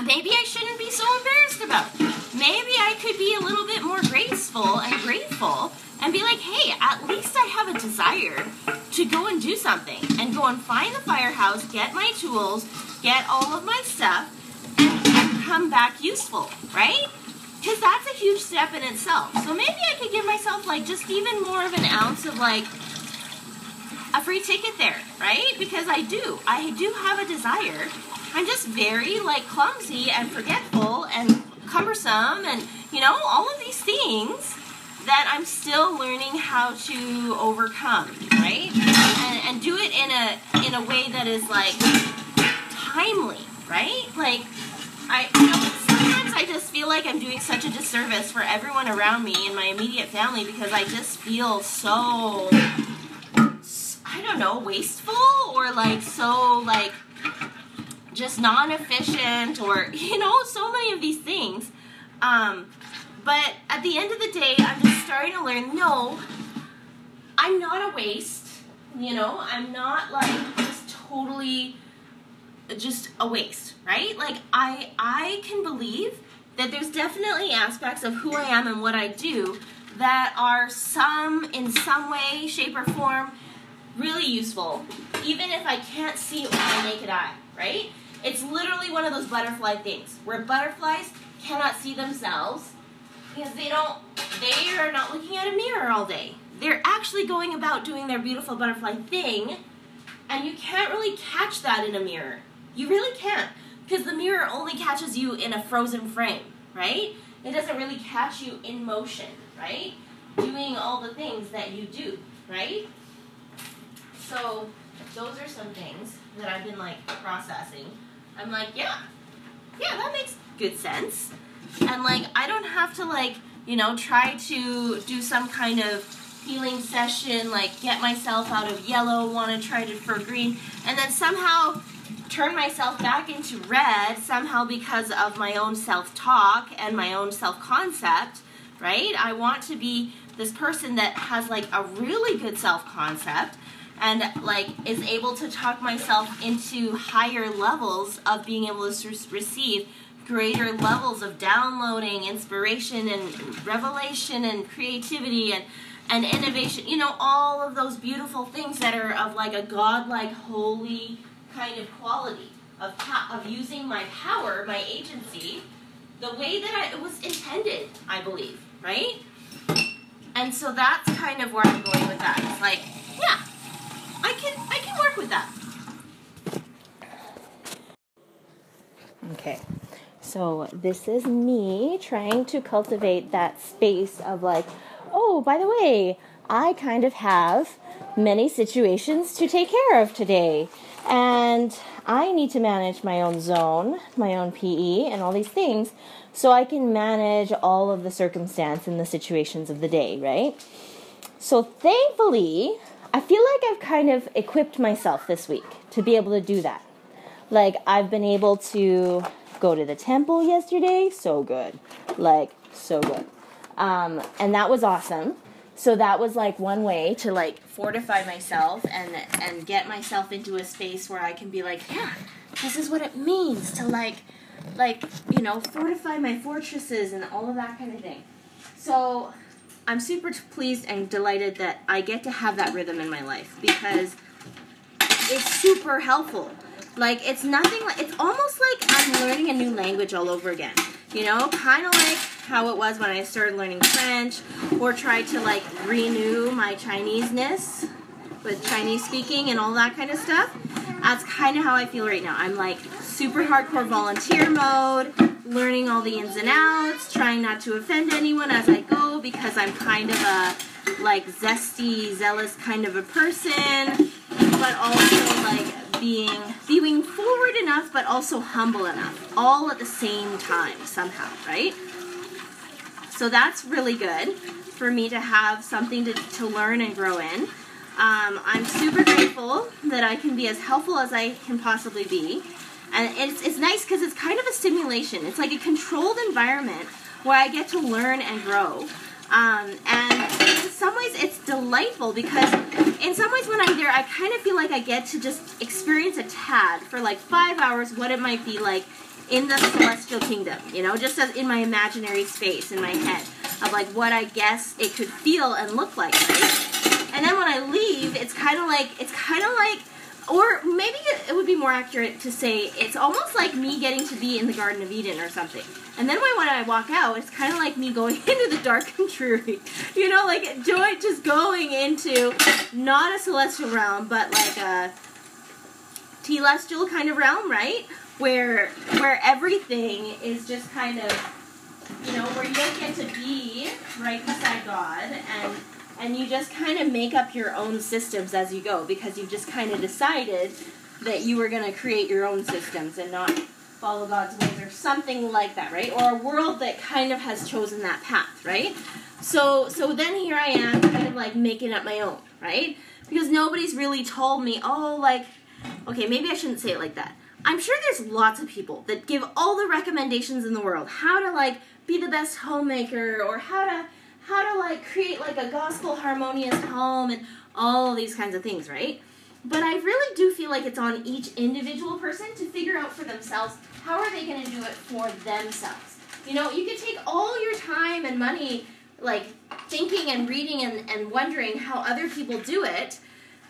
maybe 0.00 0.30
I 0.30 0.44
shouldn't 0.46 0.78
be 0.78 0.90
so 0.90 1.04
embarrassed 1.18 1.62
about. 1.62 2.00
Maybe 2.34 2.74
I 2.78 2.96
could 3.00 3.18
be 3.18 3.36
a 3.38 3.44
little 3.44 3.66
bit 3.66 3.82
more 3.82 4.00
graceful 4.02 4.80
and 4.80 5.00
grateful 5.02 5.72
and 6.02 6.12
be 6.12 6.22
like, 6.22 6.38
hey, 6.38 6.74
at 6.80 7.06
least 7.06 7.36
I 7.36 7.46
have 7.46 7.74
a 7.74 7.78
desire 7.78 8.44
to 8.92 9.04
go 9.04 9.26
and 9.26 9.40
do 9.40 9.54
something 9.54 10.00
and 10.18 10.34
go 10.34 10.44
and 10.46 10.60
find 10.60 10.94
the 10.94 11.00
firehouse, 11.00 11.64
get 11.70 11.94
my 11.94 12.12
tools, 12.16 12.66
get 13.02 13.24
all 13.28 13.54
of 13.54 13.64
my 13.64 13.80
stuff, 13.84 14.28
and, 14.78 15.44
come 15.44 15.68
back 15.68 16.02
useful, 16.02 16.48
right? 16.74 17.06
Because 17.60 17.78
that's 17.78 18.06
a 18.06 18.14
huge 18.16 18.40
step 18.40 18.72
in 18.74 18.82
itself. 18.82 19.32
So 19.44 19.52
maybe 19.52 19.76
I 19.90 19.94
could 20.00 20.10
give 20.10 20.24
myself 20.24 20.66
like 20.66 20.86
just 20.86 21.10
even 21.10 21.42
more 21.42 21.64
of 21.64 21.74
an 21.74 21.84
ounce 21.84 22.24
of 22.24 22.38
like 22.38 22.64
a 24.14 24.22
free 24.22 24.40
ticket 24.40 24.78
there, 24.78 24.96
right? 25.20 25.52
Because 25.58 25.88
I 25.88 26.02
do. 26.02 26.38
I 26.46 26.70
do 26.70 26.92
have 26.96 27.18
a 27.18 27.26
desire 27.26 27.88
I'm 28.34 28.46
just 28.46 28.66
very 28.66 29.20
like 29.20 29.46
clumsy 29.46 30.10
and 30.10 30.30
forgetful 30.30 31.06
and 31.06 31.42
cumbersome 31.66 32.44
and 32.44 32.66
you 32.90 33.00
know 33.00 33.18
all 33.24 33.48
of 33.48 33.58
these 33.58 33.80
things 33.80 34.56
that 35.06 35.28
I'm 35.32 35.44
still 35.44 35.98
learning 35.98 36.38
how 36.38 36.74
to 36.74 37.36
overcome, 37.40 38.14
right? 38.32 38.70
And, 38.72 39.40
and 39.48 39.62
do 39.62 39.76
it 39.76 39.92
in 39.92 40.10
a 40.10 40.66
in 40.66 40.74
a 40.74 40.82
way 40.82 41.10
that 41.10 41.26
is 41.26 41.48
like 41.50 41.74
timely, 42.70 43.44
right? 43.68 44.06
Like 44.16 44.42
I 45.08 45.28
you 45.34 45.46
know 45.46 45.62
sometimes 45.86 46.32
I 46.34 46.44
just 46.46 46.70
feel 46.70 46.88
like 46.88 47.06
I'm 47.06 47.18
doing 47.18 47.40
such 47.40 47.64
a 47.64 47.70
disservice 47.70 48.30
for 48.32 48.42
everyone 48.42 48.88
around 48.88 49.24
me 49.24 49.34
and 49.46 49.56
my 49.56 49.66
immediate 49.66 50.08
family 50.08 50.44
because 50.44 50.72
I 50.72 50.84
just 50.84 51.18
feel 51.18 51.60
so 51.60 52.48
I 54.14 54.20
don't 54.20 54.38
know, 54.38 54.58
wasteful 54.58 55.14
or 55.54 55.72
like 55.72 56.02
so 56.02 56.62
like 56.66 56.92
just 58.22 58.40
non-efficient 58.40 59.60
or 59.60 59.88
you 59.92 60.18
know 60.18 60.42
so 60.44 60.70
many 60.70 60.92
of 60.92 61.00
these 61.00 61.18
things. 61.18 61.70
Um, 62.20 62.70
but 63.24 63.54
at 63.68 63.82
the 63.82 63.98
end 63.98 64.12
of 64.12 64.20
the 64.20 64.30
day 64.32 64.54
i'm 64.58 64.80
just 64.82 65.04
starting 65.04 65.32
to 65.32 65.44
learn 65.44 65.74
no 65.74 66.18
i'm 67.38 67.58
not 67.58 67.92
a 67.92 67.94
waste 67.94 68.48
you 68.98 69.14
know? 69.14 69.38
I'm 69.40 69.72
not 69.72 70.12
like 70.12 70.56
just 70.56 70.90
totally 70.90 71.76
just 72.76 73.08
a 73.20 73.26
waste 73.26 73.74
right? 73.86 74.16
Like 74.16 74.36
i 74.52 74.90
i 74.98 75.40
can 75.42 75.62
believe 75.62 76.18
that 76.56 76.70
there's 76.70 76.90
definitely 76.90 77.50
aspects 77.50 78.02
of 78.04 78.14
who 78.16 78.34
i 78.34 78.42
am 78.42 78.66
and 78.66 78.82
what 78.82 78.94
i 78.94 79.08
do 79.08 79.58
that 79.96 80.34
are 80.38 80.68
some 80.70 81.44
in 81.52 81.70
some 81.70 82.10
way 82.10 82.46
shape 82.46 82.76
or 82.76 82.84
form 82.84 83.32
really 83.96 84.26
useful 84.26 84.84
even 85.24 85.50
if 85.50 85.66
i 85.66 85.76
can't 85.76 86.18
see 86.18 86.44
it 86.44 86.50
with 86.50 86.58
my 86.58 86.82
naked 86.84 87.10
eye 87.10 87.32
right 87.56 87.90
it's 88.24 88.42
literally 88.42 88.90
one 88.90 89.04
of 89.04 89.12
those 89.12 89.26
butterfly 89.26 89.76
things 89.76 90.18
where 90.24 90.40
butterflies 90.40 91.10
cannot 91.42 91.76
see 91.76 91.94
themselves 91.94 92.70
because 93.34 93.52
they 93.54 93.68
don't 93.68 93.98
they 94.40 94.76
are 94.78 94.92
not 94.92 95.12
looking 95.12 95.36
at 95.36 95.48
a 95.48 95.56
mirror 95.56 95.90
all 95.90 96.04
day. 96.04 96.34
They're 96.60 96.82
actually 96.84 97.26
going 97.26 97.54
about 97.54 97.84
doing 97.84 98.06
their 98.06 98.18
beautiful 98.18 98.56
butterfly 98.56 98.94
thing 98.94 99.56
and 100.28 100.44
you 100.44 100.54
can't 100.54 100.92
really 100.92 101.16
catch 101.16 101.62
that 101.62 101.86
in 101.86 101.94
a 101.94 102.00
mirror. 102.00 102.40
You 102.74 102.88
really 102.88 103.16
can't 103.16 103.50
because 103.86 104.04
the 104.06 104.12
mirror 104.12 104.48
only 104.50 104.72
catches 104.72 105.18
you 105.18 105.34
in 105.34 105.52
a 105.52 105.62
frozen 105.62 106.08
frame, 106.08 106.42
right? 106.74 107.14
It 107.44 107.52
doesn't 107.52 107.76
really 107.76 107.96
catch 107.96 108.40
you 108.40 108.60
in 108.62 108.84
motion, 108.84 109.26
right? 109.58 109.92
Doing 110.36 110.76
all 110.76 111.00
the 111.00 111.14
things 111.14 111.50
that 111.50 111.72
you 111.72 111.86
do, 111.86 112.18
right? 112.48 112.86
So 114.28 114.68
those 115.14 115.38
are 115.40 115.48
some 115.48 115.68
things 115.74 116.16
that 116.38 116.48
I've 116.48 116.64
been 116.64 116.78
like 116.78 117.06
processing. 117.06 117.86
I'm 118.38 118.50
like, 118.50 118.68
yeah, 118.74 118.98
yeah, 119.80 119.96
that 119.96 120.12
makes 120.12 120.36
good 120.58 120.76
sense. 120.78 121.32
And 121.80 122.02
like, 122.02 122.26
I 122.34 122.46
don't 122.46 122.64
have 122.64 122.94
to 122.96 123.04
like, 123.04 123.36
you 123.66 123.76
know, 123.76 123.96
try 123.96 124.34
to 124.34 125.00
do 125.00 125.22
some 125.22 125.48
kind 125.48 125.80
of 125.80 126.04
healing 126.44 126.80
session, 126.80 127.50
like 127.50 127.80
get 127.80 128.00
myself 128.00 128.50
out 128.50 128.70
of 128.70 128.88
yellow, 128.88 129.30
want 129.32 129.60
to 129.60 129.68
try 129.68 129.84
to 129.84 129.94
for 129.94 130.18
green, 130.18 130.56
and 130.86 130.98
then 130.98 131.10
somehow 131.10 131.80
turn 132.28 132.54
myself 132.56 132.98
back 132.98 133.28
into 133.28 133.58
red 133.68 134.16
somehow 134.18 134.64
because 134.64 135.10
of 135.10 135.36
my 135.38 135.54
own 135.54 135.76
self-talk 135.76 136.70
and 136.78 136.96
my 136.96 137.12
own 137.12 137.30
self-concept, 137.30 138.40
right? 138.80 139.14
I 139.18 139.32
want 139.34 139.62
to 139.64 139.76
be 139.76 140.14
this 140.36 140.50
person 140.50 140.94
that 140.96 141.12
has 141.12 141.48
like 141.50 141.66
a 141.72 141.84
really 141.84 142.38
good 142.38 142.58
self-concept 142.58 143.56
and 144.00 144.22
like 144.42 144.68
is 144.86 145.00
able 145.08 145.34
to 145.34 145.50
talk 145.50 145.80
myself 145.82 146.42
into 146.44 146.92
higher 146.96 147.48
levels 147.50 148.20
of 148.26 148.44
being 148.44 148.64
able 148.64 148.92
to 148.92 149.08
receive 149.30 149.88
greater 150.26 150.72
levels 150.72 151.22
of 151.22 151.38
downloading 151.38 152.24
inspiration 152.24 153.08
and 153.08 153.66
revelation 153.66 154.44
and 154.44 154.68
creativity 154.68 155.52
and 155.52 155.64
and 156.10 156.24
innovation 156.24 156.86
you 156.86 156.96
know 156.96 157.14
all 157.18 157.60
of 157.60 157.74
those 157.74 157.96
beautiful 157.96 158.44
things 158.44 158.78
that 158.78 158.94
are 158.94 159.12
of 159.12 159.34
like 159.34 159.54
a 159.54 159.62
godlike 159.62 160.32
holy 160.32 161.18
kind 161.54 161.78
of 161.78 161.90
quality 162.00 162.50
of 162.80 162.92
of 163.32 163.46
using 163.46 163.86
my 163.86 164.04
power 164.04 164.64
my 164.66 164.82
agency 164.88 165.62
the 166.20 166.32
way 166.34 166.60
that 166.60 166.72
I, 166.74 166.96
it 166.96 167.02
was 167.02 167.20
intended 167.22 167.88
i 168.08 168.20
believe 168.20 168.60
right 168.82 169.22
And 170.34 170.54
so 170.54 170.72
that's 170.72 171.10
kind 171.18 171.42
of 171.42 171.52
where 171.52 171.66
I'm 171.66 171.82
going 171.82 172.08
with 172.08 172.18
that. 172.18 172.38
It's 172.42 172.60
like, 172.60 172.80
yeah, 173.20 173.44
I 174.22 174.32
can 174.34 174.54
I 174.70 174.78
can 174.78 174.98
work 174.98 175.16
with 175.16 175.30
that. 175.30 175.50
Okay. 179.32 179.60
So 180.20 180.68
this 180.72 181.08
is 181.08 181.26
me 181.26 181.98
trying 182.00 182.44
to 182.46 182.60
cultivate 182.60 183.32
that 183.32 183.60
space 183.60 184.20
of 184.20 184.42
like, 184.42 184.66
oh, 185.12 185.42
by 185.42 185.58
the 185.58 185.68
way, 185.68 186.18
I 186.48 186.72
kind 186.74 187.04
of 187.04 187.14
have 187.14 187.78
many 188.16 188.48
situations 188.48 189.34
to 189.34 189.48
take 189.48 189.70
care 189.70 190.00
of 190.00 190.14
today. 190.14 190.68
And 191.08 191.76
I 192.06 192.32
need 192.32 192.50
to 192.52 192.60
manage 192.60 193.04
my 193.04 193.20
own 193.20 193.40
zone, 193.40 193.98
my 194.16 194.34
own 194.34 194.52
PE, 194.52 195.10
and 195.10 195.22
all 195.22 195.32
these 195.32 195.48
things 195.48 195.92
so 196.32 196.50
I 196.50 196.64
can 196.64 196.92
manage 196.92 197.52
all 197.62 197.90
of 197.90 198.02
the 198.02 198.10
circumstance 198.10 198.86
and 198.86 198.98
the 198.98 199.06
situations 199.06 199.70
of 199.70 199.80
the 199.80 199.88
day, 199.88 200.18
right? 200.18 200.54
So 201.38 201.62
thankfully, 201.62 202.78
I 203.14 203.20
feel 203.20 203.42
like 203.42 203.72
I've 203.72 203.80
kind 203.80 204.10
of 204.10 204.28
equipped 204.34 204.78
myself 204.78 205.26
this 205.26 205.48
week 205.48 205.64
to 205.90 206.02
be 206.02 206.16
able 206.16 206.32
to 206.32 206.40
do 206.40 206.62
that. 206.62 206.82
Like, 207.50 207.76
I've 207.86 208.10
been 208.10 208.24
able 208.24 208.56
to 208.56 209.22
go 209.60 209.74
to 209.74 209.84
the 209.84 209.94
temple 209.94 210.42
yesterday, 210.42 211.10
so 211.10 211.42
good. 211.42 211.78
Like, 212.16 212.50
so 212.72 213.00
good. 213.00 213.26
Um, 213.76 214.22
and 214.38 214.54
that 214.54 214.70
was 214.70 214.82
awesome. 214.82 215.34
So 215.74 215.96
that 215.96 216.20
was 216.20 216.36
like 216.36 216.58
one 216.58 216.82
way 216.84 217.14
to 217.16 217.32
like 217.32 217.60
fortify 217.62 218.24
myself 218.24 218.84
and 218.90 219.16
and 219.40 219.66
get 219.66 219.88
myself 219.88 220.30
into 220.30 220.56
a 220.56 220.64
space 220.64 221.08
where 221.08 221.20
I 221.20 221.32
can 221.32 221.50
be 221.50 221.62
like, 221.62 221.80
yeah, 221.90 222.12
this 222.60 222.76
is 222.76 222.90
what 222.90 223.02
it 223.02 223.16
means 223.16 223.72
to 223.72 223.88
like 223.88 224.16
like, 224.76 225.02
you 225.34 225.42
know, 225.42 225.60
fortify 225.60 226.18
my 226.18 226.38
fortresses 226.38 227.12
and 227.12 227.24
all 227.32 227.48
of 227.48 227.56
that 227.56 227.78
kind 227.78 227.94
of 227.94 228.00
thing. 228.00 228.22
So 228.76 229.32
I'm 229.86 230.00
super 230.00 230.30
pleased 230.50 230.86
and 230.86 231.08
delighted 231.08 231.56
that 231.56 231.82
I 231.88 232.00
get 232.00 232.22
to 232.24 232.30
have 232.30 232.56
that 232.56 232.72
rhythm 232.72 233.00
in 233.00 233.10
my 233.10 233.22
life 233.22 233.58
because 233.60 234.16
it's 235.00 235.54
super 235.54 236.00
helpful. 236.00 236.50
Like 236.96 237.26
it's 237.28 237.42
nothing 237.42 237.84
like 237.86 237.98
it's 237.98 238.14
almost 238.18 238.60
like 238.60 238.84
I'm 238.88 239.12
learning 239.26 239.50
a 239.50 239.54
new 239.54 239.74
language 239.74 240.14
all 240.14 240.28
over 240.28 240.50
again. 240.50 240.74
You 241.12 241.24
know, 241.24 241.48
kind 241.48 241.84
of 241.84 241.92
like 241.92 242.18
how 242.46 242.68
it 242.68 242.76
was 242.76 242.98
when 242.98 243.10
I 243.10 243.22
started 243.24 243.56
learning 243.56 243.80
French 243.80 244.40
or 244.80 244.92
tried 244.92 245.26
to 245.28 245.40
like 245.40 245.62
renew 245.86 246.50
my 246.52 246.74
Chinese-ness 246.74 247.86
with 248.44 248.64
Chinese 248.66 249.04
speaking 249.04 249.50
and 249.50 249.58
all 249.58 249.72
that 249.74 249.96
kind 249.96 250.10
of 250.10 250.18
stuff. 250.18 250.56
That's 251.02 251.24
kind 251.24 251.58
of 251.58 251.64
how 251.64 251.74
I 251.74 251.86
feel 251.86 252.06
right 252.06 252.22
now. 252.22 252.36
I'm 252.38 252.56
like 252.56 252.78
super 253.00 253.44
hardcore 253.44 253.86
volunteer 253.86 254.48
mode, 254.48 255.12
learning 255.44 255.88
all 255.88 256.02
the 256.02 256.18
ins 256.18 256.36
and 256.36 256.48
outs, 256.48 257.12
trying 257.12 257.42
not 257.42 257.60
to 257.62 257.74
offend 257.74 258.12
anyone 258.12 258.50
as 258.50 258.68
I 258.68 258.80
go 258.82 259.20
because 259.20 259.56
I'm 259.56 259.72
kind 259.72 260.10
of 260.10 260.20
a 260.20 260.54
like 261.02 261.26
zesty, 261.26 262.14
zealous 262.14 262.56
kind 262.56 262.84
of 262.84 262.96
a 262.96 263.02
person, 263.02 264.10
but 264.28 264.74
also 264.76 265.42
like 265.44 266.00
being 266.00 266.40
being 266.66 267.02
forward 267.02 267.56
enough 267.60 267.92
but 267.92 268.06
also 268.06 268.40
humble 268.40 268.86
enough, 268.86 269.32
all 269.36 269.70
at 269.70 269.78
the 269.78 269.86
same 269.86 270.38
time 270.38 270.76
somehow, 270.84 271.30
right? 271.46 271.74
So 273.10 273.28
that's 273.28 273.64
really 273.64 273.96
good 273.96 274.34
for 274.34 274.90
me 274.90 275.08
to 275.08 275.20
have 275.20 275.62
something 275.62 276.04
to, 276.06 276.12
to 276.12 276.46
learn 276.46 276.80
and 276.80 276.94
grow 276.94 277.18
in. 277.18 277.42
Um, 277.98 278.40
I'm 278.44 278.64
super 278.64 279.04
grateful 279.04 279.68
that 279.84 280.02
I 280.02 280.16
can 280.16 280.34
be 280.34 280.48
as 280.48 280.58
helpful 280.58 280.98
as 280.98 281.12
I 281.12 281.34
can 281.46 281.58
possibly 281.58 282.04
be. 282.04 282.42
And 282.92 283.12
it's, 283.16 283.42
it's 283.42 283.58
nice 283.58 283.84
because 283.84 284.02
it's 284.02 284.14
kind 284.14 284.38
of 284.38 284.46
a 284.46 284.52
stimulation. 284.52 285.24
It's 285.24 285.38
like 285.38 285.52
a 285.52 285.58
controlled 285.58 286.18
environment 286.28 286.86
where 287.22 287.38
I 287.38 287.48
get 287.48 287.68
to 287.68 287.78
learn 287.78 288.20
and 288.20 288.42
grow. 288.42 288.86
Um, 289.30 289.70
and 289.86 290.12
in 290.42 290.70
some 290.70 290.94
ways, 290.94 291.22
it's 291.22 291.38
delightful 291.46 292.12
because 292.12 292.52
in 293.02 293.14
some 293.14 293.32
ways, 293.32 293.48
when 293.48 293.60
I'm 293.60 293.78
there, 293.78 293.90
I 293.90 294.02
kind 294.02 294.34
of 294.34 294.40
feel 294.42 294.54
like 294.54 294.70
I 294.70 294.80
get 294.80 295.06
to 295.06 295.20
just 295.20 295.62
experience 295.62 296.18
a 296.18 296.24
tad 296.24 296.82
for 296.82 297.00
like 297.00 297.16
five 297.16 297.58
hours 297.58 297.96
what 297.96 298.10
it 298.10 298.20
might 298.20 298.44
be 298.44 298.58
like 298.58 298.84
in 299.30 299.48
the 299.48 299.56
celestial 299.56 300.20
kingdom, 300.20 300.58
you 300.74 300.82
know, 300.82 300.96
just 300.96 301.18
as 301.18 301.34
in 301.34 301.48
my 301.48 301.58
imaginary 301.58 302.24
space 302.24 302.72
in 302.72 302.82
my 302.82 302.90
head 302.90 303.22
of 303.62 303.72
like 303.72 303.86
what 303.88 304.12
I 304.12 304.24
guess 304.24 304.74
it 304.78 304.94
could 304.94 305.08
feel 305.08 305.54
and 305.54 305.72
look 305.72 305.96
like? 305.96 306.14
And 307.14 307.24
then 307.24 307.38
when 307.38 307.48
I 307.48 307.66
leave, 307.70 308.16
it's 308.16 308.34
kind 308.34 308.58
of 308.58 308.66
like 308.66 308.90
it's 309.00 309.12
kind 309.12 309.42
of 309.42 309.52
like 309.54 309.80
or 310.32 310.62
maybe 310.64 310.96
it 311.28 311.34
would 311.34 311.44
be 311.44 311.54
more 311.54 311.70
accurate 311.70 312.18
to 312.20 312.32
say 312.32 312.70
it's 312.78 312.96
almost 312.96 313.34
like 313.34 313.54
me 313.54 313.78
getting 313.78 314.08
to 314.08 314.16
be 314.16 314.38
in 314.38 314.46
the 314.46 314.54
Garden 314.54 314.80
of 314.80 314.90
Eden 314.90 315.20
or 315.20 315.28
something. 315.28 315.62
And 315.98 316.08
then 316.08 316.18
when, 316.18 316.48
I 316.48 316.62
walk 316.62 316.88
out, 316.90 317.18
it's 317.18 317.28
kind 317.28 317.52
of 317.52 317.58
like 317.58 317.76
me 317.76 317.92
going 317.92 318.16
into 318.26 318.48
the 318.50 318.60
dark 318.62 318.98
and 318.98 319.10
dreary. 319.10 319.60
You 319.94 320.08
know, 320.08 320.24
like 320.24 320.64
joy 320.64 320.94
just 321.00 321.22
going 321.22 321.72
into 321.72 322.34
not 322.72 323.14
a 323.14 323.18
celestial 323.18 323.70
realm, 323.70 324.08
but 324.08 324.32
like 324.32 324.56
a 324.56 324.92
telestial 326.22 326.88
kind 326.88 327.10
of 327.10 327.18
realm, 327.18 327.50
right? 327.50 327.84
Where 328.16 328.68
where 329.00 329.20
everything 329.22 330.14
is 330.22 330.48
just 330.48 330.72
kind 330.72 330.98
of, 330.98 331.12
you 332.06 332.16
know, 332.16 332.24
where 332.24 332.46
you 332.46 332.54
don't 332.54 332.80
get 332.80 332.94
to 332.96 333.04
be 333.14 333.68
right 334.00 334.24
beside 334.24 334.64
God 334.64 335.12
and 335.42 335.52
and 335.98 336.16
you 336.16 336.26
just 336.26 336.50
kind 336.50 336.78
of 336.78 336.92
make 336.92 337.14
up 337.14 337.34
your 337.34 337.54
own 337.54 337.80
systems 337.80 338.34
as 338.34 338.52
you 338.52 338.60
go 338.60 338.84
because 338.84 339.16
you've 339.18 339.30
just 339.30 339.48
kind 339.48 339.70
of 339.70 339.80
decided 339.80 340.52
that 341.02 341.22
you 341.22 341.36
were 341.36 341.48
going 341.48 341.64
to 341.64 341.72
create 341.72 342.08
your 342.08 342.26
own 342.26 342.44
systems 342.44 342.98
and 342.98 343.10
not 343.10 343.30
follow 343.30 344.06
God's 344.06 344.38
ways 344.38 344.62
or 344.62 344.70
something 344.70 345.32
like 345.32 345.56
that, 345.56 345.72
right? 345.72 345.92
Or 345.92 346.10
a 346.10 346.14
world 346.14 346.60
that 346.60 346.80
kind 346.80 347.12
of 347.12 347.18
has 347.20 347.48
chosen 347.48 347.80
that 347.82 348.02
path, 348.02 348.44
right? 348.44 348.76
So 349.20 349.68
so 349.68 349.92
then 349.92 350.14
here 350.16 350.36
I 350.36 350.46
am 350.48 350.80
kind 350.80 351.08
of 351.08 351.14
like 351.14 351.34
making 351.34 351.72
up 351.72 351.84
my 351.84 352.00
own, 352.00 352.18
right? 352.40 352.76
Because 353.08 353.28
nobody's 353.28 353.74
really 353.74 354.04
told 354.04 354.44
me, 354.44 354.60
"Oh, 354.62 354.96
like 355.00 355.26
okay, 355.88 356.06
maybe 356.06 356.28
I 356.28 356.34
shouldn't 356.34 356.60
say 356.60 356.70
it 356.72 356.78
like 356.78 356.94
that." 356.94 357.16
I'm 357.44 357.60
sure 357.60 357.76
there's 357.82 358.08
lots 358.08 358.40
of 358.40 358.48
people 358.48 358.84
that 358.86 359.06
give 359.06 359.24
all 359.36 359.56
the 359.56 359.66
recommendations 359.66 360.44
in 360.44 360.54
the 360.54 360.60
world 360.60 360.88
how 360.88 361.18
to 361.18 361.32
like 361.32 361.58
be 361.86 362.00
the 362.00 362.08
best 362.08 362.38
homemaker 362.38 363.22
or 363.22 363.38
how 363.38 363.64
to 363.64 363.86
how 364.26 364.52
to 364.52 364.58
like 364.58 364.84
create 364.84 365.20
like 365.20 365.36
a 365.36 365.50
gospel 365.50 365.96
harmonious 365.96 366.60
home 366.64 367.10
and 367.10 367.26
all 367.54 367.94
these 367.94 368.14
kinds 368.14 368.34
of 368.34 368.42
things, 368.42 368.68
right? 368.68 369.00
But 369.44 369.62
I 369.62 369.74
really 369.76 370.14
do 370.14 370.30
feel 370.32 370.50
like 370.50 370.64
it's 370.64 370.78
on 370.78 371.04
each 371.04 371.34
individual 371.34 371.98
person 371.98 372.26
to 372.36 372.44
figure 372.46 372.76
out 372.76 372.92
for 372.92 373.04
themselves 373.04 373.56
how 373.84 373.98
are 373.98 374.10
they 374.10 374.26
going 374.26 374.44
to 374.44 374.50
do 374.50 374.62
it 374.62 374.70
for 374.70 375.10
themselves. 375.24 375.98
You 376.26 376.34
know, 376.34 376.50
you 376.52 376.64
could 376.64 376.78
take 376.78 376.98
all 377.06 377.42
your 377.42 377.54
time 377.54 378.04
and 378.04 378.18
money 378.18 378.66
like 379.00 379.24
thinking 379.68 380.10
and 380.10 380.28
reading 380.28 380.62
and, 380.62 380.88
and 380.88 381.10
wondering 381.10 381.58
how 381.58 381.80
other 381.80 382.08
people 382.08 382.38
do 382.38 382.64
it. 382.64 383.00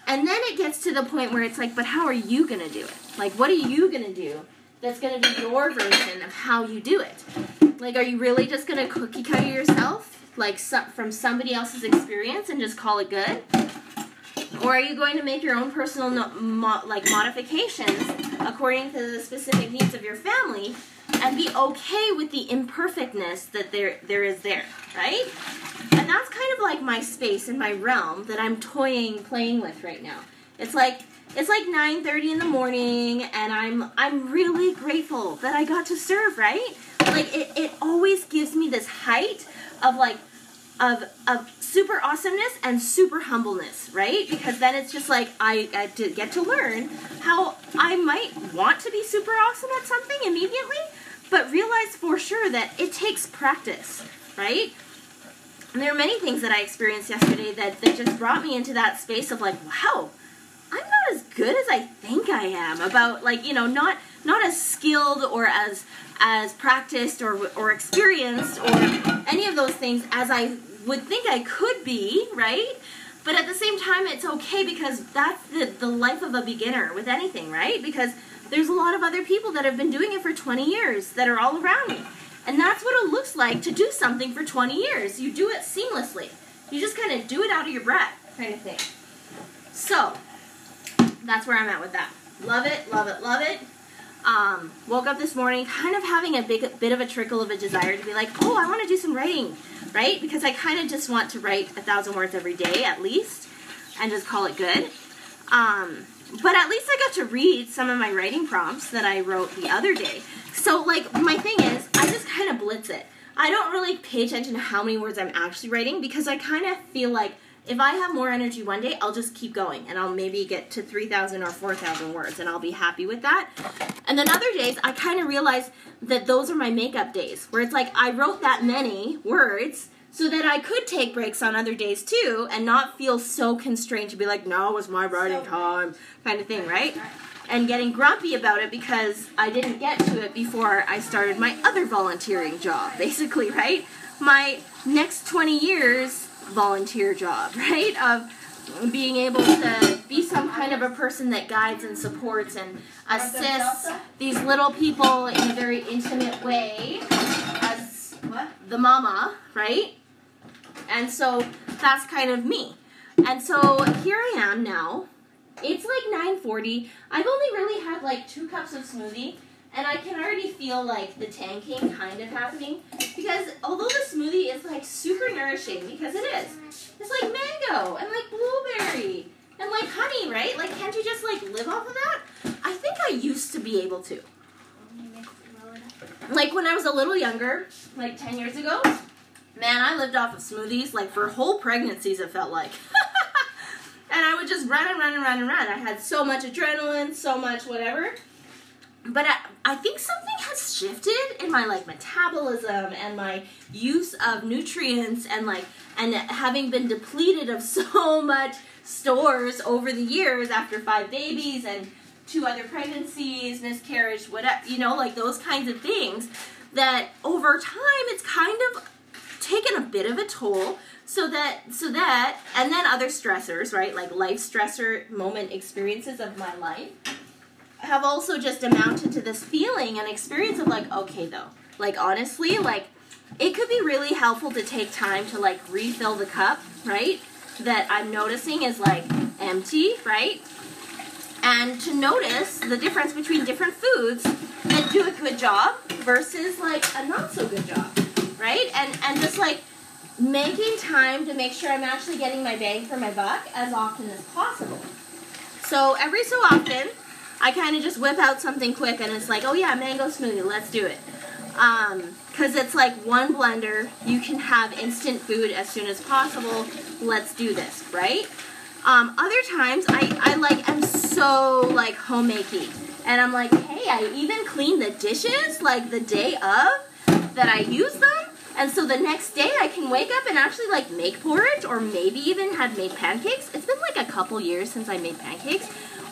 And 0.07 0.27
then 0.27 0.41
it 0.45 0.57
gets 0.57 0.83
to 0.85 0.95
the 0.95 1.03
point 1.03 1.33
where 1.33 1.43
it's 1.43 1.59
like, 1.59 1.77
but 1.77 1.85
how 1.85 2.07
are 2.07 2.13
you 2.13 2.49
going 2.49 2.61
to 2.61 2.71
do 2.71 2.85
it? 2.85 2.95
Like, 3.19 3.33
what 3.33 3.51
are 3.51 3.55
you 3.55 3.91
going 3.91 4.05
to 4.05 4.15
do 4.15 4.41
that's 4.81 4.99
going 4.99 5.21
to 5.21 5.35
be 5.35 5.43
your 5.43 5.71
version 5.71 6.23
of 6.23 6.33
how 6.33 6.65
you 6.65 6.81
do 6.81 7.01
it? 7.01 7.81
Like, 7.81 7.97
are 7.97 8.03
you 8.03 8.19
really 8.19 8.47
just 8.47 8.67
going 8.67 8.79
to 8.79 8.93
cookie 8.93 9.23
cutter 9.23 9.47
yourself? 9.47 10.22
Like 10.37 10.59
from 10.59 11.13
somebody 11.13 11.55
else's 11.55 11.85
experience 11.85 12.49
and 12.49 12.61
just 12.61 12.77
call 12.77 12.99
it 12.99 13.11
good? 13.11 13.43
Or 14.63 14.77
are 14.77 14.81
you 14.81 14.95
going 14.95 15.17
to 15.17 15.23
make 15.23 15.43
your 15.43 15.57
own 15.57 15.73
personal 15.73 16.11
no, 16.11 16.29
mo, 16.35 16.81
like 16.87 17.09
modifications 17.11 18.09
according 18.41 18.93
to 18.93 19.13
the 19.13 19.21
specific 19.21 19.71
needs 19.71 19.95
of 19.95 20.03
your 20.03 20.15
family 20.15 20.75
and 21.15 21.37
be 21.37 21.49
okay 21.55 22.13
with 22.13 22.31
the 22.31 22.51
imperfectness 22.51 23.47
that 23.47 23.73
there 23.73 23.99
there 24.05 24.25
is 24.25 24.41
there, 24.43 24.65
right? 24.97 25.25
And 25.93 26.09
that's 26.09 26.29
kind 26.29 26.53
of 26.55 26.61
like 26.61 26.83
my 26.83 27.01
space 27.01 27.49
and 27.49 27.59
my 27.59 27.73
realm 27.73 28.25
that 28.25 28.41
I'm 28.41 28.59
toying, 28.61 29.23
playing 29.25 29.61
with 29.61 29.83
right 29.83 30.03
now. 30.03 30.21
It's 30.59 30.75
like 30.75 31.01
it's 31.35 31.49
like 31.49 31.65
9:30 31.65 32.33
in 32.33 32.39
the 32.39 32.45
morning 32.45 33.23
and 33.23 33.53
I'm 33.53 33.91
I'm 33.97 34.31
really 34.31 34.75
grateful 34.75 35.37
that 35.37 35.55
I 35.57 35.65
got 35.65 35.87
to 35.87 35.97
serve, 35.97 36.39
right? 36.39 36.77
Like 37.01 37.35
it, 37.35 37.53
it 37.57 37.73
always 37.81 38.25
gives 38.25 38.55
me 38.55 38.69
this 38.69 38.87
height 38.87 39.47
of 39.83 39.97
like 39.97 40.19
of 40.81 41.05
of 41.29 41.51
super 41.61 42.01
awesomeness 42.03 42.59
and 42.63 42.81
super 42.81 43.21
humbleness, 43.21 43.91
right? 43.93 44.29
Because 44.29 44.59
then 44.59 44.75
it's 44.75 44.93
just 44.93 45.09
like 45.09 45.31
I, 45.41 45.69
I 45.75 45.87
get 46.09 46.33
to 46.33 46.43
learn 46.43 46.89
how 47.21 47.57
I 47.79 47.97
might 47.97 48.53
want 48.53 48.81
to 48.81 48.91
be 48.91 49.03
super 49.05 49.31
awesome 49.31 49.71
at 49.81 49.87
something 49.87 50.19
immediately, 50.25 50.79
but 51.31 51.51
realize 51.51 51.97
for 51.97 52.19
sure 52.19 52.51
that 52.51 52.73
it 52.79 52.93
takes 52.93 53.27
practice, 53.27 54.03
right? 54.37 54.73
And 55.73 55.81
there 55.81 55.91
are 55.91 55.97
many 55.97 56.19
things 56.21 56.43
that 56.43 56.53
I 56.53 56.61
experienced 56.61 57.09
yesterday 57.09 57.53
that, 57.53 57.81
that 57.81 57.97
just 57.97 58.19
brought 58.19 58.43
me 58.43 58.55
into 58.55 58.75
that 58.75 59.01
space 59.01 59.31
of 59.31 59.41
like, 59.41 59.57
wow, 59.65 60.11
I'm 60.73 60.79
not 60.79 61.13
as 61.13 61.23
good 61.35 61.55
as 61.55 61.67
I 61.71 61.81
think 61.81 62.29
I 62.29 62.45
am 62.45 62.81
about 62.81 63.23
like, 63.23 63.47
you 63.47 63.53
know, 63.53 63.67
not 63.67 63.99
not 64.25 64.45
as 64.45 64.61
skilled 64.61 65.23
or 65.25 65.47
as 65.47 65.85
as 66.19 66.53
practiced 66.55 67.21
or 67.21 67.49
or 67.57 67.73
experienced 67.73 68.59
or 68.59 68.71
any 69.29 69.47
of 69.47 69.55
those 69.55 69.75
things 69.75 70.05
as 70.11 70.31
I 70.31 70.57
would 70.87 71.03
think 71.03 71.29
I 71.29 71.41
could 71.41 71.85
be, 71.85 72.27
right? 72.35 72.77
But 73.25 73.37
at 73.37 73.47
the 73.47 73.55
same 73.55 73.79
time, 73.79 74.07
it's 74.07 74.25
okay 74.25 74.65
because 74.65 75.05
that's 75.13 75.47
the, 75.49 75.67
the 75.67 75.87
life 75.87 76.23
of 76.23 76.35
a 76.35 76.43
beginner 76.43 76.93
with 76.93 77.07
anything, 77.07 77.53
right? 77.53 77.81
Because 77.81 78.11
there's 78.51 78.69
a 78.69 78.73
lot 78.73 78.95
of 78.95 79.03
other 79.03 79.25
people 79.25 79.53
that 79.53 79.65
have 79.65 79.77
been 79.77 79.91
doing 79.91 80.13
it 80.13 80.23
for 80.23 80.33
20 80.33 80.69
years 80.69 81.11
that 81.13 81.29
are 81.29 81.39
all 81.39 81.63
around 81.63 81.89
me. 81.89 82.01
And 82.47 82.59
that's 82.59 82.83
what 82.83 83.05
it 83.05 83.13
looks 83.13 83.37
like 83.37 83.63
to 83.63 83.71
do 83.71 83.93
something 83.93 84.33
for 84.33 84.45
20 84.45 84.75
years. 84.75 85.21
You 85.21 85.33
do 85.33 85.49
it 85.49 85.61
seamlessly. 85.61 86.31
You 86.71 86.81
just 86.81 86.97
kind 86.97 87.13
of 87.13 87.29
do 87.29 87.43
it 87.43 87.51
out 87.53 87.67
of 87.67 87.73
your 87.73 87.85
breath, 87.85 88.13
kind 88.37 88.53
of 88.53 88.61
thing. 88.61 88.79
So, 89.73 90.15
that's 91.25 91.47
where 91.47 91.59
I'm 91.59 91.69
at 91.69 91.81
with 91.81 91.93
that. 91.93 92.11
Love 92.45 92.67
it, 92.67 92.93
love 92.93 93.09
it, 93.09 93.23
love 93.23 93.43
it. 93.43 93.61
Um, 94.25 94.73
woke 94.87 95.07
up 95.07 95.19
this 95.19 95.35
morning 95.35 95.67
kind 95.67 95.97
of 95.97 96.05
having 96.05 96.37
a 96.37 96.43
big 96.43 96.79
bit 96.79 96.93
of 96.93 97.01
a 97.01 97.07
trickle 97.07 97.41
of 97.41 97.51
a 97.51 97.57
desire 97.57 97.97
to 97.97 98.05
be 98.05 98.15
like, 98.15 98.31
oh, 98.43 98.57
I 98.57 98.69
want 98.69 98.83
to 98.83 98.89
do 98.89 98.97
some 98.97 99.15
writing, 99.15 99.57
right? 99.93 100.21
Because 100.21 100.45
I 100.45 100.53
kind 100.53 100.79
of 100.79 100.89
just 100.89 101.09
want 101.09 101.31
to 101.31 101.41
write 101.41 101.71
a 101.77 101.83
thousand 101.83 102.15
words 102.15 102.35
every 102.35 102.55
day 102.55 102.85
at 102.85 103.03
least 103.03 103.49
and 104.01 104.11
just 104.11 104.27
call 104.27 104.47
it 104.47 104.57
good. 104.57 104.91
Um, 105.51 106.07
but 106.43 106.55
at 106.55 106.69
least 106.69 106.89
I 106.89 106.97
got 106.99 107.13
to 107.15 107.25
read 107.25 107.69
some 107.69 107.91
of 107.91 107.99
my 107.99 108.11
writing 108.13 108.47
prompts 108.47 108.91
that 108.91 109.05
I 109.05 109.21
wrote 109.21 109.55
the 109.57 109.69
other 109.69 109.95
day. 109.95 110.23
So, 110.55 110.83
like, 110.83 111.13
my 111.13 111.37
thing 111.37 111.61
is, 111.61 111.89
I 111.95 112.07
just 112.07 112.27
kind 112.27 112.51
of 112.51 112.59
blitz 112.59 112.89
it. 112.91 113.07
I 113.37 113.51
don't 113.51 113.73
really 113.73 113.97
pay 113.97 114.25
attention 114.25 114.55
to 114.55 114.61
how 114.61 114.83
many 114.83 114.99
words 114.99 115.19
I'm 115.19 115.33
actually 115.35 115.71
writing 115.71 116.01
because 116.01 116.29
I 116.29 116.37
kind 116.37 116.67
of 116.67 116.79
feel 116.93 117.11
like 117.11 117.33
if 117.67 117.79
I 117.79 117.93
have 117.93 118.15
more 118.15 118.29
energy 118.29 118.63
one 118.63 118.81
day, 118.81 118.99
I'll 119.01 119.13
just 119.13 119.35
keep 119.35 119.55
going 119.55 119.87
and 119.89 119.99
I'll 119.99 120.15
maybe 120.15 120.45
get 120.45 120.71
to 120.73 120.83
3,000 120.83 121.43
or 121.43 121.51
4,000 121.51 122.13
words 122.13 122.41
and 122.41 122.49
I'll 122.49 122.59
be 122.59 122.73
happy 122.73 123.07
with 123.07 123.23
that. 123.23 123.51
And 124.07 124.19
then 124.19 124.29
other 124.29 124.51
days, 124.53 124.79
I 124.83 124.93
kind 124.93 125.21
of 125.21 125.29
realize 125.29 125.71
that 126.01 126.27
those 126.27 126.51
are 126.51 126.57
my 126.57 126.71
makeup 126.71 127.13
days 127.15 127.47
where 127.51 127.63
it's 127.63 127.73
like 127.73 127.97
I 127.97 128.11
wrote 128.11 128.41
that 128.43 128.65
many 128.65 129.19
words 129.19 129.91
so 130.11 130.29
that 130.29 130.45
I 130.45 130.59
could 130.59 130.87
take 130.87 131.15
breaks 131.15 131.41
on 131.41 131.55
other 131.55 131.75
days 131.75 132.03
too 132.03 132.49
and 132.51 132.67
not 132.67 132.99
feel 132.99 133.19
so 133.19 133.57
constrained 133.57 134.11
to 134.11 134.17
be 134.17 134.27
like, 134.27 134.45
now 134.45 134.77
is 134.77 134.89
my 134.89 135.07
writing 135.07 135.45
time, 135.45 135.95
kind 136.25 136.41
of 136.41 136.47
thing, 136.47 136.67
right? 136.67 136.97
And 137.49 137.69
getting 137.69 137.93
grumpy 137.93 138.35
about 138.35 138.61
it 138.61 138.71
because 138.71 139.31
I 139.39 139.51
didn't 139.51 139.79
get 139.79 139.99
to 140.01 140.21
it 140.21 140.35
before 140.35 140.85
I 140.89 140.99
started 140.99 141.39
my 141.39 141.57
other 141.65 141.87
volunteering 141.87 142.59
job, 142.59 142.99
basically, 142.99 143.51
right? 143.51 143.85
My 144.21 144.59
next 144.85 145.27
20 145.27 145.59
years 145.59 146.29
volunteer 146.51 147.15
job, 147.15 147.55
right? 147.57 147.95
Of 148.03 148.93
being 148.93 149.17
able 149.17 149.43
to 149.43 149.99
be 150.09 150.23
some 150.23 150.51
kind 150.51 150.73
of 150.73 150.83
a 150.83 150.91
person 150.95 151.31
that 151.31 151.49
guides 151.49 151.85
and 151.85 151.99
supports 151.99 152.57
and 152.57 152.81
assists 153.11 153.91
these 154.19 154.41
little 154.43 154.71
people 154.71 155.27
in 155.27 155.51
a 155.51 155.55
very 155.55 155.81
intimate 155.91 156.43
way 156.43 157.01
as 157.61 158.15
the 158.69 158.79
mama, 158.79 159.35
right? 159.55 159.95
And 160.89 161.11
so 161.11 161.45
that's 161.81 162.07
kind 162.07 162.31
of 162.31 162.45
me. 162.45 162.75
And 163.27 163.43
so 163.43 163.83
here 164.03 164.17
I 164.17 164.35
am 164.39 164.63
now. 164.63 165.07
It's 165.63 165.85
like 165.85 166.43
9:40. 166.43 166.89
I've 167.11 167.27
only 167.27 167.47
really 167.53 167.85
had 167.85 168.03
like 168.03 168.27
two 168.27 168.49
cups 168.49 168.75
of 168.75 168.83
smoothie 168.83 169.37
and 169.75 169.87
I 169.87 169.97
can 169.97 170.17
already 170.17 170.49
feel 170.49 170.83
like 170.83 171.19
the 171.19 171.27
tanking 171.27 171.95
kind 171.95 172.21
of 172.21 172.29
happening 172.29 172.81
because 173.17 173.49
although 173.65 173.89
the 173.89 174.05
smoothie 174.07 174.55
is 174.55 174.65
like 174.65 174.85
super 174.85 175.35
nourishing 175.35 175.87
because 175.87 176.15
it 176.15 176.25
is, 176.25 176.91
it's 177.01 177.11
like 177.11 177.33
mango 177.33 177.97
and 177.97 178.09
like 178.11 178.31
blueberry 178.31 179.27
and 179.59 179.71
like 179.71 179.89
honey, 179.89 180.31
right? 180.31 180.57
Like 180.59 180.77
can't 180.79 180.95
you 180.95 181.03
just 181.03 181.25
like 181.25 181.43
live 181.43 181.69
off 181.69 181.87
of 181.87 181.95
that? 181.95 182.21
I 182.65 182.75
think 182.75 182.97
I 183.09 183.13
used 183.13 183.53
to 183.53 183.61
be 183.61 183.81
able 183.81 184.03
to. 184.03 184.21
Like 186.31 186.55
when 186.55 186.67
I 186.67 186.75
was 186.75 186.85
a 186.85 186.93
little 186.93 187.17
younger, 187.17 187.67
like 187.97 188.17
10 188.17 188.39
years 188.39 188.57
ago, 188.57 188.81
man, 189.59 189.83
I 189.83 189.97
lived 189.97 190.15
off 190.15 190.35
of 190.35 190.41
smoothies 190.41 190.93
like 190.93 191.11
for 191.11 191.29
whole 191.29 191.59
pregnancies 191.59 192.21
it 192.21 192.31
felt 192.31 192.53
like. 192.53 192.71
and 194.11 194.25
I 194.25 194.35
would 194.35 194.49
just 194.49 194.69
run 194.69 194.87
and 194.87 194.99
run 194.99 195.15
and 195.15 195.23
run 195.23 195.39
and 195.41 195.49
run. 195.49 195.67
I 195.67 195.79
had 195.79 196.01
so 196.01 196.25
much 196.25 196.45
adrenaline, 196.45 197.15
so 197.15 197.39
much 197.39 197.67
whatever 197.67 198.15
but 199.05 199.27
I, 199.27 199.37
I 199.65 199.77
think 199.77 199.99
something 199.99 200.35
has 200.41 200.77
shifted 200.77 201.43
in 201.43 201.51
my 201.51 201.67
like 201.67 201.87
metabolism 201.87 202.93
and 202.93 203.17
my 203.17 203.45
use 203.73 204.15
of 204.27 204.45
nutrients 204.45 205.27
and 205.27 205.47
like 205.47 205.65
and 205.97 206.15
having 206.15 206.71
been 206.71 206.89
depleted 206.89 207.49
of 207.49 207.63
so 207.63 208.21
much 208.23 208.57
stores 208.85 209.61
over 209.61 209.93
the 209.93 210.03
years 210.03 210.51
after 210.51 210.81
five 210.81 211.11
babies 211.11 211.65
and 211.65 211.91
two 212.27 212.47
other 212.47 212.65
pregnancies 212.65 213.63
miscarriage 213.63 214.25
whatever 214.25 214.67
you 214.67 214.79
know 214.79 214.97
like 214.97 215.15
those 215.15 215.39
kinds 215.39 215.69
of 215.69 215.81
things 215.81 216.29
that 216.73 217.09
over 217.25 217.59
time 217.59 218.05
it's 218.07 218.23
kind 218.23 218.59
of 218.75 218.89
taken 219.41 219.77
a 219.77 219.81
bit 219.81 220.11
of 220.11 220.19
a 220.19 220.25
toll 220.27 220.79
so 221.05 221.29
that 221.29 221.61
so 221.71 221.91
that 221.93 222.39
and 222.57 222.73
then 222.73 222.87
other 222.87 223.07
stressors 223.07 223.73
right? 223.75 223.95
Like 223.95 224.15
life 224.15 224.39
stressor 224.39 225.11
moment 225.11 225.53
experiences 225.53 226.21
of 226.21 226.39
my 226.39 226.55
life 226.57 226.91
have 227.83 228.05
also 228.05 228.39
just 228.39 228.63
amounted 228.63 229.13
to 229.13 229.21
this 229.21 229.43
feeling 229.43 229.99
and 229.99 230.09
experience 230.09 230.59
of 230.59 230.69
like, 230.69 230.91
okay, 230.93 231.27
though, 231.27 231.47
like 231.79 232.01
honestly, 232.01 232.59
like 232.59 232.87
it 233.39 233.55
could 233.55 233.69
be 233.69 233.81
really 233.81 234.15
helpful 234.15 234.51
to 234.53 234.63
take 234.63 234.93
time 234.93 235.27
to 235.27 235.39
like 235.39 235.61
refill 235.71 236.15
the 236.15 236.27
cup, 236.27 236.61
right? 236.85 237.21
That 237.61 237.87
I'm 237.91 238.11
noticing 238.11 238.63
is 238.63 238.79
like 238.79 239.05
empty, 239.41 239.95
right? 240.05 240.41
And 241.43 241.81
to 241.81 241.93
notice 241.95 242.61
the 242.61 242.77
difference 242.77 243.13
between 243.13 243.45
different 243.45 243.75
foods 243.75 244.23
that 244.23 244.91
do 244.93 245.07
a 245.09 245.11
good 245.11 245.39
job 245.39 245.77
versus 246.05 246.61
like 246.61 246.85
a 246.97 247.07
not 247.07 247.33
so 247.33 247.47
good 247.49 247.67
job, 247.67 247.91
right? 248.39 248.71
And 248.77 248.97
and 249.05 249.21
just 249.21 249.39
like 249.39 249.61
making 250.21 250.79
time 250.79 251.27
to 251.27 251.35
make 251.35 251.53
sure 251.53 251.71
I'm 251.71 251.83
actually 251.83 252.19
getting 252.19 252.45
my 252.45 252.55
bang 252.57 252.85
for 252.85 252.97
my 252.97 253.11
buck 253.11 253.41
as 253.55 253.73
often 253.73 254.09
as 254.11 254.23
possible. 254.27 254.79
So 255.65 255.97
every 255.99 256.23
so 256.23 256.37
often, 256.37 256.89
I 257.43 257.51
kind 257.51 257.77
of 257.77 257.83
just 257.83 257.99
whip 257.99 258.19
out 258.19 258.41
something 258.41 258.73
quick 258.73 259.01
and 259.01 259.13
it's 259.13 259.29
like, 259.29 259.45
oh 259.45 259.53
yeah, 259.53 259.75
mango 259.75 260.07
smoothie, 260.07 260.45
let's 260.45 260.71
do 260.71 260.87
it. 260.87 260.99
Because 261.49 262.55
um, 262.55 262.61
it's 262.63 262.75
like 262.75 262.95
one 263.05 263.35
blender, 263.35 263.91
you 264.07 264.21
can 264.21 264.39
have 264.39 264.73
instant 264.79 265.21
food 265.21 265.51
as 265.51 265.69
soon 265.69 265.87
as 265.87 266.01
possible. 266.01 266.67
Let's 267.01 267.35
do 267.35 267.53
this, 267.53 267.85
right? 267.93 268.27
Um, 268.85 269.15
other 269.19 269.43
times, 269.57 269.85
I, 269.89 270.19
I 270.21 270.35
like 270.37 270.69
am 270.69 270.83
so 270.83 271.71
like 271.73 271.95
homemakey, 271.95 272.69
and 273.07 273.21
I'm 273.21 273.33
like, 273.33 273.53
hey, 273.53 273.89
I 273.89 274.11
even 274.13 274.45
clean 274.45 274.81
the 274.81 274.91
dishes 274.91 275.63
like 275.63 275.91
the 275.91 276.01
day 276.01 276.35
of 276.35 277.35
that 277.35 277.49
I 277.49 277.61
use 277.61 277.95
them, 277.95 278.25
and 278.57 278.73
so 278.73 278.85
the 278.85 278.99
next 278.99 279.33
day 279.33 279.53
I 279.61 279.69
can 279.69 279.89
wake 279.89 280.11
up 280.13 280.27
and 280.29 280.37
actually 280.37 280.67
like 280.69 280.91
make 280.91 281.21
porridge 281.21 281.65
or 281.65 281.79
maybe 281.79 282.19
even 282.19 282.55
had 282.55 282.77
made 282.77 282.97
pancakes. 282.97 283.55
It's 283.55 283.67
been 283.67 283.79
like 283.81 284.05
a 284.05 284.11
couple 284.11 284.41
years 284.41 284.71
since 284.71 284.89
I 284.89 284.99
made 284.99 285.17
pancakes, 285.21 285.69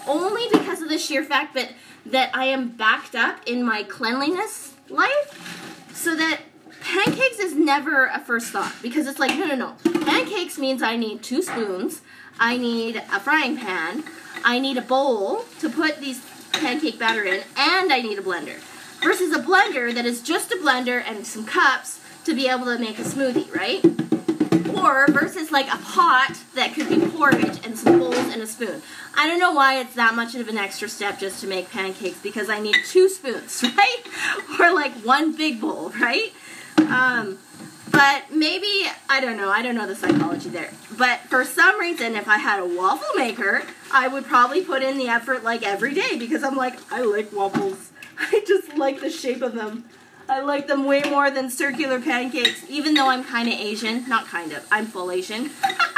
only 0.06 0.42
because 0.52 0.80
of 0.82 0.88
the 0.88 0.98
sheer 0.98 1.24
fact 1.24 1.54
that 1.54 1.72
that 2.06 2.34
I 2.34 2.46
am 2.46 2.68
backed 2.68 3.14
up 3.14 3.40
in 3.46 3.62
my 3.62 3.82
cleanliness 3.82 4.74
life, 4.88 5.88
so 5.94 6.16
that 6.16 6.40
pancakes 6.80 7.38
is 7.38 7.54
never 7.54 8.06
a 8.06 8.18
first 8.20 8.50
thought 8.52 8.74
because 8.82 9.06
it's 9.06 9.18
like 9.18 9.36
no 9.38 9.46
no 9.46 9.54
no 9.54 9.76
pancakes 10.04 10.58
means 10.58 10.82
I 10.82 10.96
need 10.96 11.22
two 11.22 11.42
spoons, 11.42 12.00
I 12.38 12.56
need 12.56 12.96
a 12.96 13.20
frying 13.20 13.56
pan, 13.56 14.04
I 14.44 14.58
need 14.58 14.78
a 14.78 14.82
bowl 14.82 15.44
to 15.58 15.68
put 15.68 16.00
these 16.00 16.24
pancake 16.52 16.98
batter 16.98 17.24
in, 17.24 17.42
and 17.56 17.92
I 17.92 18.00
need 18.00 18.18
a 18.18 18.22
blender. 18.22 18.58
Versus 19.02 19.34
a 19.34 19.40
blender 19.40 19.94
that 19.94 20.04
is 20.04 20.20
just 20.20 20.52
a 20.52 20.56
blender 20.56 21.02
and 21.06 21.26
some 21.26 21.46
cups 21.46 22.00
to 22.24 22.34
be 22.34 22.48
able 22.48 22.66
to 22.66 22.78
make 22.78 22.98
a 22.98 23.02
smoothie, 23.02 23.54
right? 23.54 23.82
Or 24.82 25.06
versus 25.08 25.50
like 25.50 25.66
a 25.72 25.76
pot 25.78 26.38
that 26.54 26.74
could 26.74 26.88
be 26.88 27.00
porridge 27.06 27.64
and 27.64 27.78
some 27.78 27.98
bowls 27.98 28.16
and 28.16 28.42
a 28.42 28.46
spoon. 28.46 28.82
I 29.16 29.26
don't 29.26 29.38
know 29.38 29.52
why 29.52 29.78
it's 29.80 29.94
that 29.94 30.14
much 30.14 30.34
of 30.34 30.48
an 30.48 30.56
extra 30.56 30.88
step 30.88 31.18
just 31.18 31.40
to 31.42 31.46
make 31.46 31.70
pancakes 31.70 32.18
because 32.20 32.48
I 32.48 32.60
need 32.60 32.76
two 32.86 33.08
spoons, 33.08 33.62
right? 33.76 34.02
or 34.58 34.72
like 34.72 34.92
one 35.04 35.36
big 35.36 35.60
bowl, 35.60 35.90
right? 36.00 36.32
Um, 36.78 37.38
but 37.90 38.30
maybe, 38.32 38.86
I 39.08 39.20
don't 39.20 39.36
know, 39.36 39.50
I 39.50 39.62
don't 39.62 39.74
know 39.74 39.86
the 39.86 39.96
psychology 39.96 40.48
there. 40.48 40.70
But 40.96 41.20
for 41.20 41.44
some 41.44 41.78
reason, 41.78 42.14
if 42.14 42.28
I 42.28 42.38
had 42.38 42.60
a 42.60 42.66
waffle 42.66 43.08
maker, 43.16 43.62
I 43.92 44.08
would 44.08 44.24
probably 44.24 44.62
put 44.62 44.82
in 44.82 44.96
the 44.96 45.08
effort 45.08 45.42
like 45.42 45.62
every 45.62 45.94
day 45.94 46.16
because 46.16 46.42
I'm 46.42 46.56
like, 46.56 46.78
I 46.92 47.02
like 47.02 47.32
waffles. 47.32 47.90
I 48.18 48.44
just 48.46 48.76
like 48.76 49.00
the 49.00 49.10
shape 49.10 49.42
of 49.42 49.54
them. 49.54 49.84
I 50.30 50.38
like 50.42 50.68
them 50.68 50.84
way 50.84 51.02
more 51.02 51.28
than 51.28 51.50
circular 51.50 52.00
pancakes, 52.00 52.64
even 52.68 52.94
though 52.94 53.08
I'm 53.08 53.24
kind 53.24 53.48
of 53.48 53.54
Asian. 53.54 54.08
Not 54.08 54.26
kind 54.26 54.52
of, 54.52 54.64
I'm 54.70 54.86
full 54.86 55.10
Asian. 55.10 55.50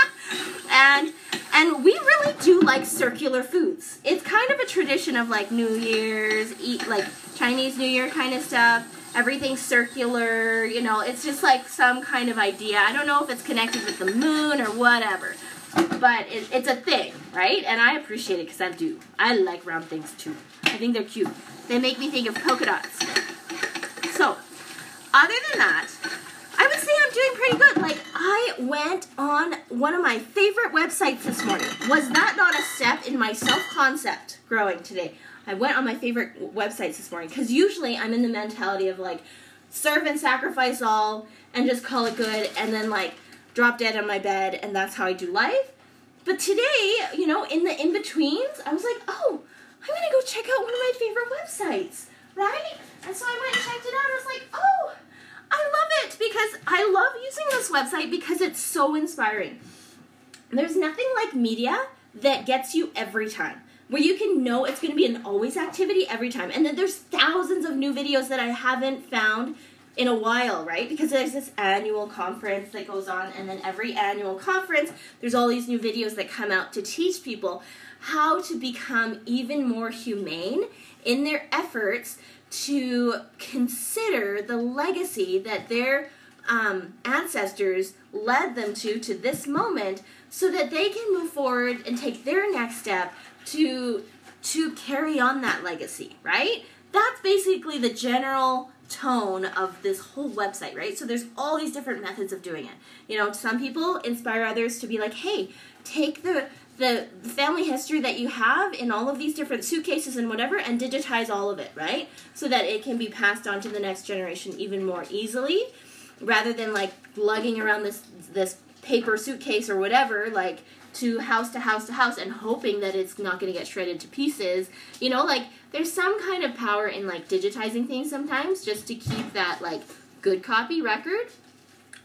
and 0.71 1.12
and 1.53 1.85
we 1.85 1.92
really 1.92 2.35
do 2.40 2.62
like 2.62 2.87
circular 2.87 3.42
foods. 3.42 3.99
It's 4.05 4.23
kind 4.23 4.51
of 4.51 4.59
a 4.59 4.64
tradition 4.64 5.16
of 5.16 5.29
like 5.29 5.51
New 5.51 5.75
Year's, 5.75 6.59
eat 6.59 6.88
like 6.88 7.05
Chinese 7.35 7.77
New 7.77 7.87
Year 7.87 8.09
kind 8.09 8.33
of 8.35 8.42
stuff. 8.42 9.14
Everything's 9.14 9.61
circular, 9.61 10.64
you 10.64 10.81
know, 10.81 11.01
it's 11.01 11.23
just 11.23 11.42
like 11.42 11.68
some 11.68 12.01
kind 12.01 12.31
of 12.31 12.38
idea. 12.38 12.79
I 12.79 12.95
don't 12.95 13.07
know 13.07 13.23
if 13.23 13.29
it's 13.29 13.42
connected 13.42 13.85
with 13.85 13.99
the 13.99 14.07
moon 14.07 14.62
or 14.62 14.68
whatever, 14.68 15.35
but 16.01 16.27
it, 16.29 16.49
it's 16.51 16.68
a 16.68 16.77
thing, 16.77 17.12
right? 17.35 17.62
And 17.64 17.83
I 17.83 17.99
appreciate 17.99 18.40
it 18.40 18.47
because 18.47 18.62
I 18.62 18.71
do. 18.71 18.99
I 19.18 19.37
like 19.37 19.66
round 19.66 19.85
things 19.85 20.14
too. 20.16 20.35
I 20.64 20.79
think 20.79 20.95
they're 20.95 21.03
cute. 21.03 21.29
They 21.68 21.79
make 21.79 21.99
me 21.99 22.09
think 22.09 22.27
of 22.27 22.37
polka 22.37 22.64
dots. 22.64 22.99
So, 24.12 24.37
other 25.14 25.35
than 25.51 25.59
that, 25.59 25.88
I 26.59 26.66
would 26.66 26.79
say 26.79 26.92
I'm 27.03 27.12
doing 27.14 27.31
pretty 27.35 27.57
good. 27.57 27.83
Like, 27.83 27.98
I 28.14 28.53
went 28.59 29.07
on 29.16 29.55
one 29.70 29.94
of 29.94 30.03
my 30.03 30.18
favorite 30.18 30.72
websites 30.72 31.22
this 31.22 31.42
morning. 31.44 31.66
Was 31.88 32.11
that 32.11 32.35
not 32.37 32.55
a 32.55 32.62
step 32.62 33.07
in 33.07 33.18
my 33.18 33.33
self 33.33 33.66
concept 33.70 34.38
growing 34.51 34.83
today? 34.83 35.14
I 35.46 35.55
went 35.55 35.79
on 35.79 35.87
my 35.87 35.94
favorite 35.94 36.55
websites 36.55 36.98
this 36.98 37.11
morning 37.11 37.31
because 37.31 37.51
usually 37.51 37.96
I'm 37.96 38.12
in 38.12 38.20
the 38.20 38.29
mentality 38.29 38.88
of 38.88 38.98
like 38.98 39.22
serve 39.70 40.07
and 40.07 40.20
sacrifice 40.20 40.83
all 40.83 41.27
and 41.55 41.66
just 41.66 41.83
call 41.83 42.05
it 42.05 42.14
good 42.14 42.51
and 42.59 42.72
then 42.72 42.90
like 42.90 43.14
drop 43.55 43.79
dead 43.79 43.96
on 43.96 44.07
my 44.07 44.18
bed, 44.18 44.61
and 44.62 44.77
that's 44.77 44.96
how 44.96 45.07
I 45.07 45.14
do 45.14 45.33
life. 45.33 45.72
But 46.27 46.38
today, 46.38 46.96
you 47.16 47.27
know, 47.27 47.44
in 47.44 47.64
the 47.64 47.81
in 47.81 47.94
betweens, 47.94 48.61
I 48.66 48.75
was 48.75 48.85
like, 48.85 49.03
oh, 49.09 49.40
I'm 49.83 49.88
gonna 49.88 50.12
go 50.12 50.20
check 50.20 50.44
out 50.44 50.62
one 50.62 50.75
of 50.75 50.81
my 50.81 50.92
favorite 50.98 51.29
websites, 51.33 52.07
right? 52.37 52.75
And 53.07 53.16
so 53.16 53.25
I 53.27 53.38
went 53.40 53.57
and 53.57 53.64
checked 53.64 53.87
it 53.87 53.94
out. 53.94 54.05
And 54.05 54.12
I 54.12 54.16
was 54.16 54.27
like, 54.27 54.42
oh, 54.55 54.92
I 55.51 55.59
love 55.59 55.90
it 56.05 56.16
because 56.18 56.62
I 56.73 56.91
love 56.91 57.13
using 57.23 57.45
this 57.51 57.71
website 57.71 58.11
because 58.11 58.41
it's 58.41 58.59
so 58.59 58.95
inspiring. 58.95 59.61
There's 60.51 60.77
nothing 60.77 61.07
like 61.15 61.35
media 61.35 61.87
that 62.15 62.47
gets 62.47 62.75
you 62.75 62.91
every 62.97 63.29
time 63.29 63.61
where 63.89 64.01
you 64.01 64.17
can 64.17 64.43
know 64.43 64.65
it's 64.65 64.81
going 64.81 64.93
to 64.93 64.97
be 64.97 65.05
an 65.05 65.23
always 65.23 65.57
activity 65.57 66.07
every 66.09 66.31
time. 66.31 66.51
And 66.51 66.65
then 66.65 66.77
there's 66.77 66.97
thousands 66.97 67.67
of 67.67 67.77
new 67.77 67.93
videos 67.93 68.29
that 68.29 68.41
I 68.41 68.47
haven't 68.47 69.05
found 69.11 69.55
in 69.99 70.09
a 70.09 70.15
while, 70.15 70.65
right? 70.65 70.89
Because 70.89 71.11
there's 71.11 71.33
this 71.33 71.51
annual 71.59 72.07
conference 72.07 72.73
that 72.73 72.87
goes 72.87 73.07
on, 73.07 73.31
and 73.37 73.47
then 73.47 73.61
every 73.63 73.93
annual 73.93 74.37
conference, 74.37 74.91
there's 75.21 75.35
all 75.35 75.49
these 75.49 75.69
new 75.69 75.79
videos 75.79 76.15
that 76.15 76.31
come 76.31 76.51
out 76.51 76.73
to 76.73 76.81
teach 76.81 77.23
people 77.23 77.63
how 78.01 78.41
to 78.41 78.59
become 78.59 79.21
even 79.27 79.69
more 79.69 79.91
humane 79.91 80.65
in 81.05 81.25
their 81.25 81.47
efforts 81.53 82.17
to 82.51 83.17
consider 83.39 84.41
the 84.41 84.57
legacy 84.57 85.39
that 85.39 85.69
their 85.69 86.09
um, 86.49 86.95
ancestors 87.05 87.95
led 88.13 88.55
them 88.55 88.75
to 88.75 88.99
to 88.99 89.15
this 89.15 89.47
moment 89.47 90.03
so 90.31 90.51
that 90.51 90.71
they 90.71 90.89
can 90.89 91.13
move 91.13 91.31
forward 91.31 91.87
and 91.87 91.99
take 91.99 92.25
their 92.25 92.51
next 92.53 92.77
step 92.77 93.13
to 93.47 94.05
to 94.43 94.73
carry 94.73 95.21
on 95.21 95.41
that 95.43 95.63
legacy, 95.63 96.17
right? 96.23 96.65
That's 96.91 97.21
basically 97.21 97.79
the 97.79 97.93
general 97.93 98.71
tone 98.89 99.45
of 99.47 99.81
this 99.83 100.01
whole 100.01 100.29
website, 100.31 100.77
right? 100.77 100.99
So 100.99 101.07
there's 101.07 101.25
all 101.39 101.59
these 101.59 101.73
different 101.73 102.03
methods 102.03 102.33
of 102.33 102.43
doing 102.43 102.67
it. 102.67 102.73
You 103.09 103.17
know, 103.17 103.33
some 103.33 103.59
people 103.59 103.97
inspire 103.99 104.45
others 104.45 104.79
to 104.81 104.87
be 104.87 104.99
like, 104.99 105.15
"Hey, 105.15 105.51
take 105.85 106.23
the 106.23 106.47
the 106.79 107.07
family 107.23 107.65
history 107.65 108.01
that 108.01 108.19
you 108.19 108.29
have 108.29 108.73
in 108.75 108.91
all 108.91 109.09
of 109.09 109.19
these 109.19 109.35
different 109.35 109.65
suitcases 109.65 110.17
and 110.17 110.29
whatever 110.29 110.59
and 110.59 110.81
digitize 110.81 111.29
all 111.29 111.51
of 111.51 111.59
it, 111.59 111.71
right? 111.75 112.09
So 112.35 112.49
that 112.49 112.65
it 112.65 112.83
can 112.83 112.97
be 112.97 113.09
passed 113.09 113.47
on 113.47 113.61
to 113.61 113.69
the 113.69 113.79
next 113.79 114.03
generation 114.03 114.59
even 114.59 114.85
more 114.85 115.05
easily 115.11 115.63
rather 116.23 116.53
than 116.53 116.73
like 116.73 116.93
lugging 117.17 117.61
around 117.61 117.83
this 117.83 118.03
this 118.33 118.57
paper 118.81 119.17
suitcase 119.17 119.71
or 119.71 119.79
whatever 119.79 120.29
like 120.31 120.61
to 120.95 121.21
house 121.21 121.51
to 121.51 121.61
house 121.61 121.87
to 121.87 121.93
house 121.93 122.19
and 122.19 122.33
hoping 122.33 122.81
that 122.81 122.95
it's 122.95 123.19
not 123.19 123.41
going 123.41 123.53
to 123.53 123.59
get 123.59 123.67
shredded 123.67 124.01
to 124.01 124.09
pieces. 124.09 124.69
You 125.01 125.11
know, 125.11 125.25
like 125.25 125.45
there's 125.73 125.93
some 125.93 126.21
kind 126.21 126.45
of 126.45 126.55
power 126.55 126.87
in 126.87 127.07
like 127.07 127.29
digitizing 127.29 127.87
things 127.87 128.11
sometimes 128.11 128.65
just 128.65 128.87
to 128.89 128.95
keep 128.95 129.33
that 129.33 129.61
like 129.63 129.83
good 130.21 130.43
copy 130.43 130.83
record. 130.83 131.29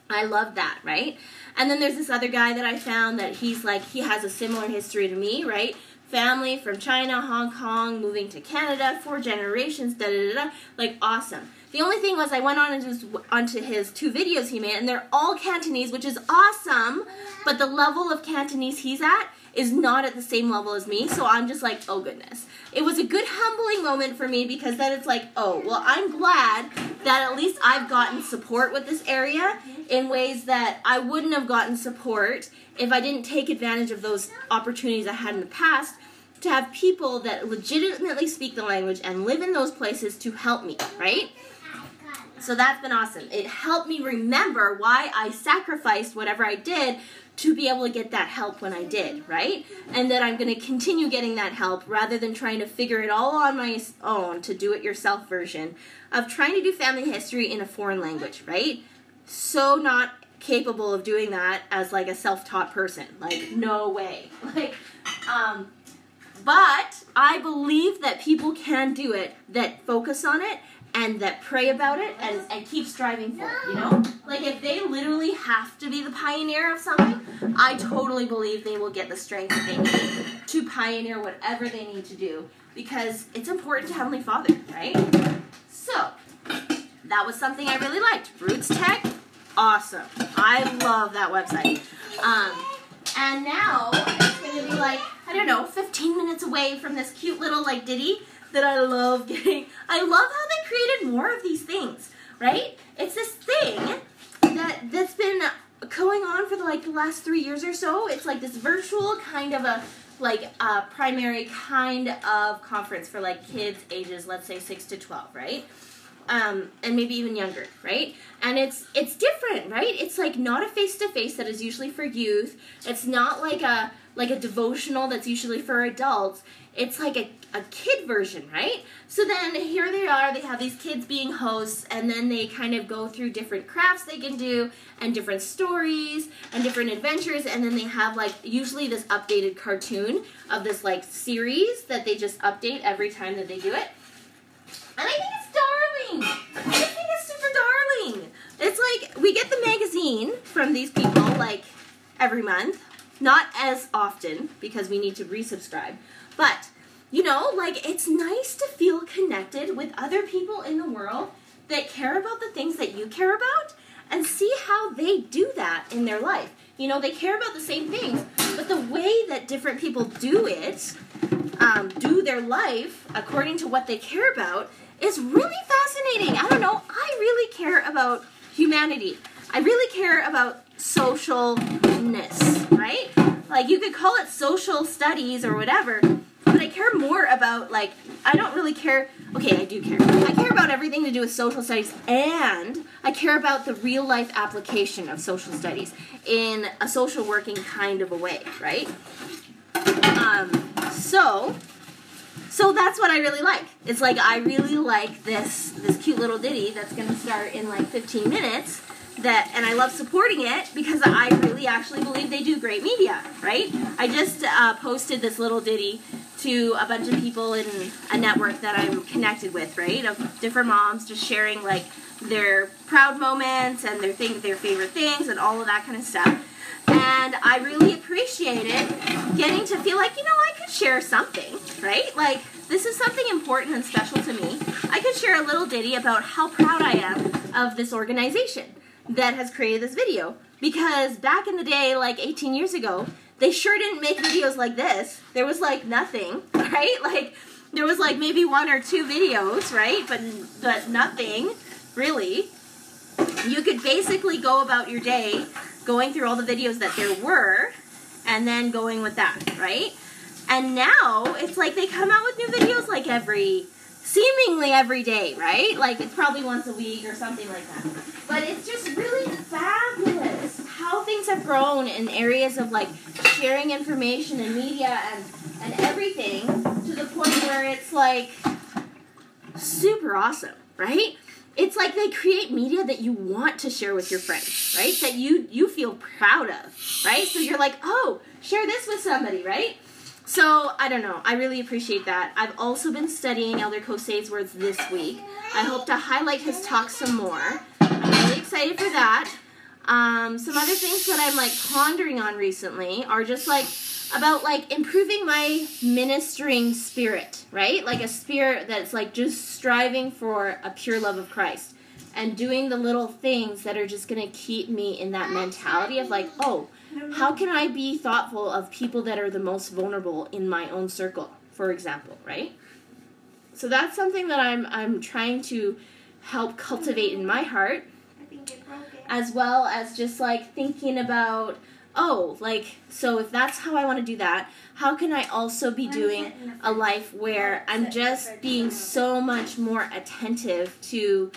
I 0.10 0.24
love 0.24 0.56
that, 0.56 0.80
right? 0.84 1.18
And 1.58 1.70
then 1.70 1.82
there's 1.82 1.96
this 1.96 2.10
other 2.10 2.30
guy 2.30 2.54
that 2.54 2.66
I 2.66 2.78
found 2.78 3.20
that 3.20 3.38
he's 3.38 3.64
like 3.66 3.84
he 3.84 4.00
has 4.00 4.24
a 4.24 4.30
similar 4.30 4.68
history 4.68 5.08
to 5.08 5.16
me, 5.16 5.44
right? 5.44 5.76
Family 6.10 6.58
from 6.58 6.78
China, 6.78 7.20
Hong 7.20 7.52
Kong, 7.52 8.02
moving 8.02 8.30
to 8.30 8.40
Canada, 8.40 9.00
four 9.04 9.20
generations, 9.20 9.96
da 9.96 10.06
da 10.06 10.34
da 10.34 10.46
da. 10.46 10.52
Like 10.78 10.96
awesome. 11.02 11.52
The 11.72 11.82
only 11.82 11.98
thing 11.98 12.16
was 12.16 12.32
I 12.32 12.40
went 12.40 12.60
on 12.60 12.80
his, 12.82 13.06
onto 13.32 13.62
his 13.62 13.92
two 13.92 14.12
videos 14.12 14.50
he 14.50 14.60
made, 14.60 14.78
and 14.78 14.88
they're 14.88 15.08
all 15.12 15.36
Cantonese, 15.36 15.92
which 15.92 16.06
is 16.06 16.18
awesome. 16.30 17.04
But 17.44 17.58
the 17.58 17.66
level 17.66 18.12
of 18.12 18.24
Cantonese 18.24 18.80
he's 18.80 19.02
at 19.02 19.28
is 19.54 19.74
not 19.74 20.06
at 20.06 20.16
the 20.16 20.22
same 20.22 20.50
level 20.50 20.74
as 20.74 20.88
me. 20.88 21.08
So 21.08 21.26
I'm 21.26 21.48
just 21.48 21.62
like, 21.62 21.82
oh 21.90 22.00
goodness. 22.00 22.46
It 22.72 22.84
was 22.84 23.00
a 23.00 23.04
good 23.04 23.26
humbling 23.28 23.84
moment 23.84 24.16
for 24.16 24.28
me 24.28 24.46
because 24.46 24.78
then 24.78 24.92
it's 24.92 25.08
like, 25.08 25.26
oh, 25.36 25.62
well, 25.66 25.84
I'm 25.86 26.12
glad 26.12 26.70
that 27.04 27.30
at 27.30 27.36
least 27.36 27.58
I've 27.64 27.90
gotten 27.90 28.22
support 28.22 28.72
with 28.72 28.86
this 28.86 29.04
area 29.08 29.60
in 29.90 30.10
ways 30.10 30.46
that 30.46 30.80
I 30.86 31.00
wouldn't 31.00 31.34
have 31.34 31.48
gotten 31.48 31.76
support 31.76 32.50
if 32.78 32.92
I 32.92 33.02
didn't 33.02 33.24
take 33.24 33.50
advantage 33.50 33.92
of 33.92 34.02
those 34.02 34.30
opportunities 34.52 35.08
I 35.08 35.14
had 35.14 35.34
in 35.34 35.40
the 35.42 35.48
past 35.48 35.96
to 36.42 36.50
have 36.50 36.72
people 36.72 37.20
that 37.22 37.50
legitimately 37.50 38.28
speak 38.28 38.56
the 38.56 38.64
language 38.64 39.02
and 39.04 39.26
live 39.26 39.42
in 39.42 39.54
those 39.54 39.72
places 39.72 40.18
to 40.20 40.32
help 40.34 40.64
me, 40.64 40.78
right? 41.00 41.32
So 42.40 42.56
that's 42.56 42.82
been 42.82 42.92
awesome. 42.92 43.28
It 43.32 43.48
helped 43.48 43.88
me 43.88 44.00
remember 44.00 44.78
why 44.78 45.12
I 45.16 45.32
sacrificed 45.32 46.16
whatever 46.16 46.46
I 46.46 46.56
did 46.56 46.98
to 47.38 47.56
be 47.56 47.68
able 47.68 47.84
to 47.84 47.90
get 47.92 48.12
that 48.12 48.28
help 48.28 48.62
when 48.62 48.74
I 48.74 48.84
did, 48.84 49.28
right? 49.30 49.66
And 49.94 50.10
that 50.10 50.24
I'm 50.24 50.38
going 50.38 50.54
to 50.54 50.60
continue 50.60 51.08
getting 51.08 51.36
that 51.36 51.54
help 51.54 51.84
rather 51.88 52.18
than 52.18 52.34
trying 52.34 52.60
to 52.60 52.66
figure 52.66 53.02
it 53.02 53.10
all 53.10 53.36
on 53.36 53.58
my 53.58 53.80
own 54.04 54.42
to 54.42 54.54
do 54.54 54.74
it 54.74 54.84
yourself 54.84 55.30
version 55.30 55.76
of 56.12 56.28
trying 56.28 56.54
to 56.54 56.62
do 56.62 56.72
family 56.72 57.12
history 57.12 57.52
in 57.52 57.62
a 57.62 57.66
foreign 57.66 58.00
language, 58.00 58.44
right? 58.48 58.82
So 59.26 59.76
not 59.76 60.14
capable 60.40 60.94
of 60.94 61.04
doing 61.04 61.32
that 61.32 61.64
as 61.72 61.92
like 61.92 62.08
a 62.08 62.16
self-taught 62.16 62.72
person. 62.72 63.08
Like 63.20 63.52
no 63.52 63.90
way. 63.90 64.30
Like 64.56 64.76
um 65.32 65.72
but 66.46 67.04
I 67.16 67.40
believe 67.40 68.02
that 68.02 68.22
people 68.22 68.54
can 68.54 68.94
do 68.94 69.14
it 69.14 69.36
that 69.50 69.86
focus 69.86 70.24
on 70.24 70.42
it 70.42 70.60
and 70.98 71.20
that 71.20 71.42
pray 71.42 71.70
about 71.70 72.00
it 72.00 72.16
and, 72.20 72.42
and 72.50 72.66
keep 72.66 72.88
striving 72.88 73.32
for 73.34 73.46
it, 73.46 73.68
you 73.68 73.76
know? 73.76 74.04
Like 74.26 74.42
if 74.42 74.62
they 74.62 74.82
literally 74.82 75.32
have 75.34 75.78
to 75.78 75.92
be 75.92 76.02
the 76.02 76.10
pioneer 76.10 76.74
of 76.74 76.80
something, 76.80 77.22
I 77.56 77.76
totally 77.76 78.26
believe 78.26 78.64
they 78.64 78.78
will 78.78 78.90
get 78.90 79.08
the 79.08 79.16
strength 79.16 79.56
they 79.68 79.78
need 79.78 80.26
to 80.48 80.68
pioneer 80.68 81.22
whatever 81.22 81.70
they 81.70 81.86
need 81.86 82.06
to 82.06 82.16
do 82.16 82.50
because 82.74 83.28
it's 83.36 83.48
important 83.48 83.90
to 83.90 83.94
Heavenly 83.94 84.22
Father, 84.22 84.58
right? 84.74 84.96
So, 85.70 86.10
that 87.06 87.26
was 87.26 87.36
something 87.36 87.68
I 87.68 87.78
really 87.78 88.00
liked. 88.00 88.38
RootsTech, 88.40 89.14
awesome. 89.56 90.08
I 90.36 90.64
love 90.84 91.14
that 91.14 91.32
website. 91.32 91.80
Um, 92.24 92.52
and 93.16 93.46
now 93.46 93.92
it's 93.94 94.40
going 94.42 94.58
to 94.58 94.72
be 94.72 94.80
like, 94.80 95.00
I 95.28 95.34
don't 95.34 95.46
know, 95.46 95.66
15 95.66 96.18
minutes 96.18 96.44
away 96.44 96.80
from 96.80 96.96
this 96.96 97.12
cute 97.12 97.40
little 97.40 97.64
like 97.64 97.86
ditty 97.86 98.20
that 98.54 98.64
I 98.64 98.80
love 98.82 99.28
getting. 99.28 99.66
I 99.90 100.02
love 100.02 100.10
how 100.10 100.48
they 100.48 100.68
created 100.68 101.14
more 101.14 101.34
of 101.34 101.44
these 101.44 101.64
things, 101.64 102.12
right? 102.40 102.78
It's 102.98 103.16
this 103.16 103.32
thing 103.32 104.02
that 104.42 104.92
that's 104.92 105.14
been 105.14 105.42
going 105.90 106.24
on 106.24 106.50
for 106.50 106.56
the, 106.56 106.64
like 106.64 106.84
the 106.84 106.92
last 106.92 107.24
three 107.24 107.42
years 107.42 107.64
or 107.64 107.74
so. 107.74 108.08
It's 108.08 108.26
like 108.26 108.42
this 108.42 108.56
virtual 108.56 109.18
kind 109.18 109.54
of 109.54 109.64
a 109.64 109.84
like 110.20 110.50
a 110.60 110.82
primary 110.90 111.46
kind 111.46 112.10
of 112.26 112.62
conference 112.62 113.08
for 113.08 113.22
like 113.22 113.48
kids 113.52 113.80
ages, 113.92 114.26
let's 114.26 114.48
say 114.48 114.60
six 114.60 114.86
to 114.86 114.98
twelve, 114.98 115.28
right? 115.34 115.66
Um, 116.30 116.72
and 116.84 116.96
maybe 116.96 117.16
even 117.16 117.36
younger, 117.38 117.68
right? 117.84 118.16
And 118.42 118.58
it's 118.58 118.86
it's 118.94 119.16
different, 119.16 119.72
right? 119.72 119.96
It's 120.00 120.18
like 120.18 120.38
not 120.38 120.64
a 120.64 120.68
face 120.68 120.98
to 120.98 121.10
face 121.10 121.38
that 121.38 121.48
is 121.48 121.62
usually 121.62 121.90
for 121.90 122.04
youth. 122.04 122.60
It's 122.86 123.06
not 123.06 123.42
like 123.42 123.62
a 123.62 123.92
like 124.18 124.32
a 124.32 124.40
devotional 124.40 125.08
that's 125.08 125.28
usually 125.28 125.62
for 125.62 125.84
adults. 125.84 126.42
It's 126.76 127.00
like 127.00 127.16
a, 127.16 127.30
a 127.54 127.62
kid 127.70 128.08
version, 128.08 128.50
right? 128.52 128.84
So 129.08 129.24
then 129.26 129.56
here 129.56 129.92
they 129.92 130.08
are, 130.08 130.34
they 130.34 130.42
have 130.42 130.60
these 130.60 130.76
kids 130.76 131.06
being 131.06 131.32
hosts, 131.32 131.86
and 131.90 132.10
then 132.10 132.28
they 132.28 132.48
kind 132.48 132.74
of 132.74 132.88
go 132.88 133.08
through 133.08 133.30
different 133.30 133.68
crafts 133.68 134.04
they 134.06 134.18
can 134.18 134.36
do, 134.36 134.72
and 135.00 135.14
different 135.14 135.42
stories, 135.44 136.30
and 136.52 136.64
different 136.64 136.92
adventures, 136.92 137.46
and 137.46 137.64
then 137.64 137.76
they 137.76 137.84
have 137.84 138.18
like 138.18 138.34
usually 138.44 138.88
this 138.88 139.04
updated 139.04 139.56
cartoon 139.56 140.24
of 140.50 140.64
this 140.64 140.84
like 140.84 141.04
series 141.04 141.84
that 141.84 142.04
they 142.04 142.16
just 142.16 142.40
update 142.40 142.82
every 142.82 143.12
time 143.12 143.36
that 143.38 143.48
they 143.48 143.60
do 143.60 143.72
it. 143.72 143.88
And 144.98 145.08
I 145.08 145.12
think 145.12 145.32
it's 145.40 145.54
darling! 145.54 146.24
I 146.56 146.82
think 146.82 147.08
it's 147.16 147.28
super 147.28 147.54
darling! 147.54 148.32
It's 148.60 148.80
like 148.80 149.22
we 149.22 149.32
get 149.34 149.50
the 149.52 149.62
magazine 149.64 150.36
from 150.44 150.74
these 150.74 150.90
people 150.90 151.22
like 151.38 151.64
every 152.20 152.42
month 152.42 152.82
not 153.20 153.48
as 153.58 153.88
often 153.94 154.50
because 154.60 154.90
we 154.90 155.00
need 155.00 155.16
to 155.16 155.26
resubscribe. 155.26 155.96
But, 156.36 156.70
you 157.12 157.24
know, 157.24 157.52
like 157.56 157.88
it's 157.88 158.08
nice 158.08 158.56
to 158.56 158.68
feel 158.68 159.02
connected 159.02 159.76
with 159.76 159.94
other 159.98 160.24
people 160.24 160.62
in 160.62 160.78
the 160.78 160.90
world 160.90 161.32
that 161.68 161.90
care 161.90 162.18
about 162.20 162.40
the 162.40 162.52
things 162.54 162.78
that 162.78 162.96
you 162.96 163.08
care 163.08 163.36
about 163.36 163.74
and 164.10 164.26
see 164.26 164.54
how 164.66 164.92
they 164.92 165.20
do 165.20 165.52
that 165.56 165.86
in 165.92 166.06
their 166.06 166.20
life. 166.20 166.54
You 166.78 166.88
know, 166.88 167.02
they 167.02 167.12
care 167.12 167.36
about 167.36 167.54
the 167.54 167.60
same 167.60 167.90
things, 167.90 168.24
but 168.56 168.68
the 168.68 168.80
way 168.80 169.26
that 169.28 169.48
different 169.48 169.80
people 169.80 170.06
do 170.06 170.46
it, 170.46 170.94
um, 171.60 171.90
do 171.90 172.22
their 172.22 172.40
life 172.40 173.06
according 173.16 173.58
to 173.58 173.68
what 173.68 173.88
they 173.88 173.98
care 173.98 174.32
about, 174.32 174.72
is 175.02 175.20
really 175.20 175.56
fascinating. 175.68 176.38
I 176.38 176.48
don't 176.50 176.62
know, 176.62 176.82
I 176.90 177.16
really 177.20 177.54
care 177.54 177.88
about 177.90 178.26
humanity. 178.54 179.18
I 179.52 179.60
really 179.60 179.92
care 179.94 180.28
about 180.28 180.64
socialness, 180.78 182.78
right? 182.78 183.10
Like 183.50 183.70
you 183.70 183.80
could 183.80 183.94
call 183.94 184.16
it 184.16 184.28
social 184.28 184.86
studies 184.86 185.46
or 185.46 185.56
whatever, 185.56 186.02
but 186.46 186.62
I 186.62 186.68
care 186.68 186.94
more 186.94 187.26
about 187.26 187.72
like 187.72 187.92
I 188.26 188.36
don't 188.36 188.56
really 188.56 188.74
care. 188.74 189.10
Okay, 189.36 189.62
I 189.62 189.66
do 189.66 189.82
care. 189.82 189.98
I 190.02 190.34
care 190.34 190.50
about 190.50 190.70
everything 190.70 191.04
to 191.06 191.12
do 191.12 191.22
with 191.22 191.32
social 191.32 191.64
studies, 191.64 191.94
and 192.08 192.86
I 193.04 193.12
care 193.12 193.38
about 193.38 193.66
the 193.66 193.74
real 193.76 194.06
life 194.06 194.32
application 194.36 195.10
of 195.10 195.20
social 195.20 195.54
studies 195.54 195.94
in 196.26 196.68
a 196.82 196.88
social 196.88 197.24
working 197.24 197.56
kind 197.56 198.02
of 198.02 198.12
a 198.12 198.18
way, 198.18 198.42
right? 198.62 198.88
Um, 200.18 200.74
so, 200.92 201.56
so 202.50 202.74
that's 202.74 203.00
what 203.00 203.12
I 203.12 203.20
really 203.20 203.42
like. 203.42 203.64
It's 203.86 204.02
like 204.02 204.18
I 204.18 204.38
really 204.38 204.78
like 204.78 205.24
this 205.24 205.72
this 205.72 205.98
cute 205.98 206.20
little 206.20 206.38
ditty 206.38 206.72
that's 206.72 206.94
gonna 206.94 207.16
start 207.16 207.54
in 207.54 207.70
like 207.70 207.88
15 207.88 208.30
minutes 208.30 208.82
that 209.20 209.52
and 209.56 209.66
I 209.66 209.74
love 209.74 209.92
supporting 209.92 210.42
it 210.42 210.70
because 210.74 211.02
I 211.04 211.30
really 211.44 211.68
actually 211.68 212.04
believe 212.04 212.30
they 212.30 212.44
do 212.44 212.60
great 212.60 212.84
media, 212.84 213.24
right? 213.42 213.70
I 213.98 214.08
just 214.08 214.44
uh, 214.44 214.76
posted 214.76 215.22
this 215.22 215.40
little 215.40 215.62
ditty 215.62 216.02
to 216.40 216.76
a 216.80 216.86
bunch 216.86 217.08
of 217.08 217.20
people 217.20 217.54
in 217.54 217.66
a 218.12 218.18
network 218.18 218.62
that 218.62 218.78
I'm 218.78 219.04
connected 219.06 219.54
with, 219.54 219.78
right? 219.78 220.06
Of 220.06 220.40
different 220.40 220.68
moms 220.68 221.08
just 221.08 221.24
sharing 221.24 221.64
like 221.64 221.86
their 222.22 222.68
proud 222.86 223.20
moments 223.20 223.84
and 223.84 224.02
their 224.02 224.14
thing, 224.14 224.40
their 224.42 224.56
favorite 224.56 224.92
things 224.92 225.28
and 225.28 225.40
all 225.40 225.60
of 225.60 225.68
that 225.68 225.84
kind 225.86 225.98
of 225.98 226.04
stuff. 226.04 226.54
And 226.90 227.36
I 227.44 227.60
really 227.64 227.94
appreciated 227.94 228.88
getting 229.36 229.66
to 229.66 229.78
feel 229.80 229.98
like, 229.98 230.16
you 230.16 230.24
know, 230.24 230.30
I 230.30 230.52
could 230.60 230.70
share 230.70 231.02
something, 231.02 231.58
right? 231.82 232.16
Like 232.16 232.42
this 232.68 232.86
is 232.86 232.96
something 232.96 233.26
important 233.32 233.76
and 233.76 233.84
special 233.84 234.22
to 234.22 234.34
me. 234.34 234.60
I 234.90 235.00
could 235.00 235.16
share 235.16 235.42
a 235.42 235.46
little 235.46 235.66
ditty 235.66 235.96
about 235.96 236.24
how 236.24 236.50
proud 236.50 236.82
I 236.82 236.94
am 236.94 237.32
of 237.56 237.76
this 237.76 237.92
organization 237.92 238.66
that 239.10 239.36
has 239.36 239.54
created 239.54 239.82
this 239.82 239.96
video. 239.96 240.36
Because 240.60 241.18
back 241.18 241.48
in 241.48 241.56
the 241.56 241.64
day, 241.64 241.96
like 241.96 242.20
18 242.20 242.54
years 242.54 242.74
ago, 242.74 243.06
they 243.40 243.52
sure 243.52 243.78
didn't 243.78 244.02
make 244.02 244.18
videos 244.18 244.58
like 244.58 244.76
this. 244.76 245.22
There 245.34 245.46
was 245.46 245.60
like 245.60 245.86
nothing, 245.86 246.42
right? 246.54 246.98
Like 247.04 247.36
there 247.74 247.86
was 247.86 248.00
like 248.00 248.18
maybe 248.18 248.46
one 248.46 248.70
or 248.70 248.82
two 248.82 249.06
videos, 249.06 249.74
right? 249.74 250.04
But 250.08 250.22
but 250.62 250.90
nothing 250.90 251.52
really. 251.96 252.50
You 253.48 253.62
could 253.62 253.82
basically 253.82 254.38
go 254.38 254.62
about 254.62 254.90
your 254.90 255.00
day 255.00 255.46
going 255.86 256.14
through 256.14 256.28
all 256.28 256.36
the 256.36 256.44
videos 256.44 256.80
that 256.80 256.96
there 256.96 257.14
were 257.24 257.72
and 258.26 258.48
then 258.48 258.72
going 258.72 259.02
with 259.02 259.16
that, 259.16 259.40
right? 259.58 259.94
And 260.50 260.76
now 260.76 261.24
it's 261.38 261.58
like 261.58 261.76
they 261.76 261.88
come 261.88 262.12
out 262.12 262.24
with 262.24 262.38
new 262.38 262.48
videos 262.48 262.88
like 262.88 263.08
every 263.08 263.66
seemingly 264.08 264.72
every 264.72 265.04
day, 265.04 265.34
right? 265.36 265.78
Like 265.78 266.00
it's 266.00 266.14
probably 266.14 266.44
once 266.44 266.66
a 266.68 266.74
week 266.74 267.06
or 267.06 267.14
something 267.14 267.48
like 267.50 267.68
that. 267.68 267.86
But 268.28 268.44
it's 268.44 268.66
just 268.66 268.96
really 268.96 269.28
fabulous 269.28 270.62
how 270.68 271.04
things 271.04 271.28
have 271.28 271.44
grown 271.46 271.88
in 271.88 272.08
areas 272.10 272.58
of 272.58 272.72
like 272.72 272.88
sharing 273.36 273.72
information 273.72 274.40
and 274.40 274.56
media 274.56 275.00
and, 275.14 275.24
and 275.62 275.80
everything 275.82 276.48
to 276.48 276.96
the 276.96 277.06
point 277.14 277.36
where 277.44 277.66
it's 277.66 277.92
like 277.92 278.32
super 279.58 280.16
awesome, 280.16 280.56
right? 280.78 281.18
It's 281.58 281.76
like 281.76 281.96
they 281.96 282.10
create 282.10 282.52
media 282.52 282.86
that 282.86 283.02
you 283.02 283.12
want 283.12 283.60
to 283.60 283.70
share 283.70 283.94
with 283.94 284.10
your 284.10 284.20
friends, 284.20 284.76
right? 284.78 284.94
That 285.02 285.16
you 285.16 285.48
you 285.52 285.68
feel 285.68 285.96
proud 285.96 286.50
of, 286.50 287.04
right? 287.04 287.28
So 287.28 287.40
you're 287.40 287.58
like, 287.58 287.76
"Oh, 287.84 288.22
share 288.42 288.66
this 288.68 288.88
with 288.88 289.02
somebody," 289.02 289.44
right? 289.44 289.76
So, 290.28 290.72
I 290.78 290.90
don't 290.90 291.02
know. 291.02 291.22
I 291.24 291.36
really 291.36 291.62
appreciate 291.62 292.04
that. 292.04 292.34
I've 292.36 292.54
also 292.60 292.92
been 292.92 293.08
studying 293.08 293.62
Elder 293.62 293.80
Kose's 293.80 294.30
words 294.30 294.52
this 294.52 294.78
week. 294.92 295.22
I 295.56 295.64
hope 295.64 295.86
to 295.86 295.96
highlight 295.96 296.42
his 296.42 296.62
talk 296.64 296.90
some 296.90 297.16
more. 297.16 297.62
I'm 297.80 298.12
really 298.12 298.40
excited 298.40 298.78
for 298.78 298.90
that. 298.90 299.34
Um, 299.86 300.38
some 300.38 300.58
other 300.58 300.76
things 300.76 301.06
that 301.06 301.18
I'm 301.18 301.38
like 301.38 301.54
pondering 301.72 302.20
on 302.20 302.36
recently 302.36 303.06
are 303.06 303.24
just 303.24 303.48
like 303.48 303.68
about 304.18 304.44
like 304.44 304.70
improving 304.70 305.26
my 305.26 305.66
ministering 305.82 306.74
spirit, 306.74 307.46
right? 307.54 307.86
Like 307.86 308.04
a 308.04 308.10
spirit 308.10 308.68
that's 308.68 308.92
like 308.92 309.14
just 309.14 309.52
striving 309.52 310.12
for 310.12 310.60
a 310.62 310.72
pure 310.72 311.00
love 311.00 311.18
of 311.18 311.30
Christ 311.30 311.74
and 312.14 312.36
doing 312.36 312.68
the 312.68 312.78
little 312.78 313.08
things 313.08 313.64
that 313.64 313.78
are 313.78 313.88
just 313.88 314.10
to 314.20 314.28
keep 314.38 314.68
me 314.68 315.00
in 315.00 315.12
that 315.12 315.30
mentality 315.30 316.00
of 316.00 316.10
like, 316.10 316.30
oh, 316.42 316.68
how 317.16 317.34
can 317.34 317.50
I 317.50 317.68
be 317.68 317.98
thoughtful 317.98 318.50
of 318.50 318.72
people 318.72 319.02
that 319.04 319.20
are 319.20 319.30
the 319.30 319.40
most 319.40 319.70
vulnerable 319.70 320.26
in 320.32 320.48
my 320.48 320.70
own 320.70 320.90
circle, 320.90 321.32
for 321.52 321.72
example, 321.72 322.18
right? 322.26 322.54
So 323.54 323.68
that's 323.68 323.96
something 323.96 324.28
that 324.28 324.40
I'm 324.40 324.66
I'm 324.68 325.02
trying 325.02 325.42
to 325.44 325.78
help 326.22 326.58
cultivate 326.58 327.14
in 327.14 327.26
my 327.26 327.44
heart 327.44 327.86
as 329.10 329.32
well 329.32 329.66
as 329.66 329.96
just 329.96 330.20
like 330.20 330.54
thinking 330.54 330.98
about 330.98 331.58
oh, 331.98 332.38
like, 332.40 332.76
so 332.90 333.18
if 333.18 333.32
that's 333.32 333.58
how 333.58 333.76
I 333.76 333.84
want 333.84 333.98
to 333.98 334.06
do 334.06 334.16
that, 334.18 334.50
how 334.76 334.96
can 334.96 335.12
I 335.12 335.24
also 335.30 335.72
be 335.72 335.88
doing 335.88 336.32
a 336.62 336.72
life 336.72 337.14
where 337.14 337.66
I'm 337.68 337.90
just 337.90 338.40
being 338.40 338.70
so 338.70 339.20
much 339.20 339.58
more 339.58 339.90
attentive 339.92 340.78
to 340.84 341.32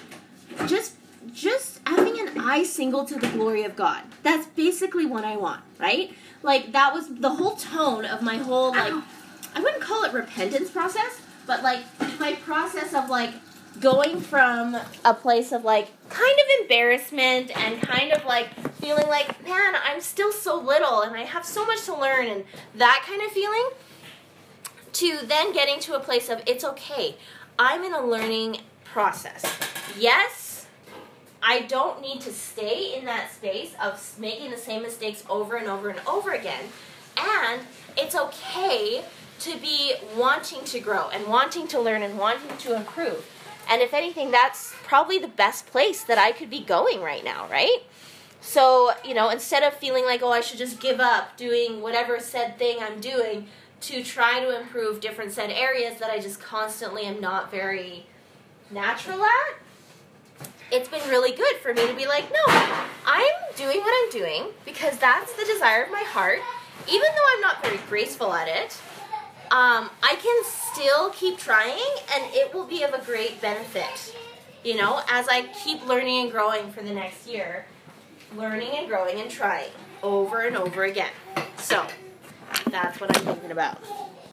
just 0.66 0.96
just 1.32 1.80
having 1.86 2.18
an 2.20 2.38
eye 2.40 2.62
single 2.62 3.04
to 3.04 3.16
the 3.16 3.28
glory 3.28 3.64
of 3.64 3.76
God. 3.76 4.02
That's 4.22 4.46
basically 4.48 5.06
what 5.06 5.24
I 5.24 5.36
want, 5.36 5.62
right? 5.78 6.12
Like 6.42 6.72
that 6.72 6.94
was 6.94 7.08
the 7.08 7.30
whole 7.30 7.56
tone 7.56 8.04
of 8.04 8.22
my 8.22 8.38
whole 8.38 8.70
like 8.70 8.94
I 9.54 9.60
wouldn't 9.60 9.82
call 9.82 10.04
it 10.04 10.12
repentance 10.12 10.70
process, 10.70 11.20
but 11.46 11.62
like 11.62 11.80
my 12.18 12.34
process 12.34 12.94
of 12.94 13.10
like 13.10 13.32
going 13.80 14.20
from 14.20 14.76
a 15.04 15.14
place 15.14 15.52
of 15.52 15.64
like 15.64 15.88
kind 16.08 16.38
of 16.38 16.62
embarrassment 16.62 17.56
and 17.56 17.80
kind 17.82 18.12
of 18.12 18.24
like 18.24 18.48
feeling 18.74 19.06
like, 19.08 19.44
man, 19.44 19.74
I'm 19.84 20.00
still 20.00 20.32
so 20.32 20.58
little 20.58 21.02
and 21.02 21.14
I 21.16 21.22
have 21.22 21.44
so 21.44 21.64
much 21.64 21.84
to 21.84 21.94
learn 21.96 22.26
and 22.26 22.44
that 22.74 23.04
kind 23.06 23.22
of 23.22 23.30
feeling 23.30 23.70
to 24.92 25.26
then 25.26 25.52
getting 25.52 25.78
to 25.80 25.94
a 25.94 26.00
place 26.00 26.28
of 26.28 26.42
it's 26.46 26.64
okay. 26.64 27.16
I'm 27.58 27.84
in 27.84 27.94
a 27.94 28.04
learning 28.04 28.58
process. 28.84 29.44
Yes, 29.98 30.39
I 31.42 31.62
don't 31.62 32.00
need 32.00 32.20
to 32.22 32.32
stay 32.32 32.94
in 32.96 33.04
that 33.06 33.32
space 33.32 33.74
of 33.82 34.18
making 34.18 34.50
the 34.50 34.56
same 34.56 34.82
mistakes 34.82 35.24
over 35.28 35.56
and 35.56 35.68
over 35.68 35.88
and 35.88 36.00
over 36.06 36.32
again. 36.32 36.64
And 37.16 37.62
it's 37.96 38.14
okay 38.14 39.04
to 39.40 39.56
be 39.58 39.94
wanting 40.16 40.64
to 40.64 40.80
grow 40.80 41.08
and 41.08 41.26
wanting 41.26 41.66
to 41.68 41.80
learn 41.80 42.02
and 42.02 42.18
wanting 42.18 42.56
to 42.58 42.76
improve. 42.76 43.26
And 43.68 43.80
if 43.80 43.94
anything, 43.94 44.30
that's 44.30 44.74
probably 44.84 45.18
the 45.18 45.28
best 45.28 45.66
place 45.66 46.02
that 46.04 46.18
I 46.18 46.32
could 46.32 46.50
be 46.50 46.60
going 46.60 47.00
right 47.00 47.24
now, 47.24 47.48
right? 47.48 47.78
So, 48.40 48.90
you 49.04 49.14
know, 49.14 49.30
instead 49.30 49.62
of 49.62 49.74
feeling 49.74 50.04
like, 50.04 50.22
oh, 50.22 50.30
I 50.30 50.40
should 50.40 50.58
just 50.58 50.80
give 50.80 51.00
up 51.00 51.36
doing 51.36 51.80
whatever 51.80 52.18
said 52.20 52.58
thing 52.58 52.78
I'm 52.80 53.00
doing 53.00 53.46
to 53.82 54.02
try 54.02 54.40
to 54.40 54.60
improve 54.60 55.00
different 55.00 55.32
said 55.32 55.50
areas 55.50 55.98
that 56.00 56.10
I 56.10 56.18
just 56.18 56.40
constantly 56.40 57.04
am 57.04 57.20
not 57.20 57.50
very 57.50 58.06
natural 58.70 59.22
at, 59.22 59.54
it's 60.72 60.88
been 60.88 61.08
really 61.08 61.32
good 61.32 61.56
for 61.56 61.74
me 61.74 61.86
to 61.86 61.94
be 61.94 62.06
like, 62.06 62.30
no, 62.30 62.52
I'm 63.06 63.34
doing 63.56 63.78
what 63.80 64.04
I'm 64.04 64.10
doing 64.10 64.44
because 64.64 64.98
that's 64.98 65.32
the 65.34 65.44
desire 65.44 65.84
of 65.84 65.90
my 65.90 66.02
heart, 66.02 66.40
even 66.88 67.08
though 67.14 67.34
I'm 67.34 67.40
not 67.40 67.62
very 67.62 67.78
graceful 67.88 68.32
at 68.32 68.48
it 68.48 68.78
um, 69.50 69.90
I 70.00 70.14
can 70.14 70.44
still 70.44 71.10
keep 71.10 71.36
trying 71.36 71.82
and 72.14 72.24
it 72.32 72.54
will 72.54 72.66
be 72.66 72.84
of 72.84 72.94
a 72.94 73.04
great 73.04 73.40
benefit. 73.40 74.14
You 74.62 74.76
know, 74.76 75.02
as 75.08 75.26
I 75.28 75.46
keep 75.64 75.84
learning 75.86 76.22
and 76.22 76.30
growing 76.30 76.70
for 76.70 76.82
the 76.82 76.92
next 76.92 77.26
year, 77.26 77.66
learning 78.36 78.70
and 78.76 78.86
growing 78.86 79.20
and 79.20 79.30
trying 79.30 79.70
over 80.04 80.42
and 80.42 80.56
over 80.56 80.84
again. 80.84 81.10
So, 81.56 81.84
that's 82.70 83.00
what 83.00 83.16
I'm 83.16 83.24
thinking 83.24 83.50
about. 83.50 83.82